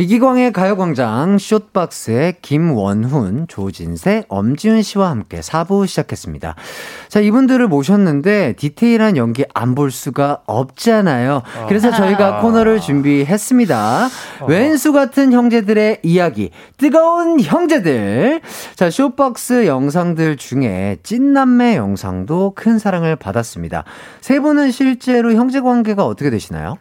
이기광의 0.00 0.52
가요광장 0.54 1.36
숏박스의 1.36 2.36
김원훈, 2.40 3.44
조진세, 3.48 4.24
엄지훈 4.28 4.80
씨와 4.80 5.10
함께 5.10 5.40
4부 5.40 5.86
시작했습니다. 5.86 6.54
자, 7.08 7.20
이분들을 7.20 7.68
모셨는데 7.68 8.54
디테일한 8.54 9.18
연기 9.18 9.44
안 9.52 9.74
볼 9.74 9.90
수가 9.90 10.40
없잖아요. 10.46 11.42
그래서 11.68 11.90
저희가 11.92 12.40
코너를 12.40 12.80
준비했습니다. 12.80 14.08
왼수 14.48 14.92
같은 14.94 15.32
형제들의 15.32 15.98
이야기, 16.02 16.50
뜨거운 16.78 17.38
형제들. 17.38 18.40
자, 18.76 18.88
숏박스 18.88 19.66
영상들 19.66 20.38
중에 20.38 20.96
찐남매 21.02 21.76
영상도 21.76 22.54
큰 22.56 22.78
사랑을 22.78 23.16
받았습니다. 23.16 23.84
세 24.22 24.40
분은 24.40 24.70
실제로 24.70 25.34
형제 25.34 25.60
관계가 25.60 26.06
어떻게 26.06 26.30
되시나요? 26.30 26.78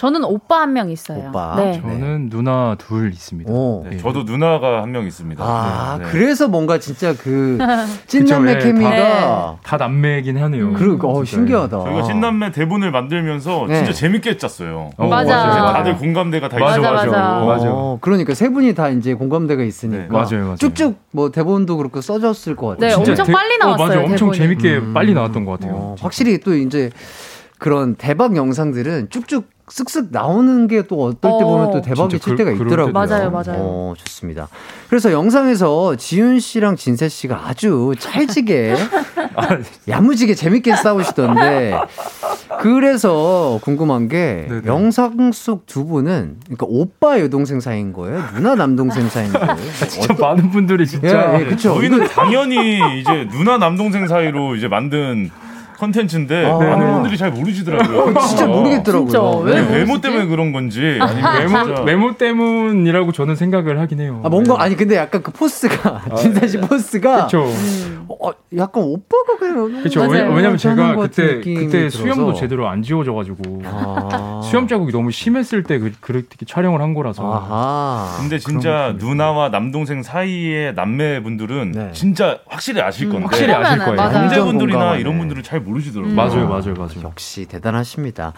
저는 0.00 0.24
오빠 0.24 0.62
한 0.62 0.72
명 0.72 0.88
있어요. 0.90 1.18
오빠. 1.28 1.56
네. 1.58 1.78
저는 1.78 2.30
누나 2.30 2.74
둘 2.78 3.12
있습니다. 3.12 3.52
오. 3.52 3.84
네. 3.86 3.98
저도 3.98 4.22
누나가 4.22 4.80
한 4.82 4.92
명 4.92 5.04
있습니다. 5.06 5.44
아, 5.44 5.98
네. 5.98 6.06
그래서 6.10 6.48
뭔가 6.48 6.78
진짜 6.78 7.12
그 7.14 7.58
찐남매 8.08 8.52
예, 8.54 8.58
케미가 8.60 9.58
다 9.62 9.76
남매이긴 9.76 10.38
하네요. 10.38 10.72
그리고 10.72 11.06
어, 11.10 11.22
진짜. 11.22 11.36
신기하다. 11.36 11.84
저희가 11.84 12.02
신남매 12.04 12.50
대본을 12.52 12.90
만들면서 12.92 13.66
네. 13.68 13.74
진짜 13.76 13.92
재밌게 13.92 14.38
짰어요. 14.38 14.90
어, 14.96 15.06
맞아. 15.06 15.36
맞아요. 15.36 15.72
다들 15.74 15.96
공감대가 15.98 16.48
다 16.48 16.58
맞아, 16.58 16.78
있어가지고. 16.78 17.12
맞아. 17.12 17.44
맞아. 17.44 17.64
어, 17.70 17.98
그러니까 18.00 18.32
세 18.32 18.48
분이 18.48 18.74
다 18.74 18.88
이제 18.88 19.12
공감대가 19.12 19.62
있으니까 19.62 20.02
네, 20.04 20.08
맞아요, 20.08 20.44
맞아요. 20.44 20.56
쭉쭉 20.56 20.98
뭐 21.12 21.30
대본도 21.30 21.76
그렇고 21.76 22.00
써졌을 22.00 22.56
것 22.56 22.68
같아요. 22.68 22.88
네, 22.88 22.94
진짜 22.94 23.10
엄청 23.10 23.26
대- 23.26 23.32
빨리 23.34 23.58
나왔어요, 23.58 23.84
어, 23.84 23.86
맞아요. 23.88 24.00
엄청 24.06 24.30
대본이. 24.30 24.38
재밌게 24.38 24.76
음. 24.78 24.94
빨리 24.94 25.12
나왔던 25.12 25.44
것 25.44 25.60
같아요. 25.60 25.74
어, 25.76 25.96
확실히 26.00 26.38
또 26.38 26.54
이제 26.56 26.88
그런 27.58 27.96
대박 27.96 28.34
영상들은 28.34 29.10
쭉쭉 29.10 29.59
쓱쓱 29.70 30.08
나오는 30.10 30.66
게 30.66 30.82
또 30.82 31.04
어떨 31.04 31.20
때 31.20 31.28
어. 31.28 31.38
보면 31.38 31.70
또 31.70 31.80
대박이 31.80 32.10
진짜 32.10 32.24
칠 32.24 32.36
그- 32.36 32.44
때가 32.44 32.50
있더라고요. 32.52 32.92
맞아요, 32.92 33.30
맞아요. 33.30 33.56
어, 33.58 33.94
좋습니다. 33.98 34.48
그래서 34.88 35.12
영상에서 35.12 35.94
지윤 35.96 36.40
씨랑 36.40 36.76
진세 36.76 37.08
씨가 37.08 37.46
아주 37.48 37.92
찰지게 37.98 38.74
야무지게 39.88 40.34
재밌게 40.34 40.74
싸우시던데 40.76 41.78
그래서 42.60 43.58
궁금한 43.62 44.08
게 44.08 44.46
네네. 44.48 44.62
영상 44.66 45.30
속 45.32 45.60
두 45.66 45.84
분은 45.86 46.36
그러니까 46.44 46.66
오빠 46.68 47.20
여동생 47.20 47.60
사이인 47.60 47.92
거예요? 47.92 48.22
누나 48.34 48.54
남동생 48.56 49.08
사이인 49.08 49.32
거예요? 49.32 49.56
진짜 49.88 50.14
많은 50.18 50.50
분들이 50.50 50.86
진짜 50.86 51.36
예, 51.38 51.40
예, 51.40 51.44
그쵸. 51.44 51.74
저희는 51.74 52.08
당연히 52.08 52.80
이제 53.00 53.28
누나 53.30 53.56
남동생 53.58 54.08
사이로 54.08 54.56
이제 54.56 54.66
만든 54.68 55.30
컨텐츠인데 55.80 56.46
아. 56.46 56.58
많은 56.58 56.92
분들이 56.92 57.16
잘 57.16 57.30
모르시더라고요. 57.32 58.14
진짜 58.28 58.46
모르겠더라고요. 58.46 59.08
진짜 59.08 59.22
왜 59.22 59.60
모르시지? 59.62 59.72
외모 59.72 60.00
때문에 60.00 60.26
그런 60.26 60.52
건지 60.52 60.98
아니면 61.00 61.38
외모, 61.38 61.82
외모 61.84 62.16
때문이라고 62.16 63.12
저는 63.12 63.34
생각을 63.36 63.80
하긴 63.80 64.00
해요. 64.00 64.20
아, 64.22 64.28
뭔가 64.28 64.62
아니 64.62 64.76
근데 64.76 64.96
약간 64.96 65.22
그 65.22 65.32
포스가 65.32 66.02
진세 66.16 66.46
씨 66.46 66.58
포스가 66.58 67.26
그렇죠. 67.28 67.46
어, 68.08 68.30
약간 68.56 68.82
오빠가 68.82 69.36
그냥 69.38 69.80
그렇죠. 69.80 70.02
왜냐면 70.02 70.56
제가 70.56 70.96
그때 70.96 71.36
그때 71.40 71.68
들어서. 71.68 71.98
수염도 71.98 72.34
제대로 72.34 72.68
안 72.68 72.82
지워져 72.82 73.14
가지고 73.14 73.62
아. 73.64 74.40
수염 74.44 74.68
자국이 74.68 74.92
너무 74.92 75.10
심했을 75.10 75.62
때 75.62 75.78
그, 75.78 75.92
그렇게 76.00 76.44
촬영을 76.44 76.82
한 76.82 76.92
거라서 76.94 77.22
아하. 77.32 78.16
근데 78.18 78.38
진짜 78.38 78.94
누나와 78.98 79.48
남동생 79.50 80.02
사이의 80.02 80.74
남매분들은 80.74 81.72
네. 81.72 81.90
진짜 81.92 82.38
확실히 82.48 82.80
아실 82.82 83.08
건데 83.08 83.24
확실히 83.24 83.54
아실 83.54 83.78
거예요. 83.78 83.96
공감하네. 84.80 85.00
이런 85.00 85.18
분들은 85.18 85.42
잘 85.42 85.60
모르 85.60 85.69
시더라고요. 85.78 86.12
음. 86.12 86.16
맞아요, 86.16 86.48
맞아요, 86.48 86.74
맞아요. 86.74 87.02
역시 87.04 87.46
대단하십니다. 87.46 88.32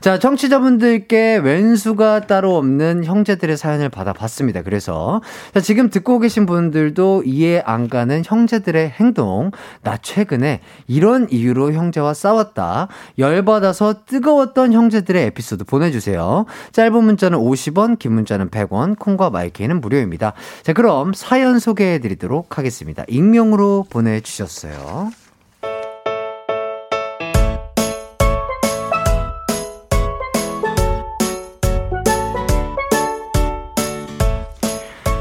자, 0.00 0.18
청취자분들께 0.18 1.38
왼수가 1.38 2.26
따로 2.26 2.56
없는 2.56 3.04
형제들의 3.04 3.56
사연을 3.56 3.88
받아봤습니다. 3.88 4.62
그래서 4.62 5.22
자, 5.52 5.60
지금 5.60 5.90
듣고 5.90 6.18
계신 6.18 6.46
분들도 6.46 7.22
이해 7.24 7.62
안 7.64 7.88
가는 7.88 8.22
형제들의 8.24 8.90
행동. 8.90 9.50
나 9.82 9.96
최근에 9.96 10.60
이런 10.86 11.26
이유로 11.30 11.72
형제와 11.72 12.14
싸웠다. 12.14 12.88
열받아서 13.18 14.04
뜨거웠던 14.06 14.72
형제들의 14.72 15.24
에피소드 15.24 15.64
보내주세요. 15.64 16.46
짧은 16.72 17.04
문자는 17.04 17.38
50원, 17.38 17.98
긴 17.98 18.12
문자는 18.12 18.50
100원, 18.50 18.98
콩과 18.98 19.30
마이크는 19.30 19.80
무료입니다. 19.80 20.34
자, 20.62 20.72
그럼 20.72 21.12
사연 21.14 21.58
소개해드리도록 21.58 22.58
하겠습니다. 22.58 23.04
익명으로 23.08 23.86
보내주셨어요. 23.90 25.10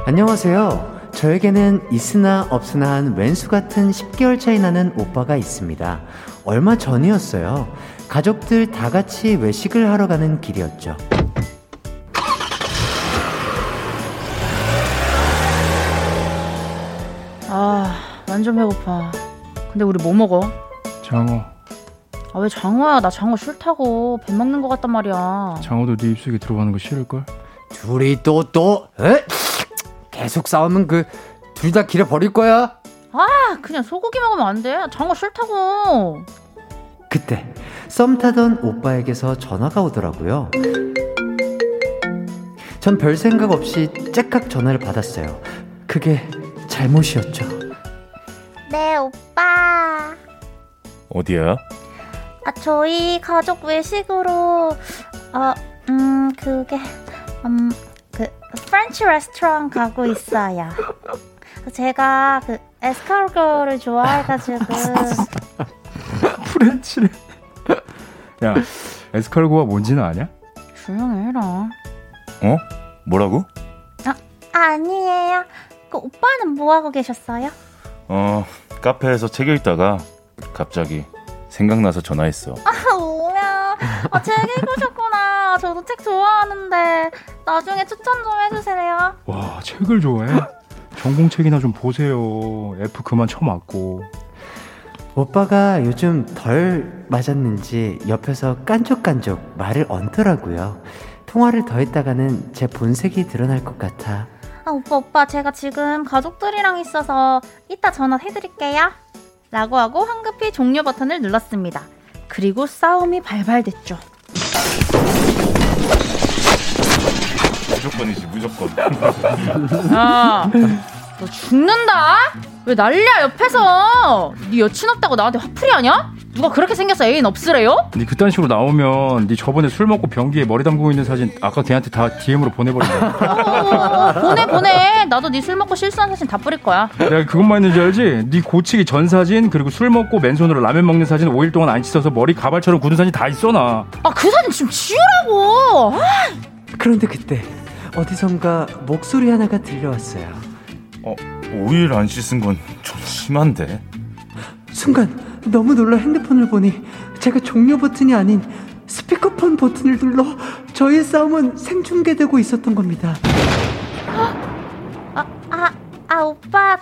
안녕하세요. 0.07 1.09
저에게는 1.13 1.87
있으나 1.91 2.45
없으나 2.51 2.91
한 2.91 3.15
왼수 3.15 3.47
같은 3.49 3.89
10개월 3.89 4.39
차이 4.39 4.59
나는 4.59 4.93
오빠가 4.99 5.35
있습니다. 5.35 5.99
얼마 6.43 6.77
전이었어요. 6.77 7.67
가족들 8.07 8.69
다 8.69 8.91
같이 8.91 9.35
외식을 9.35 9.89
하러 9.89 10.05
가는 10.07 10.39
길이었죠. 10.41 10.95
아, 17.49 17.95
완전 18.29 18.55
배고파. 18.55 19.11
근데 19.71 19.85
우리 19.85 20.01
뭐 20.03 20.13
먹어? 20.13 20.41
장어, 21.03 21.41
아, 22.33 22.39
왜 22.39 22.49
장어야? 22.49 22.99
나 22.99 23.09
장어 23.09 23.35
싫다고. 23.37 24.19
배 24.25 24.33
먹는 24.33 24.61
것 24.61 24.67
같단 24.67 24.91
말이야. 24.91 25.61
장어도 25.63 25.95
네 25.95 26.11
입속에 26.11 26.37
들어가는 26.37 26.71
거 26.71 26.77
싫을걸? 26.77 27.25
둘이 27.69 28.17
또, 28.23 28.43
또, 28.51 28.87
에? 28.99 29.23
계속 30.25 30.47
싸우면 30.47 30.87
그, 30.87 31.03
둘 31.53 31.71
다 31.71 31.85
길에 31.85 32.03
버릴 32.03 32.33
거야? 32.33 32.79
아, 33.11 33.27
그냥 33.61 33.83
소고기 33.83 34.19
먹으면 34.19 34.47
안 34.47 34.63
돼. 34.63 34.75
장어 34.91 35.13
싫다고. 35.13 36.23
그때, 37.11 37.45
썸 37.87 38.17
타던 38.17 38.59
오빠에게서 38.63 39.37
전화가 39.37 39.83
오더라고요. 39.83 40.49
전 42.79 42.97
별 42.97 43.15
생각 43.17 43.51
없이 43.51 43.87
째깍 44.13 44.49
전화를 44.49 44.79
받았어요. 44.79 45.39
그게 45.87 46.27
잘못이었죠. 46.67 47.45
네, 48.71 48.97
오빠. 48.97 50.15
어디야? 51.09 51.55
아, 52.45 52.51
저희 52.61 53.21
가족 53.21 53.63
외식으로, 53.63 54.75
어, 55.33 55.53
음, 55.89 56.31
그게, 56.35 56.77
음, 57.45 57.69
그, 57.69 57.84
French 58.55 59.05
레스토랑 59.05 59.69
가고 59.69 60.05
있어요. 60.05 60.69
제가 61.73 62.41
그, 62.45 62.57
에스카르고를 62.81 63.79
좋아해가지고. 63.79 64.59
French래. 66.53 67.09
야, 68.43 68.55
에스카르고가 69.13 69.65
뭔지는 69.65 70.03
아냐? 70.03 70.29
조용히 70.85 71.27
해라. 71.27 71.69
어? 72.41 72.57
뭐라고? 73.05 73.45
아니에요. 74.53 75.43
그, 75.89 75.97
오빠는 75.97 76.55
뭐 76.55 76.73
하고 76.73 76.91
계셨어요? 76.91 77.49
어 78.07 78.45
카페에서 78.81 79.27
책 79.27 79.47
읽다가 79.49 79.97
갑자기 80.53 81.03
생각나서 81.49 82.01
전화했어. 82.01 82.53
아. 82.65 83.14
아, 84.11 84.21
책 84.21 84.35
읽으셨구나. 84.57 85.57
저도 85.57 85.83
책 85.85 86.03
좋아하는데, 86.03 87.11
나중에 87.45 87.85
추천 87.85 88.23
좀 88.23 88.31
해주세요. 88.51 89.15
와, 89.25 89.59
책을 89.61 90.01
좋아해? 90.01 90.39
전공책이나 90.97 91.59
좀 91.59 91.71
보세요. 91.71 92.75
F 92.79 93.03
그만 93.03 93.27
쳐맞고. 93.27 94.03
오빠가 95.15 95.83
요즘 95.85 96.25
덜 96.35 97.05
맞았는지 97.07 97.99
옆에서 98.07 98.57
깐족깐족 98.65 99.57
말을 99.57 99.85
얹더라고요. 99.87 100.81
통화를 101.25 101.65
더 101.65 101.77
했다가는 101.77 102.53
제 102.53 102.67
본색이 102.67 103.27
드러날 103.27 103.63
것 103.63 103.77
같아. 103.77 104.27
아, 104.65 104.71
오빠, 104.71 104.97
오빠, 104.97 105.25
제가 105.25 105.51
지금 105.51 106.03
가족들이랑 106.03 106.79
있어서 106.79 107.39
이따 107.69 107.91
전화 107.91 108.17
해드릴게요. 108.17 108.91
라고 109.51 109.77
하고 109.77 110.03
황급히 110.03 110.51
종료 110.51 110.83
버튼을 110.83 111.21
눌렀습니다. 111.21 111.83
그리고 112.27 112.65
싸움이 112.67 113.21
발발됐죠. 113.21 113.97
무조건이지 117.69 118.25
무조건. 118.27 118.69
야, 119.93 120.49
너 121.19 121.25
죽는다? 121.27 122.17
왜 122.65 122.73
난리야 122.75 123.21
옆에서? 123.21 124.33
네 124.51 124.59
여친 124.59 124.89
없다고 124.89 125.15
나한테 125.15 125.39
화풀이 125.39 125.71
하냐? 125.71 126.13
누가 126.33 126.49
그렇게 126.49 126.75
생겨서 126.75 127.05
애인 127.05 127.25
없으래요? 127.25 127.89
니 127.95 128.05
그딴 128.05 128.29
식으로 128.31 128.47
나오면 128.47 129.27
니 129.27 129.37
저번에 129.37 129.69
술 129.69 129.87
먹고 129.87 130.07
변기에 130.07 130.43
머리 130.43 130.65
담그고 130.65 130.91
있는 130.91 131.05
사진 131.05 131.31
아까 131.41 131.61
걔한테 131.61 131.89
다 131.89 132.09
DM으로 132.17 132.51
보내버린다. 132.51 133.07
어, 133.07 134.13
보내 134.19 134.45
보내. 134.45 135.05
나도 135.05 135.29
네 135.29 135.39
술 135.41 135.55
먹고 135.55 135.75
실수한 135.75 136.09
사진 136.09 136.27
다 136.27 136.37
뿌릴 136.37 136.61
거야. 136.61 136.89
내가 136.97 137.25
그것만 137.25 137.63
있는 137.63 137.73
줄 137.73 137.83
알지? 137.85 138.29
니 138.29 138.41
고치기 138.41 138.83
전 138.83 139.07
사진 139.07 139.49
그리고 139.49 139.69
술 139.69 139.89
먹고 139.89 140.19
맨손으로 140.19 140.59
라면 140.59 140.85
먹는 140.85 141.05
사진 141.05 141.29
5일 141.29 141.53
동안 141.53 141.69
안 141.69 141.81
씻어서 141.83 142.09
머리 142.09 142.33
가발처럼 142.33 142.81
굳은 142.81 142.97
사진 142.97 143.11
다 143.13 143.27
있어 143.29 143.51
나. 143.53 143.85
아 144.03 144.09
그 144.09 144.29
사진 144.29 144.51
좀 144.51 144.69
지우라고. 144.69 145.93
아, 145.93 145.99
그런데 146.77 147.07
그때 147.07 147.41
어디선가 147.95 148.65
목소리 148.87 149.29
하나가 149.29 149.57
들려왔어요. 149.59 150.54
어, 151.05 151.15
오일 151.53 151.93
안 151.93 152.07
씻은 152.07 152.39
건 152.39 152.57
좀 152.81 152.99
심한데. 153.01 153.81
순간 154.71 155.39
너무 155.45 155.73
놀라 155.73 155.97
핸드폰을 155.97 156.49
보니 156.49 156.81
제가 157.19 157.39
종료 157.39 157.77
버튼이 157.77 158.13
아닌 158.13 158.41
스피커폰 158.87 159.57
버튼을 159.57 159.97
눌러 159.97 160.23
저희의 160.73 161.03
싸움은 161.03 161.57
생중계되고 161.57 162.37
있었던 162.39 162.75
겁니다. 162.75 163.15
아, 164.07 165.25
아, 165.49 165.71
아, 166.07 166.21
오빠. 166.23 166.77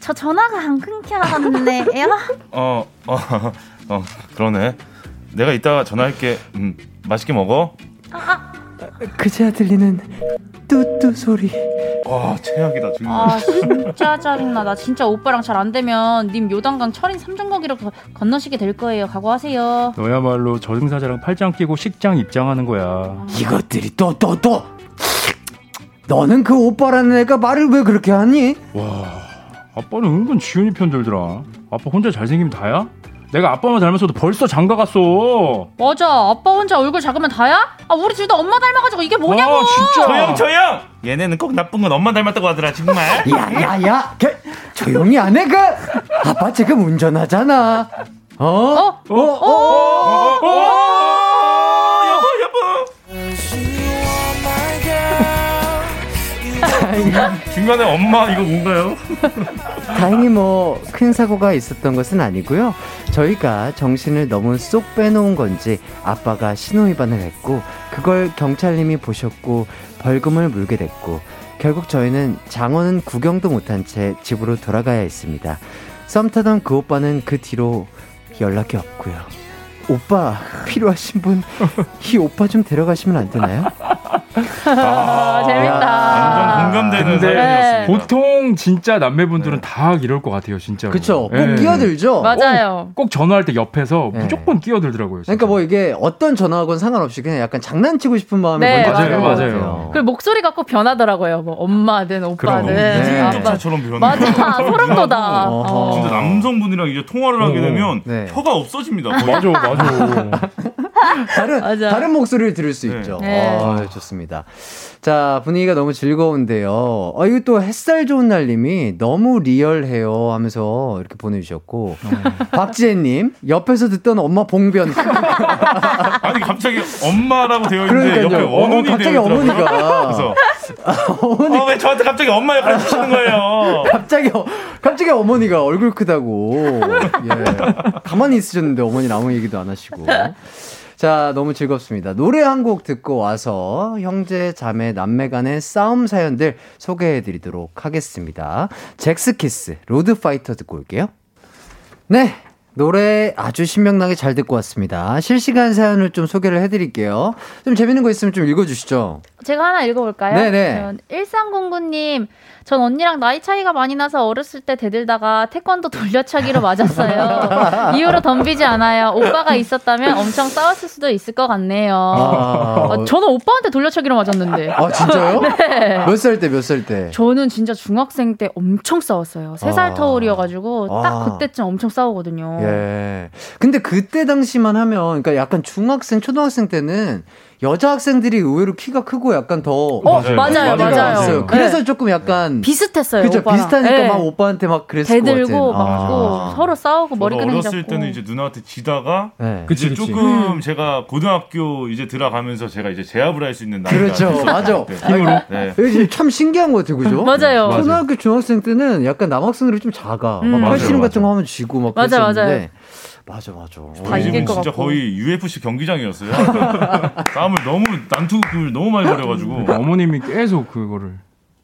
저 0.00 0.12
전화가 0.12 0.58
안 0.60 0.80
끊겨갔네요. 0.80 1.84
어, 2.52 2.86
어, 3.06 3.18
어, 3.88 4.04
그러네. 4.34 4.76
내가 5.32 5.52
이따가 5.52 5.84
전화할게. 5.84 6.38
음, 6.56 6.76
맛있게 7.08 7.32
먹어. 7.32 7.76
그제야 9.16 9.50
들리는 9.50 10.00
뚜뚜 10.68 11.12
소리. 11.14 11.50
와, 12.06 12.36
최악이다, 12.36 12.92
정말. 12.98 13.20
아 13.30 13.38
진짜 13.38 14.18
짜증나. 14.18 14.64
나 14.64 14.74
진짜 14.74 15.06
오빠랑 15.06 15.42
잘 15.42 15.56
안 15.56 15.70
되면 15.72 16.26
님 16.28 16.50
요단강 16.50 16.92
철인 16.92 17.18
삼중거기로 17.18 17.76
거- 17.76 17.92
건너시게 18.14 18.56
될 18.56 18.72
거예요. 18.72 19.06
각오하세요. 19.06 19.94
너야말로 19.96 20.58
저승사자랑 20.60 21.20
팔짱 21.20 21.52
끼고 21.52 21.76
식장 21.76 22.18
입장하는 22.18 22.64
거야. 22.66 23.24
이것들이 23.40 23.90
또 23.96 24.12
또 24.18 24.40
또. 24.40 24.62
너는 26.08 26.44
그 26.44 26.54
오빠라는 26.56 27.16
애가 27.18 27.38
말을 27.38 27.68
왜 27.70 27.82
그렇게 27.82 28.12
하니? 28.12 28.54
와, 28.74 28.84
아빠는 29.74 30.08
은근 30.08 30.38
지훈이 30.38 30.70
편 30.70 30.88
들더라. 30.90 31.42
아빠 31.70 31.90
혼자 31.92 32.10
잘생기면 32.12 32.50
다야? 32.50 32.88
내가 33.32 33.52
아빠만 33.52 33.80
닮았어도 33.80 34.12
벌써 34.14 34.46
장가 34.46 34.76
갔어. 34.76 35.68
맞아. 35.78 36.06
아빠 36.06 36.52
혼자 36.52 36.78
얼굴 36.78 37.00
작으면 37.00 37.28
다야? 37.28 37.58
아 37.88 37.94
우리 37.94 38.14
둘 38.14 38.26
다 38.28 38.34
엄마 38.36 38.58
닮아가지고 38.58 39.02
이게 39.02 39.16
뭐냐고. 39.16 39.56
아, 39.58 39.64
진짜. 39.64 40.06
조용, 40.06 40.34
조용! 40.34 40.80
얘네는 41.04 41.36
꼭 41.38 41.52
나쁜 41.54 41.82
건 41.82 41.92
엄마 41.92 42.12
닮았다고 42.12 42.46
하더라, 42.48 42.72
정말. 42.72 43.04
야 43.30 43.60
야야, 43.60 44.16
조용히 44.74 45.18
안 45.18 45.36
해 45.36 45.44
그. 45.46 45.56
아빠 46.24 46.52
지금 46.52 46.84
운전하잖아. 46.84 47.88
어? 48.38 48.46
어? 48.46 49.00
어? 49.08 49.14
어? 49.14 49.16
어, 49.18 50.34
여보, 50.36 50.46
중간에 57.54 57.84
엄마 57.84 58.30
이거 58.30 58.42
뭔가요? 58.42 58.96
다행히 59.86 60.28
뭐 60.28 60.80
큰 60.92 61.12
사고가 61.12 61.52
있었던 61.52 61.94
것은 61.94 62.20
아니고요. 62.20 62.74
저희가 63.10 63.72
정신을 63.74 64.28
너무 64.28 64.56
쏙 64.58 64.82
빼놓은 64.94 65.36
건지 65.36 65.78
아빠가 66.02 66.54
신호위반을 66.54 67.18
했고 67.20 67.60
그걸 67.90 68.30
경찰님이 68.36 68.96
보셨고 68.98 69.66
벌금을 69.98 70.48
물게 70.48 70.76
됐고 70.76 71.20
결국 71.58 71.88
저희는 71.88 72.38
장원은 72.48 73.02
구경도 73.02 73.50
못한 73.50 73.84
채 73.84 74.14
집으로 74.22 74.56
돌아가야 74.56 75.00
했습니다. 75.00 75.58
썸 76.06 76.30
타던 76.30 76.62
그 76.62 76.76
오빠는 76.76 77.22
그 77.24 77.38
뒤로 77.40 77.86
연락이 78.40 78.76
없고요. 78.76 79.14
오빠 79.88 80.38
필요하신 80.66 81.20
분 81.22 81.42
이 82.04 82.16
오빠 82.18 82.46
좀 82.48 82.64
데려가시면 82.64 83.16
안 83.16 83.30
되나요? 83.30 83.64
아, 84.66 85.42
재밌다. 85.46 85.86
완전 85.86 86.64
공감되는 86.64 87.18
근데 87.20 87.34
사연이었습니다. 87.34 87.86
보통 87.86 88.56
진짜 88.56 88.98
남매분들은 88.98 89.60
다 89.60 89.94
이럴 89.94 90.20
것 90.22 90.30
같아요, 90.30 90.58
진짜로. 90.58 90.92
그쵸? 90.92 91.28
꼭 91.28 91.36
예. 91.38 91.54
끼어들죠? 91.56 92.22
맞아요. 92.22 92.90
꼭 92.94 93.10
전화할 93.10 93.44
때 93.44 93.54
옆에서 93.54 94.10
네. 94.12 94.20
무조건 94.20 94.60
끼어들더라고요. 94.60 95.22
진짜. 95.22 95.32
그러니까 95.36 95.46
뭐 95.46 95.60
이게 95.60 95.94
어떤 96.00 96.36
전화하고는 96.36 96.78
상관없이 96.78 97.22
그냥 97.22 97.38
약간 97.40 97.60
장난치고 97.60 98.18
싶은 98.18 98.38
마음이 98.40 98.60
네, 98.66 98.82
먼저 98.82 98.92
맞아요, 98.92 99.20
맞아요. 99.20 99.34
같아요. 99.36 99.90
그 99.94 99.98
목소리가 100.00 100.50
꼭 100.54 100.66
변하더라고요. 100.66 101.42
뭐 101.42 101.54
엄마든 101.54 102.24
오빠든 102.24 102.74
네. 102.74 103.20
아빠. 103.20 103.36
인증차처럼 103.36 103.82
변해. 103.82 103.98
맞아. 103.98 104.52
소름 104.64 104.94
돋아. 104.94 105.44
어. 105.48 105.92
진짜 105.94 106.10
남성분이랑 106.14 106.88
이제 106.88 107.04
통화를 107.06 107.42
하게 107.42 107.58
어, 107.58 107.62
되면 107.62 108.02
네. 108.04 108.26
혀가 108.28 108.52
없어집니다. 108.54 109.10
맞아, 109.26 109.48
맞아. 109.50 110.40
다른 111.34 111.60
맞아. 111.60 111.90
다른 111.90 112.12
목소리를 112.12 112.54
들을 112.54 112.72
수 112.74 112.88
네. 112.88 112.96
있죠. 112.98 113.18
네. 113.20 113.58
아, 113.60 113.86
좋습니다. 113.90 114.44
자 115.00 115.40
분위기가 115.44 115.74
너무 115.74 115.92
즐거운데요. 115.92 117.14
아 117.16 117.26
이거 117.26 117.40
또 117.44 117.62
햇살 117.62 118.06
좋은 118.06 118.26
날님이 118.28 118.98
너무 118.98 119.38
리얼해요 119.40 120.32
하면서 120.32 120.96
이렇게 120.98 121.14
보내주셨고 121.16 121.96
박지혜님 122.50 123.34
옆에서 123.48 123.88
듣던 123.88 124.18
엄마 124.18 124.44
봉변 124.48 124.92
아니 126.22 126.40
갑자기 126.40 126.80
엄마라고 127.04 127.68
되어 127.68 127.86
있는데 127.86 128.22
옆에 128.24 128.28
그러니까요. 128.28 128.48
어머니 128.56 128.88
어, 128.88 128.92
갑자기. 128.92 129.16
어머니가. 129.16 130.02
그래서 130.06 130.34
어머니 131.22 131.56
어, 131.58 131.64
왜 131.66 131.78
저한테 131.78 132.02
갑자기 132.02 132.28
엄마 132.30 132.56
역할 132.56 132.78
주시는 132.78 133.08
거예요? 133.10 133.84
갑자기 133.92 134.30
어- 134.34 134.44
갑자기 134.82 135.10
어머니가 135.10 135.62
얼굴 135.62 135.92
크다고 135.92 136.52
예 137.24 137.44
가만히 138.02 138.36
있으셨는데 138.38 138.82
어머니 138.82 139.10
아무 139.12 139.32
얘기도 139.32 139.58
안 139.60 139.68
하시고 139.68 140.04
자 140.96 141.32
너무 141.34 141.52
즐겁습니다. 141.52 142.14
노래 142.14 142.40
한 142.42 142.62
곡 142.62 142.82
듣고 142.82 143.16
와서 143.16 143.96
형제 144.00 144.52
자매 144.52 144.92
남매 144.92 145.28
간의 145.28 145.60
싸움 145.60 146.06
사연들 146.06 146.56
소개해 146.78 147.20
드리도록 147.20 147.84
하겠습니다. 147.84 148.68
젝스키스 148.96 149.76
Road 149.86 150.11
Fighter 150.11 150.54
듣고 150.54 150.78
올게요. 150.78 151.08
네 152.08 152.34
노래 152.76 153.32
아주 153.36 153.64
신명나게 153.64 154.14
잘 154.14 154.34
듣고 154.34 154.54
왔습니다 154.56 155.18
실시간 155.20 155.72
사연을 155.72 156.10
좀 156.10 156.26
소개를 156.26 156.60
해드릴게요 156.60 157.34
좀 157.64 157.74
재밌는 157.74 158.02
거 158.02 158.10
있으면 158.10 158.32
좀 158.32 158.46
읽어주시죠 158.46 159.22
제가 159.44 159.64
하나 159.64 159.82
읽어볼까요? 159.84 160.34
네네. 160.34 160.80
전 160.80 160.98
1309님, 161.08 162.26
전 162.64 162.80
언니랑 162.80 163.20
나이 163.20 163.40
차이가 163.40 163.72
많이 163.72 163.94
나서 163.94 164.26
어렸을 164.26 164.60
때 164.60 164.74
대들다가 164.74 165.46
태권도 165.46 165.88
돌려차기로 165.90 166.60
맞았어요. 166.60 167.94
이후로 167.96 168.22
덤비지 168.22 168.64
않아요. 168.64 169.12
오빠가 169.14 169.54
있었다면 169.54 170.18
엄청 170.18 170.48
싸웠을 170.48 170.88
수도 170.88 171.08
있을 171.10 171.32
것 171.32 171.46
같네요. 171.46 171.94
아, 171.94 172.88
아, 172.90 173.04
저는 173.06 173.28
오빠한테 173.28 173.70
돌려차기로 173.70 174.16
맞았는데. 174.16 174.72
아 174.72 174.90
진짜요? 174.90 175.40
네. 175.58 175.98
몇 176.04 176.16
살 176.16 176.40
때 176.40 176.48
몇 176.48 176.62
살 176.62 176.84
때? 176.84 177.10
저는 177.12 177.48
진짜 177.48 177.72
중학생 177.72 178.36
때 178.36 178.48
엄청 178.56 179.00
싸웠어요. 179.00 179.54
세살 179.58 179.92
아. 179.92 179.94
터울이어가지고 179.94 180.88
딱 181.04 181.06
아. 181.06 181.24
그때쯤 181.38 181.64
엄청 181.66 181.88
싸우거든요. 181.88 182.58
예. 182.66 183.30
근데 183.58 183.78
그때 183.78 184.24
당시만 184.24 184.76
하면, 184.76 185.22
그러니까 185.22 185.36
약간 185.36 185.62
중학생, 185.62 186.20
초등학생 186.20 186.68
때는 186.68 187.22
여자 187.62 187.90
학생들이 187.92 188.38
의외로 188.38 188.74
키가 188.74 189.04
크고 189.04 189.34
약간 189.34 189.62
더. 189.62 189.72
어, 189.72 190.02
맞아요, 190.02 190.36
맞아요. 190.36 190.76
맞아요. 190.76 191.12
있어요. 191.22 191.46
그래서 191.46 191.78
네. 191.78 191.84
조금 191.84 192.10
약간. 192.10 192.60
비슷했어요. 192.60 193.22
그죠 193.22 193.38
오빠랑. 193.38 193.58
비슷하니까 193.58 193.90
네. 193.96 194.08
막 194.08 194.20
오빠한테 194.20 194.66
막 194.66 194.86
그랬을 194.86 195.20
것 195.20 195.24
같은. 195.24 195.42
대들고 195.44 195.72
막 195.72 195.80
아. 195.88 196.52
서로 196.54 196.74
싸우고 196.74 197.16
머리 197.16 197.34
저도 197.34 197.46
끄댕이 197.46 197.58
어렸을 197.60 197.80
잡고. 197.82 197.90
때는 197.94 198.08
이제 198.10 198.22
누나한테 198.26 198.62
지다가 198.62 199.30
네. 199.38 199.64
그치, 199.66 199.86
이제 199.86 199.94
그치. 199.94 200.06
조금 200.12 200.60
제가 200.60 201.06
고등학교 201.08 201.88
이제 201.88 202.06
들어가면서 202.06 202.68
제가 202.68 202.90
이제 202.90 203.02
제압을 203.02 203.42
할 203.42 203.54
수 203.54 203.64
있는 203.64 203.82
나이가 203.82 203.98
그렇죠. 204.02 204.44
맞아. 204.44 204.84
때. 204.84 204.94
힘으로. 204.94 205.40
네. 205.48 205.72
이게 205.78 206.08
참 206.10 206.28
신기한 206.28 206.72
것 206.72 206.78
같아요, 206.84 206.98
그죠? 206.98 207.22
맞아요. 207.24 207.68
맞아요. 207.68 207.82
초등학교, 207.82 208.16
중학생 208.16 208.60
때는 208.60 209.04
약간 209.06 209.30
남학생들이 209.30 209.80
좀 209.80 209.92
작아. 209.92 210.40
음. 210.42 210.50
막 210.50 210.58
맞아요, 210.60 210.70
팔씨름 210.72 211.00
같은 211.00 211.22
거 211.22 211.28
맞아요. 211.28 211.32
하면 211.36 211.44
지고 211.46 211.80
막 211.80 211.94
맞아, 211.94 212.18
그랬었는데. 212.26 212.52
맞아, 212.52 212.68
맞아. 213.26 213.52
다 213.52 213.66
저희 214.04 214.20
이길 214.20 214.32
집은 214.32 214.44
것 214.44 214.54
진짜 214.54 214.70
같고. 214.70 214.84
거의 214.84 215.18
UFC 215.18 215.60
경기장이었어요. 215.60 216.30
싸움을 217.34 217.64
너무 217.64 217.84
난투를 218.08 218.72
너무 218.72 218.90
많이 218.90 219.08
벌여가지고 219.08 219.64
어머님이 219.68 220.20
계속 220.20 220.70
그거를 220.70 221.18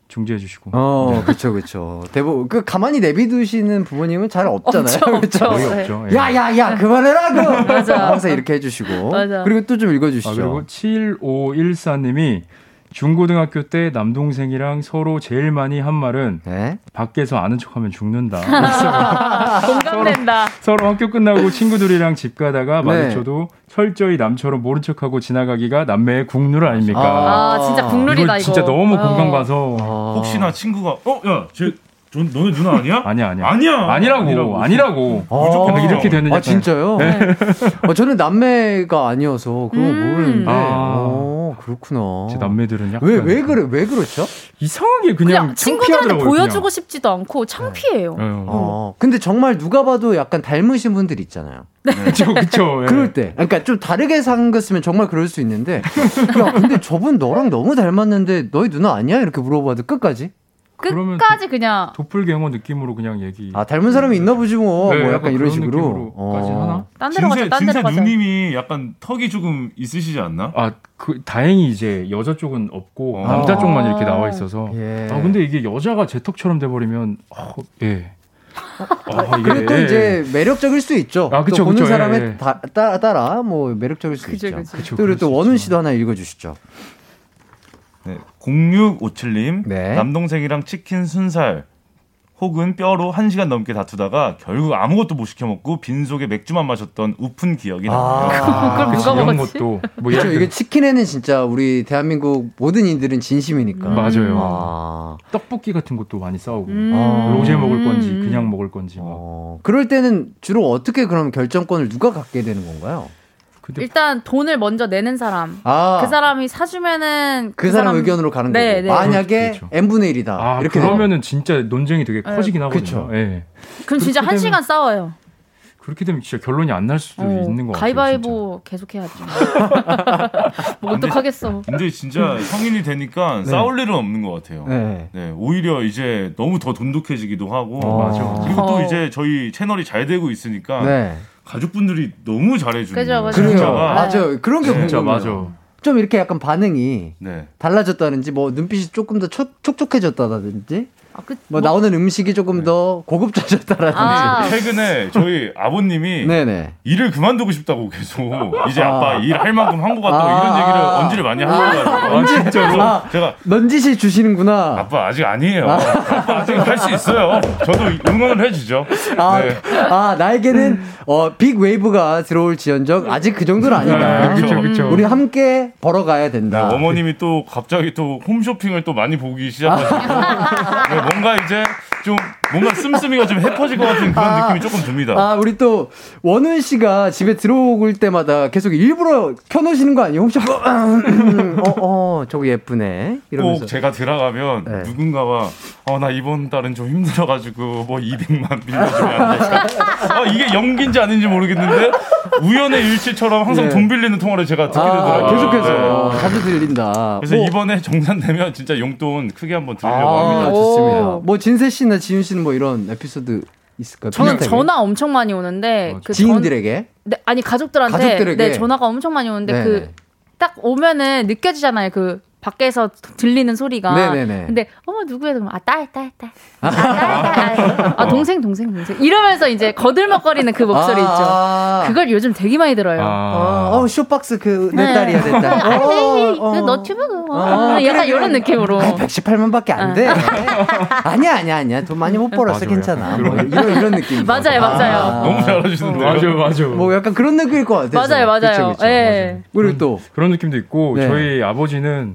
중재해 0.09 0.39
주시고. 0.39 0.73
어, 0.75 1.23
그쵸, 1.25 1.55
그쵸. 1.55 2.05
대부분, 2.13 2.47
그, 2.47 2.63
가만히 2.65 3.01
내비두시는 3.01 3.85
부모님은 3.85 4.29
잘 4.29 4.47
없잖아요. 4.47 4.97
없죠, 4.97 5.21
그쵸? 5.21 5.45
없죠. 5.47 5.49
거의 5.49 5.69
네. 5.71 5.81
없죠. 5.81 6.07
예. 6.11 6.15
야, 6.17 6.35
야, 6.35 6.59
야, 6.59 6.75
그만해라, 6.77 7.33
그! 7.33 7.73
맞아. 7.73 8.09
항상 8.11 8.33
이렇게 8.33 8.55
해 8.55 8.61
주시고. 8.61 9.11
맞아. 9.11 9.43
그리고 9.45 9.65
또좀 9.65 9.89
아, 9.89 9.93
읽어 9.93 10.11
주시죠. 10.11 10.35
그리고 10.35 10.67
7514 10.67 11.97
님이 11.97 12.43
중고등학교 12.93 13.63
때 13.65 13.91
남동생이랑 13.93 14.83
서로 14.83 15.19
제일 15.21 15.51
많이 15.51 15.81
한 15.81 15.95
말은 15.95 16.41
네. 16.45 16.79
밖에서 16.93 17.37
아는 17.39 17.59
척하면 17.59 17.91
죽는다. 17.91 18.41
공감된다. 19.67 20.47
서로 20.61 20.87
학교 20.89 21.11
끝나고 21.11 21.51
친구들이랑 21.51 22.15
집 22.15 22.35
가다가 22.37 22.83
네. 22.83 22.87
마주쳐도 22.87 23.49
철저히 23.69 24.17
남처럼 24.17 24.63
모른 24.63 24.83
척하고 24.83 25.21
지나가기가 25.21 25.85
남매의 25.85 26.27
국룰 26.27 26.67
아닙니까? 26.67 27.01
아, 27.03 27.59
진짜 27.61 27.87
국룰이다, 27.87 28.37
이거. 28.37 28.45
진짜 28.45 28.65
너무 28.65 28.95
어. 28.95 28.99
공감 29.09 29.31
가서 29.31 29.77
아. 29.81 30.15
혹시나 30.17 30.53
친구가 30.53 30.97
어야쟤 31.05 31.75
전 32.13 32.29
너네 32.31 32.53
누나 32.53 32.73
아니야? 32.73 33.03
아니야 33.07 33.29
아니야. 33.31 33.47
아니야. 33.49 33.87
아니라고 33.91 34.23
아니라고. 34.23 34.63
아니라고. 34.63 35.27
무조건 35.31 35.77
아, 35.77 35.81
이렇게 35.81 36.11
되는 36.11 36.31
아 36.31 36.43
진짜요? 36.43 36.99
네. 36.99 37.19
어, 37.89 37.95
저는 37.95 38.19
남매가 38.19 39.09
아니어서 39.09 39.51
거 39.51 39.71
음. 39.75 40.13
모르는데. 40.15 40.45
아. 40.47 41.32
어, 41.53 41.57
그렇구나. 41.61 42.29
제 42.31 42.37
남매들은 42.39 42.93
약간 42.95 43.09
왜 43.09 43.17
왜 43.19 43.43
그래 43.43 43.67
왜 43.71 43.87
그렇죠? 43.87 44.27
이상하게 44.61 45.15
그냥, 45.15 45.43
그냥, 45.43 45.55
친구들한테 45.55 46.19
보여주고 46.19 46.61
그냥. 46.63 46.71
싶지도 46.71 47.11
않고 47.11 47.47
창피해요. 47.47 48.17
예. 48.19 48.23
어. 48.47 48.95
근데 48.99 49.19
정말 49.19 49.59
누가 49.59 49.85
봐도 49.85 50.17
약간 50.17 50.41
닮으신 50.43 50.95
분들 50.95 51.21
있잖아요. 51.21 51.67
그쵸 51.85 52.33
그쵸. 52.35 52.83
예. 52.83 52.87
그럴 52.89 53.13
때. 53.13 53.33
그러니까 53.35 53.65
좀 53.65 53.79
다르게 53.81 54.23
생겼으면 54.23 54.83
정말 54.83 55.09
그럴 55.09 55.29
수 55.29 55.41
있는데. 55.41 55.83
야, 56.39 56.53
근데 56.53 56.81
저분 56.81 57.19
너랑 57.19 57.51
너무 57.51 57.75
닮았는데 57.75 58.51
너희 58.51 58.69
누나 58.69 58.95
아니야? 58.95 59.21
이렇게 59.21 59.41
물어봐도 59.41 59.83
끝까지. 59.85 60.31
그러면 60.91 61.19
끝까지 61.19 61.49
그냥 61.49 61.93
도플갱어 61.95 62.49
느낌으로 62.51 62.95
그냥 62.95 63.21
얘기. 63.23 63.51
아, 63.55 63.65
닮은 63.65 63.93
사람이 63.93 64.17
있나 64.17 64.35
보지 64.35 64.57
뭐. 64.57 64.93
네, 64.93 65.03
뭐 65.03 65.13
약간 65.13 65.23
약간 65.23 65.33
이런 65.33 65.51
식으로. 65.51 66.13
하나? 66.17 66.87
딴 66.99 67.11
데로 67.13 67.29
가자, 67.29 67.41
진세, 67.43 67.49
딴 67.49 67.67
데로 67.67 67.83
가자. 67.83 68.01
누님이 68.01 68.55
약간 68.55 68.95
턱이 69.01 69.31
조금 69.31 69.71
있으시지 69.77 70.21
않나? 70.21 70.53
아, 70.55 70.73
그 70.97 71.23
다행히 71.25 71.69
이제 71.69 72.07
여자 72.11 72.37
쪽은 72.37 72.71
없고 72.73 73.19
어. 73.23 73.27
남자 73.27 73.55
아. 73.55 73.59
쪽만 73.59 73.87
이렇게 73.87 74.05
나와 74.05 74.29
있어서. 74.29 74.69
예. 74.75 75.09
아 75.11 75.21
근데 75.23 75.43
이게 75.43 75.65
여자가 75.65 76.07
제 76.07 76.21
턱처럼 76.23 76.59
돼버리면 76.59 77.19
어, 77.31 77.55
예. 77.83 78.13
아, 79.07 79.37
이게 79.39 79.49
그래 79.49 79.67
또 79.67 79.75
예. 79.79 79.85
이제 79.85 80.25
매력적일 80.33 80.81
수 80.81 80.95
있죠. 80.99 81.31
아, 81.33 81.43
그쵸, 81.45 81.59
또 81.59 81.65
보는 81.67 81.81
그쵸, 81.81 81.89
사람에 81.89 82.19
예, 82.19 82.23
예. 82.23 82.37
다, 82.37 82.61
따라, 82.75 82.99
따라 83.01 83.43
뭐 83.43 83.75
매력적일 83.75 84.17
수 84.19 84.27
그죠, 84.27 84.49
있죠. 84.49 84.63
그쵸, 84.77 84.97
또 84.97 85.03
그리고 85.03 85.19
또수 85.19 85.33
원훈. 85.33 85.57
씨도 85.57 85.79
하나 85.79 85.93
읽어주시죠. 85.93 86.55
네. 88.05 88.19
0657님. 88.41 89.67
네. 89.67 89.95
남동생이랑 89.95 90.65
치킨 90.65 91.05
순살 91.05 91.65
혹은 92.41 92.75
뼈로 92.75 93.13
1시간 93.13 93.47
넘게 93.47 93.73
다투다가 93.73 94.37
결국 94.41 94.75
아무것도 94.75 95.15
못 95.15 95.27
시켜 95.27 95.47
먹고 95.47 95.81
빈속에 95.81 96.27
맥주만 96.27 96.67
마셨던 96.67 97.15
우픈 97.19 97.57
기억이 97.57 97.87
나요. 97.87 97.97
아, 98.01 98.87
그걸 98.87 98.97
누가 98.97 99.13
이런 99.13 99.37
먹었지? 99.37 99.53
것도 99.53 99.81
뭐 100.01 100.11
그렇죠. 100.11 100.33
이게 100.33 100.49
치킨에는 100.49 101.05
진짜 101.05 101.45
우리 101.45 101.85
대한민국 101.85 102.51
모든 102.59 102.85
이들은 102.87 103.21
진심이니까. 103.21 103.89
음. 103.89 103.95
맞아요. 103.95 104.39
아, 104.43 105.17
떡볶이 105.31 105.73
같은 105.73 105.97
것도 105.97 106.19
많이 106.19 106.37
싸우고 106.37 106.67
음. 106.69 106.93
아. 106.97 107.33
로제 107.37 107.55
먹을 107.55 107.85
건지 107.85 108.09
음. 108.11 108.23
그냥 108.23 108.51
먹을 108.51 108.73
건지 108.73 108.99
막. 108.99 109.05
어, 109.07 109.59
그럴 109.63 109.87
때는 109.87 110.33
주로 110.41 110.69
어떻게 110.69 111.07
그럼 111.07 111.31
결정권을 111.31 111.91
누가 111.91 112.13
갖게 112.13 112.43
되는 112.43 112.67
건가요? 112.67 113.07
근데 113.73 113.83
일단 113.83 114.23
돈을 114.23 114.59
먼저 114.59 114.87
내는 114.87 115.17
사람. 115.17 115.59
아, 115.65 116.01
그 116.03 116.09
사람이 116.09 116.47
사주면은 116.49 117.53
그 117.57 117.71
사람 117.73 117.97
의견으로 117.97 118.31
가는 118.31 118.53
네, 118.53 118.83
거고. 118.83 118.83
네. 118.83 118.89
만약에 118.89 119.51
그렇죠. 119.53 119.69
n분의 119.73 120.13
1이다. 120.15 120.29
아 120.39 120.59
이렇게 120.61 120.79
그러면은 120.81 121.23
진짜 121.23 121.55
논쟁이 121.63 122.05
되게 122.05 122.21
커지긴 122.23 122.63
하거든요. 122.63 122.83
그쵸. 122.83 123.11
예. 123.13 123.45
그럼 123.87 124.01
진짜 124.01 124.21
한 124.21 124.29
되면- 124.31 124.39
시간 124.39 124.63
싸워요. 124.63 125.15
그렇게 125.79 126.05
되면 126.05 126.21
진짜 126.21 126.45
결론이 126.45 126.71
안 126.71 126.87
날 126.87 127.01
수도 127.01 127.23
어, 127.25 127.27
있는 127.27 127.67
것 127.67 127.73
같아요. 127.73 127.81
가위바위보 127.95 128.61
계속 128.63 128.95
해야죠. 128.95 129.13
뭐 130.81 130.93
어떡하겠어. 130.93 131.63
근데 131.67 131.91
진짜 131.91 132.39
성인이 132.39 132.85
되니까 132.85 133.39
네. 133.39 133.45
싸울 133.47 133.81
일은 133.81 133.93
없는 133.95 134.23
것 134.23 134.31
같아요. 134.33 134.65
네. 134.69 135.09
네, 135.13 135.33
오히려 135.37 135.83
이제 135.83 136.35
너무 136.37 136.61
더 136.61 136.73
돈독해지기도 136.73 137.53
하고. 137.53 137.81
어. 137.85 137.99
맞아. 138.09 138.23
그리고 138.45 138.65
또 138.67 138.77
어. 138.77 138.83
이제 138.85 139.11
저희 139.11 139.51
채널이 139.51 139.85
잘 139.85 140.07
되고 140.07 140.31
있으니까 140.31 140.85
네. 140.85 141.17
가족분들이 141.45 142.13
너무 142.25 142.59
잘해주는 142.59 143.01
그죠. 143.01 143.31
진짜가. 143.33 143.95
맞아요. 143.95 144.41
그런 144.41 144.63
게 144.63 144.71
네. 144.71 144.79
진짜 144.81 144.99
궁금해요. 144.99 145.03
맞아. 145.43 145.53
좀 145.83 145.99
이렇게 145.99 146.19
약간 146.19 146.39
반응이 146.39 147.15
네. 147.19 147.49
달라졌다든지 147.59 148.31
뭐 148.31 148.53
눈빛이 148.53 148.89
조금 148.89 149.19
더 149.19 149.27
촉, 149.27 149.63
촉촉해졌다든지 149.63 150.89
아, 151.15 151.21
그, 151.27 151.35
뭐 151.49 151.61
나오는 151.61 151.93
음식이 151.93 152.33
조금 152.35 152.65
더 152.65 153.03
고급져졌다라든지 153.07 153.97
아. 153.99 154.47
최근에 154.49 155.11
저희 155.13 155.51
아버님이 155.57 156.27
네네 156.27 156.73
일을 156.85 157.11
그만두고 157.11 157.53
싶다고 157.53 157.89
계속 157.91 158.31
이제 158.69 158.83
아. 158.83 158.97
아빠 158.97 159.15
일할 159.17 159.53
만큼 159.53 159.83
한 159.83 159.93
것 159.95 160.01
같다고 160.01 160.29
아. 160.31 160.41
이런 160.41 160.61
얘기를 160.63 160.81
언지를 160.81 161.25
많이 161.25 161.45
아, 161.45 162.25
진짜로? 162.27 162.83
아. 162.83 163.03
제가 163.13 163.35
넌지시 163.45 163.97
주시는구나 163.99 164.77
아빠 164.79 165.07
아직 165.07 165.25
아니에요. 165.25 165.69
아 165.71 165.77
빠 165.77 166.39
아직 166.39 166.55
할 166.57 166.79
수 166.79 166.91
있어요. 166.91 167.41
저도 167.65 167.85
응원을 168.09 168.47
해주죠. 168.47 168.87
아, 169.19 169.41
네. 169.41 169.57
아, 169.91 170.17
나에게는 170.19 170.81
어, 171.07 171.31
big 171.37 171.59
wave가 171.59 172.23
들어올 172.23 172.57
지언정 172.57 173.11
아직 173.11 173.35
그 173.35 173.45
정도는 173.45 173.77
아니다. 173.77 174.29
네, 174.35 174.41
그쵸, 174.41 174.61
그쵸. 174.63 174.89
우리 174.91 175.05
함께 175.05 175.73
벌어가야 175.81 176.25
네, 176.25 176.31
된다. 176.31 176.69
어머님이 176.71 177.19
또 177.19 177.45
갑자기 177.45 177.93
또 177.95 178.21
홈쇼핑을 178.27 178.83
또 178.83 178.93
많이 178.95 179.17
보기 179.17 179.51
시작하시고 179.51 179.97
네, 179.99 180.97
뭔가 181.11 181.37
이제 181.45 181.65
좀 182.05 182.17
뭔가 182.53 182.75
씀씀이가 182.75 183.27
좀 183.27 183.39
헤퍼질 183.41 183.77
것 183.79 183.87
같은 183.87 184.13
그런 184.13 184.25
아. 184.29 184.41
느낌이 184.49 184.61
조금 184.61 184.85
듭니다. 184.85 185.15
아, 185.17 185.35
우리 185.35 185.57
또 185.57 185.91
원훈 186.23 186.61
씨가 186.61 187.11
집에 187.11 187.37
들어올 187.37 187.95
때마다 187.95 188.49
계속 188.51 188.75
일부러 188.75 189.35
켜놓으시는 189.49 189.95
거 189.95 190.05
아니에요? 190.05 190.23
홈쇼 190.23 190.41
어, 190.41 191.75
어, 191.81 192.25
저거 192.29 192.47
예쁘네. 192.47 193.19
이러면서. 193.31 193.61
꼭 193.61 193.67
제가 193.67 193.93
들어가면 193.93 194.65
네. 194.65 194.83
누군가가 194.91 195.49
어나 195.85 196.11
이번 196.11 196.51
달은 196.51 196.75
좀 196.75 196.89
힘들어가지고 196.89 197.85
뭐 197.85 197.99
200만 197.99 198.65
빌려주면 198.67 199.21
안 199.21 199.39
될까? 199.39 199.67
아 200.09 200.25
이게 200.27 200.53
연기인지 200.53 200.99
아닌지 201.01 201.27
모르겠는데 201.27 201.91
우연의 202.41 202.81
일치처럼 202.87 203.47
항상 203.47 203.69
네. 203.69 203.75
돈 203.75 203.89
빌리는 203.89 204.19
통화를 204.19 204.47
제가 204.47 204.71
듣게 204.71 204.81
아, 204.81 204.85
되더라고요. 204.85 205.31
계속해서 205.35 206.11
네. 206.13 206.21
자주 206.21 206.43
들린다. 206.43 207.19
그래서 207.21 207.37
뭐, 207.37 207.47
이번에 207.47 207.81
정산되면 207.81 208.55
진짜 208.55 208.79
용돈 208.79 209.29
크게 209.31 209.55
한번 209.55 209.77
드리려고 209.77 210.09
아, 210.09 210.31
합니다. 210.31 210.53
좋습니다. 210.55 211.09
오. 211.09 211.21
뭐 211.21 211.39
진세 211.39 211.69
씨나 211.69 211.99
지윤 211.99 212.23
씨는 212.23 212.43
뭐 212.43 212.55
이런 212.55 212.89
에피소드 212.91 213.43
있을까요? 213.79 214.11
저는 214.11 214.39
비슷하게? 214.39 214.51
전화 214.57 214.81
엄청 214.81 215.13
많이 215.13 215.33
오는데 215.33 215.97
그 216.05 216.13
전- 216.13 216.27
지인들에게 216.27 216.87
네, 217.05 217.17
아니 217.27 217.43
가족들한테 217.43 217.97
가족들에게? 217.99 218.37
네, 218.49 218.53
전화가 218.55 218.87
엄청 218.87 219.13
많이 219.13 219.29
오는데 219.29 219.53
네네. 219.53 219.89
그딱 220.39 220.55
오면은 220.63 221.27
느껴지잖아요. 221.27 221.91
그 221.91 222.21
밖에서 222.43 222.91
들리는 223.17 223.55
소리가. 223.55 223.95
네네네. 223.95 224.47
근데 224.47 224.67
어머 224.85 225.05
누구야? 225.05 225.33
그러면 225.33 225.51
아딸 225.55 225.87
딸 225.93 226.11
딸. 226.19 226.31
아, 226.61 226.71
딸, 226.71 227.55
딸, 227.55 227.77
딸. 227.77 227.95
아 227.97 228.09
동생 228.09 228.41
동생 228.41 228.73
동생. 228.75 228.97
이러면서 229.01 229.49
이제 229.49 229.73
거들먹거리는 229.73 230.53
그 230.53 230.65
목소리 230.65 231.01
있죠. 231.01 231.09
아, 231.09 231.85
그걸 231.87 232.11
요즘 232.11 232.33
되게 232.35 232.59
많이 232.59 232.75
들어요. 232.75 233.01
어, 233.01 233.05
아, 233.05 233.71
어, 233.77 233.87
쇼박스 233.87 234.39
그내 234.39 234.87
네. 234.87 234.93
딸이야 234.93 235.23
내 235.23 235.31
딸. 235.31 235.45
아, 235.47 235.77
어, 235.79 236.37
어. 236.39 236.53
그 236.53 236.59
너튜브 236.59 237.07
그 237.07 237.33
어, 237.33 237.37
어, 237.37 237.83
약간 237.85 238.03
그래, 238.03 238.07
이런. 238.09 238.33
느낌으로. 238.33 238.81
아, 238.81 238.95
118만밖에 238.97 239.71
안 239.71 239.95
돼. 239.95 240.09
아니야 241.05 241.37
아니야 241.37 241.57
아니야 241.59 241.85
돈 241.85 241.99
많이 241.99 242.19
못 242.19 242.29
벌었어 242.29 242.65
맞아요. 242.65 242.69
괜찮아. 242.75 243.19
뭐 243.19 243.37
이런 243.37 243.71
이런 243.71 243.91
느낌. 243.93 244.25
맞아요, 244.27 244.61
맞아요. 244.61 245.25
너무 245.25 245.45
잘하시는데요. 245.45 246.05
맞아 246.05 246.27
맞아. 246.29 246.65
뭐 246.67 246.93
약간 246.93 247.15
그런 247.15 247.37
느낌일 247.37 247.65
것 247.65 247.91
같아요. 247.91 248.27
맞아요, 248.27 248.27
맞아요. 248.27 248.75
예. 248.83 249.43
그리고 249.55 249.79
또 249.79 250.01
그런 250.15 250.31
느낌도 250.33 250.57
있고 250.57 250.95
네. 250.97 251.07
저희 251.09 251.43
아버지는 251.43 252.15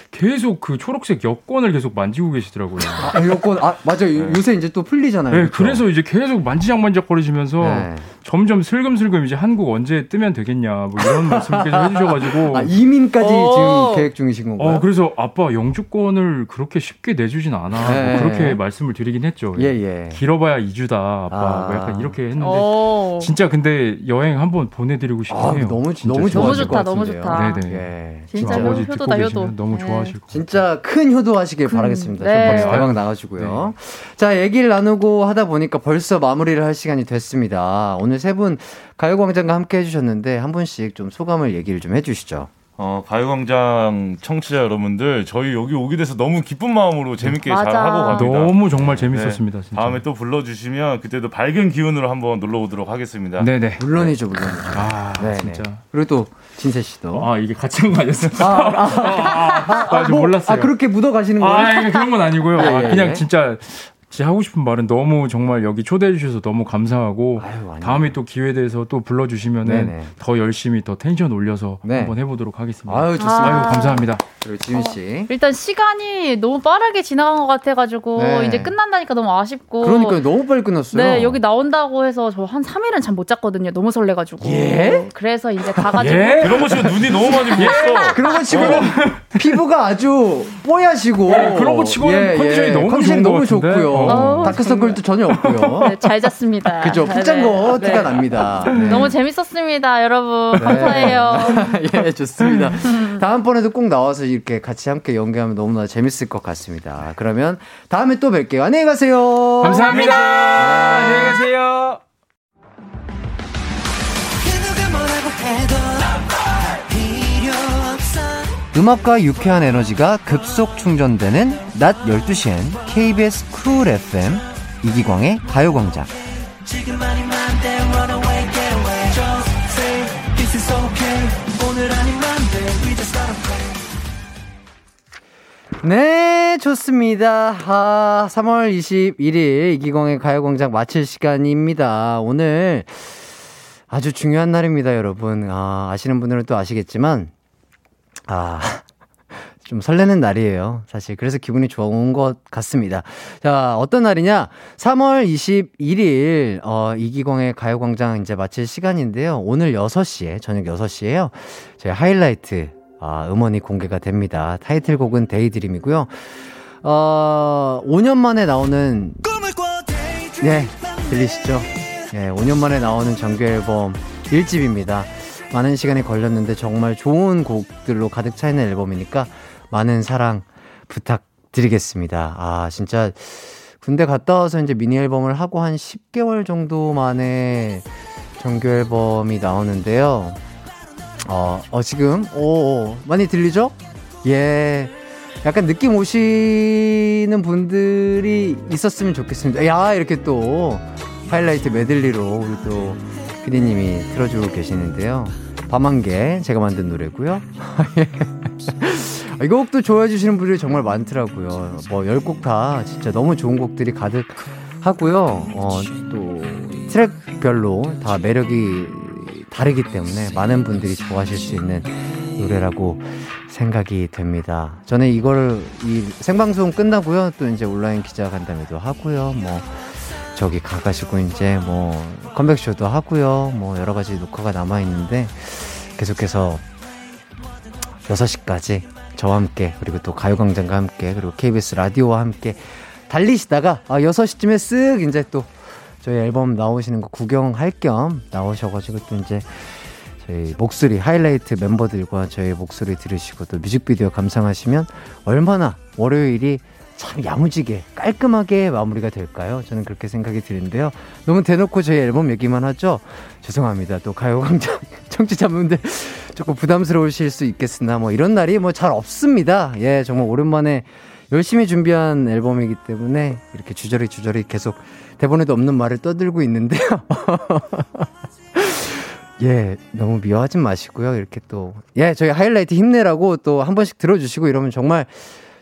계속 0.11 0.59
그 0.59 0.77
초록색 0.77 1.23
여권을 1.23 1.71
계속 1.71 1.95
만지고 1.95 2.31
계시더라고요. 2.31 2.79
아, 3.13 3.25
여권 3.27 3.57
아 3.63 3.75
맞아 3.83 4.05
요 4.05 4.29
요새 4.35 4.53
이제 4.53 4.67
또 4.69 4.83
풀리잖아요. 4.83 5.33
네, 5.33 5.43
그쵸? 5.45 5.63
그래서 5.63 5.87
이제 5.89 6.03
계속 6.05 6.43
만지작만지작 6.43 7.07
거리시면서 7.07 7.61
네. 7.61 7.95
점점 8.23 8.61
슬금슬금 8.61 9.25
이제 9.25 9.35
한국 9.35 9.71
언제 9.71 10.07
뜨면 10.09 10.33
되겠냐 10.33 10.73
뭐 10.73 10.91
이런 11.01 11.29
말씀 11.29 11.63
계속 11.63 11.77
해주셔가지고 11.83 12.57
아 12.57 12.61
이민까지 12.61 13.33
오. 13.33 13.51
지금 13.53 13.95
계획 13.95 14.15
중이신 14.15 14.49
건가요? 14.49 14.75
어 14.75 14.79
그래서 14.81 15.13
아빠 15.17 15.51
영주권을 15.53 16.45
그렇게 16.47 16.79
쉽게 16.79 17.13
내주진 17.13 17.53
않아 17.53 17.89
네. 17.91 18.11
뭐 18.19 18.21
그렇게 18.23 18.53
말씀을 18.53 18.93
드리긴 18.93 19.23
했죠. 19.23 19.55
예 19.59 19.65
예. 19.65 20.09
길어봐야 20.11 20.59
2주다 20.59 20.91
아빠 20.91 21.29
아. 21.31 21.67
뭐 21.67 21.75
약간 21.77 21.99
이렇게 22.01 22.23
했는데 22.23 22.45
오. 22.45 23.17
진짜 23.21 23.47
근데 23.47 23.97
여행 24.07 24.39
한번 24.39 24.69
보내드리고 24.69 25.23
싶긴 25.23 25.39
아. 25.63 25.67
너무 25.67 25.93
진짜 25.93 26.13
너무 26.13 26.29
좋다, 26.29 26.67
것 26.69 26.83
너무 26.83 26.99
같은데요. 26.99 27.21
좋다. 27.23 27.53
네네. 27.61 27.73
예. 27.75 28.21
진짜 28.27 28.55
지금 28.55 28.67
아버지 28.67 28.81
효도다, 28.83 29.15
듣고 29.15 29.21
효도. 29.23 29.39
계시면 29.41 29.55
너무 29.55 29.77
네. 29.77 29.85
좋아 29.85 30.00
하실 30.01 30.13
것 30.15 30.21
같아요. 30.21 30.31
진짜 30.33 30.79
큰 30.81 31.11
효도 31.13 31.37
하시길 31.37 31.67
바라겠습니다. 31.69 32.25
네. 32.25 32.51
네. 32.55 32.57
대박 32.57 32.83
아유. 32.83 32.91
나가시고요. 32.93 33.73
자, 34.15 34.39
얘기를 34.41 34.69
나누고 34.69 35.25
하다 35.25 35.45
보니까 35.45 35.77
벌써 35.79 36.19
마무리를 36.19 36.63
할 36.63 36.73
시간이 36.73 37.05
됐습니다. 37.05 37.97
오늘 37.99 38.19
세 38.19 38.33
분 38.33 38.57
가요광장과 38.97 39.53
함께 39.53 39.79
해주셨는데 39.79 40.37
한 40.37 40.51
분씩 40.51 40.95
좀 40.95 41.09
소감을 41.09 41.53
얘기를 41.55 41.79
좀 41.79 41.95
해주시죠. 41.95 42.47
어, 42.77 43.03
가요광장 43.05 44.17
청취자 44.21 44.57
여러분들, 44.57 45.25
저희 45.25 45.53
여기 45.53 45.75
오게 45.75 45.97
돼서 45.97 46.15
너무 46.15 46.41
기쁜 46.41 46.73
마음으로 46.73 47.15
재밌게 47.15 47.53
잘 47.53 47.65
맞아. 47.65 47.83
하고 47.83 48.17
갑니다. 48.17 48.39
너무 48.39 48.69
정말 48.69 48.95
재밌었습니다. 48.95 49.59
네, 49.59 49.63
진짜. 49.63 49.81
다음에 49.81 50.01
또 50.01 50.13
불러주시면 50.13 51.01
그때도 51.01 51.29
밝은 51.29 51.69
기운으로 51.69 52.09
한번 52.09 52.39
놀러 52.39 52.57
오도록 52.59 52.89
하겠습니다. 52.89 53.43
네네. 53.43 53.77
물론이죠, 53.81 54.27
물론이죠. 54.27 54.57
아 54.77 55.13
네, 55.21 55.33
진짜. 55.35 55.61
네. 55.63 55.73
그리고 55.91 56.07
또 56.07 56.25
진세 56.57 56.81
씨도. 56.81 57.23
아 57.23 57.37
이게 57.37 57.53
같이 57.53 57.81
한거 57.81 58.01
아니었어? 58.01 58.29
아, 58.43 58.71
아, 58.75 59.95
아, 59.97 60.05
좀 60.07 60.19
몰랐어요. 60.19 60.57
아, 60.57 60.59
그렇게 60.59 60.87
묻어 60.87 61.11
가시는 61.11 61.39
거예요? 61.41 61.55
아, 61.55 61.71
이게 61.81 61.91
그런 61.91 62.09
건 62.09 62.21
아니고요. 62.21 62.57
예, 62.57 62.61
아, 62.67 62.83
예, 62.85 62.89
그냥 62.89 63.09
예. 63.09 63.13
진짜 63.13 63.57
제 64.11 64.25
하고 64.25 64.41
싶은 64.41 64.63
말은 64.63 64.87
너무 64.87 65.29
정말 65.29 65.63
여기 65.63 65.83
초대해 65.83 66.11
주셔서 66.11 66.41
너무 66.41 66.65
감사하고 66.65 67.39
아유. 67.41 67.79
다음에 67.81 68.11
또 68.11 68.25
기회 68.25 68.51
돼서 68.53 68.85
또 68.89 68.99
불러 68.99 69.25
주시면은. 69.25 70.01
더 70.19 70.37
열심히 70.37 70.83
더 70.83 70.95
텐션 70.95 71.31
올려서 71.31 71.79
네. 71.83 71.99
한번 71.99 72.19
해 72.19 72.25
보도록 72.25 72.59
하겠습니다. 72.59 72.91
아유, 72.99 73.13
좋습니다. 73.13 73.43
아유, 73.45 73.71
감사합니다. 73.71 74.17
그리고 74.43 74.57
지민 74.57 74.83
씨. 74.83 75.25
일단 75.29 75.53
시간이 75.53 76.35
너무 76.37 76.59
빠르게 76.59 77.01
지나간 77.01 77.37
것 77.37 77.47
같아 77.47 77.73
가지고 77.73 78.21
네. 78.21 78.45
이제 78.47 78.61
끝난다니까 78.61 79.13
너무 79.13 79.31
아쉽고. 79.31 79.81
그러니까 79.83 80.21
너무 80.21 80.45
빨리 80.45 80.61
끝났어요. 80.61 81.01
네, 81.01 81.23
여기 81.23 81.39
나온다고 81.39 82.05
해서 82.05 82.29
저 82.29 82.41
한 82.45 82.61
3일은 82.63 83.01
잠 83.01 83.15
못 83.15 83.27
잤거든요. 83.27 83.71
너무 83.71 83.91
설레 83.91 84.13
가지고. 84.13 84.45
예? 84.49 85.07
그래서 85.13 85.51
이제 85.51 85.71
가 85.71 85.89
가지고. 85.91 86.15
예? 86.15 86.41
그런 86.43 86.59
거 86.59 86.67
치고 86.67 86.81
눈이 86.89 87.09
너무 87.11 87.29
많이 87.29 87.49
부었어. 87.51 88.13
그런 88.13 88.33
거 88.33 88.43
치고 88.43 88.63
피부가 89.39 89.85
아주 89.87 90.43
뽀얗시고 90.63 91.29
네, 91.29 91.55
그런 91.57 91.77
거 91.77 91.83
치고는 91.83 92.37
컨디션이 92.37 92.71
너무 92.71 92.87
컨디션이 92.89 93.23
좋은 93.23 93.23
것 93.23 93.29
너무 93.29 93.39
같은데. 93.41 93.73
좋고요. 93.81 94.00
어, 94.09 94.43
다크서클도 94.43 95.01
전혀 95.01 95.27
없고요. 95.27 95.79
네, 95.89 95.95
잘 95.99 96.19
잤습니다. 96.21 96.81
그죠? 96.85 97.05
푹잔 97.05 97.37
네, 97.37 97.43
거 97.43 97.77
네. 97.79 97.87
티가 97.87 98.01
납니다. 98.03 98.63
네. 98.67 98.89
너무 98.89 99.09
재밌었습니다, 99.09 100.03
여러분. 100.03 100.59
감사해요. 100.59 101.37
예, 101.93 102.11
좋습니다. 102.11 102.71
다음번에도 103.19 103.69
꼭 103.69 103.85
나와서 103.87 104.25
이렇게 104.25 104.61
같이 104.61 104.89
함께 104.89 105.15
연기하면 105.15 105.55
너무나 105.55 105.87
재밌을 105.87 106.29
것 106.29 106.41
같습니다. 106.43 107.13
그러면 107.15 107.57
다음에 107.89 108.19
또 108.19 108.31
뵐게요. 108.31 108.61
안녕히 108.61 108.85
가세요. 108.85 109.61
감사합니다. 109.63 110.15
안녕히 110.15 111.31
계세요. 111.31 112.10
음악과 118.77 119.21
유쾌한 119.21 119.63
에너지가 119.63 120.17
급속 120.23 120.77
충전되는 120.77 121.51
낮 121.77 121.93
12시엔 122.05 122.55
KBS 122.87 123.51
쿨 123.51 123.87
FM 123.87 124.33
이기광의 124.85 125.39
가요광장. 125.47 126.05
네, 135.83 136.57
좋습니다. 136.59 137.55
아, 137.65 138.27
3월 138.29 138.71
21일 138.71 139.73
이기광의 139.73 140.19
가요광장 140.19 140.71
마칠 140.71 141.05
시간입니다. 141.05 142.21
오늘 142.21 142.85
아주 143.87 144.13
중요한 144.13 144.51
날입니다, 144.51 144.95
여러분. 144.95 145.49
아, 145.49 145.89
아시는 145.91 146.19
분들은 146.21 146.45
또 146.45 146.55
아시겠지만, 146.55 147.31
아, 148.27 148.59
좀 149.63 149.79
설레는 149.81 150.19
날이에요. 150.19 150.83
사실. 150.87 151.15
그래서 151.15 151.37
기분이 151.37 151.67
좋은 151.67 152.13
것 152.13 152.43
같습니다. 152.51 153.03
자, 153.41 153.77
어떤 153.77 154.03
날이냐? 154.03 154.49
3월 154.77 155.25
21일, 155.25 156.59
어, 156.63 156.93
이기광의 156.97 157.53
가요광장 157.53 158.21
이제 158.21 158.35
마칠 158.35 158.67
시간인데요. 158.67 159.39
오늘 159.39 159.73
6시에, 159.73 160.41
저녁 160.41 160.65
6시에요. 160.65 161.29
저희 161.77 161.93
하이라이트, 161.93 162.69
아, 162.99 163.27
음원이 163.31 163.59
공개가 163.61 163.97
됩니다. 163.99 164.57
타이틀곡은 164.61 165.27
Daydream이고요. 165.27 166.07
어, 166.83 167.81
5년 167.85 168.17
만에 168.17 168.45
나오는, 168.45 169.13
네, 170.43 170.65
들리시죠? 171.09 171.59
예, 172.15 172.29
5년 172.29 172.57
만에 172.57 172.79
나오는 172.79 173.15
정규 173.15 173.43
앨범 173.43 173.93
1집입니다. 174.23 175.03
많은 175.53 175.75
시간이 175.75 176.03
걸렸는데 176.03 176.55
정말 176.55 176.95
좋은 176.95 177.43
곡들로 177.43 178.09
가득 178.09 178.37
차 178.37 178.49
있는 178.49 178.67
앨범이니까 178.69 179.25
많은 179.69 180.01
사랑 180.01 180.43
부탁드리겠습니다. 180.87 182.35
아, 182.37 182.69
진짜 182.71 183.11
군대 183.81 184.05
갔다 184.05 184.35
와서 184.35 184.59
이제 184.61 184.73
미니 184.73 184.97
앨범을 184.97 185.33
하고 185.33 185.59
한 185.59 185.75
10개월 185.75 186.45
정도 186.45 186.93
만에 186.93 187.81
정규 188.39 188.67
앨범이 188.67 189.39
나오는데요. 189.39 190.33
어, 191.27 191.61
어 191.71 191.81
지금 191.81 192.25
오, 192.35 192.41
오 192.41 192.97
많이 193.05 193.27
들리죠? 193.27 193.71
예. 194.27 194.89
약간 195.45 195.65
느낌 195.65 195.95
오시는 195.95 197.41
분들이 197.41 198.55
있었으면 198.71 199.13
좋겠습니다. 199.13 199.65
야, 199.65 199.93
이렇게 199.93 200.23
또 200.23 200.79
하이라이트 201.29 201.69
메들리로 201.69 202.35
우리 202.35 202.69
또 202.69 202.95
피디님이 203.45 204.13
틀어주고 204.13 204.51
계시는데요. 204.51 205.25
밤한개 205.69 206.41
제가 206.41 206.59
만든 206.59 206.89
노래고요. 206.89 207.41
이 209.43 209.47
곡도 209.47 209.81
좋아해 209.81 210.07
주시는 210.07 210.37
분들이 210.37 210.57
정말 210.57 210.83
많더라고요. 210.83 211.77
뭐 211.89 212.01
10곡 212.03 212.41
다 212.41 212.83
진짜 212.85 213.11
너무 213.11 213.35
좋은 213.35 213.57
곡들이 213.57 213.91
가득 213.91 214.25
하고요. 214.81 215.47
어, 215.55 215.81
또 216.11 216.41
트랙별로 216.89 217.99
다 218.03 218.17
매력이 218.17 218.87
다르기 219.49 219.83
때문에 219.83 220.29
많은 220.35 220.63
분들이 220.63 220.95
좋아하실 220.95 221.37
수 221.37 221.55
있는 221.55 221.81
노래라고 222.37 223.01
생각이 223.49 224.09
됩니다. 224.11 224.73
저는 224.85 225.07
이거를 225.09 225.61
이 225.83 226.01
생방송 226.19 226.71
끝나고요. 226.71 227.31
또 227.37 227.47
이제 227.47 227.65
온라인 227.65 228.01
기자 228.03 228.29
간담회도 228.29 228.77
하고요. 228.77 229.33
뭐 229.33 229.59
저기 230.41 230.59
가가지고 230.59 231.19
이제 231.19 231.59
뭐 231.67 231.93
컴백쇼도 232.33 232.87
하고요. 232.87 233.53
뭐 233.53 233.77
여러 233.77 233.93
가지 233.93 234.17
녹화가 234.17 234.51
남아 234.51 234.81
있는데 234.81 235.27
계속해서 235.97 236.57
6시까지 238.07 238.81
저와 239.17 239.35
함께 239.35 239.75
그리고 239.79 239.99
또 239.99 240.15
가요광장과 240.15 240.75
함께 240.75 241.13
그리고 241.13 241.31
KBS 241.37 241.75
라디오와 241.75 242.21
함께 242.21 242.55
달리시다가 243.07 243.81
아 243.87 243.99
6시쯤에 243.99 244.55
쓱 244.55 245.07
이제 245.07 245.23
또 245.29 245.45
저희 246.01 246.15
앨범 246.15 246.55
나오시는 246.55 247.01
거 247.01 247.07
구경할 247.09 247.73
겸 247.79 248.23
나오셔가지고 248.31 248.97
또 249.09 249.17
이제 249.17 249.41
저희 250.25 250.55
목소리 250.57 250.97
하이라이트 250.97 251.53
멤버들과 251.59 252.29
저희 252.29 252.53
목소리 252.53 252.95
들으시고 252.95 253.45
또 253.45 253.59
뮤직비디오 253.59 254.09
감상하시면 254.09 254.87
얼마나 255.25 255.77
월요일이 255.97 256.57
참 257.01 257.25
야무지게 257.25 257.83
깔끔하게 257.95 258.69
마무리가 258.69 259.09
될까요? 259.09 259.63
저는 259.67 259.85
그렇게 259.85 260.07
생각이 260.07 260.41
드는데요. 260.41 260.91
너무 261.25 261.41
대놓고 261.41 261.81
저희 261.81 261.97
앨범 261.97 262.29
얘기만 262.29 262.63
하죠? 262.63 262.99
죄송합니다. 263.41 263.97
또 264.03 264.13
가요광장 264.13 264.77
청취자분들 265.09 265.79
조금 266.35 266.53
부담스러우실 266.53 267.31
수 267.31 267.45
있겠으나 267.45 267.97
뭐 267.97 268.11
이런 268.11 268.35
날이 268.35 268.59
뭐 268.59 268.71
잘 268.71 268.91
없습니다. 268.91 269.73
예, 269.79 270.03
정말 270.03 270.27
오랜만에 270.27 270.83
열심히 271.31 271.65
준비한 271.65 272.29
앨범이기 272.29 272.75
때문에 272.85 273.39
이렇게 273.55 273.73
주저리 273.73 274.07
주저리 274.07 274.43
계속 274.47 274.75
대본에도 275.17 275.53
없는 275.53 275.73
말을 275.73 275.97
떠들고 275.97 276.43
있는데요. 276.43 276.81
예, 279.41 279.75
너무 279.91 280.19
미워하지 280.21 280.59
마시고요. 280.59 281.15
이렇게 281.15 281.41
또, 281.47 281.73
예, 281.97 282.13
저희 282.13 282.29
하이라이트 282.29 282.75
힘내라고 282.75 283.37
또 283.37 283.63
한 283.63 283.73
번씩 283.73 283.97
들어주시고 283.97 284.47
이러면 284.47 284.69
정말 284.69 285.07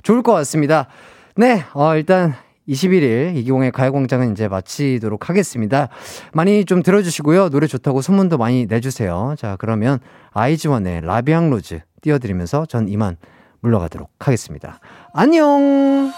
좋을 0.04 0.22
것 0.22 0.34
같습니다. 0.34 0.88
네, 1.36 1.64
어, 1.74 1.96
일단 1.96 2.34
21일 2.68 3.36
이기광의 3.36 3.72
가요광장은 3.72 4.32
이제 4.32 4.48
마치도록 4.48 5.30
하겠습니다. 5.30 5.90
많이 6.34 6.66
좀 6.66 6.84
들어주시고요. 6.84 7.50
노래 7.50 7.68
좋다고 7.68 8.02
소문도 8.02 8.38
많이 8.38 8.68
내주세요. 8.68 9.36
자, 9.38 9.56
그러면 9.60 10.00
아이즈원의 10.32 11.02
La 11.02 11.15
Vie 11.15 11.36
en 11.36 11.50
Rose 11.50 11.82
띄워드리면서 12.02 12.66
전 12.68 12.88
이만 12.88 13.18
물러가도록 13.62 14.10
하겠습니다. 14.20 14.80
안녕! 15.14 16.12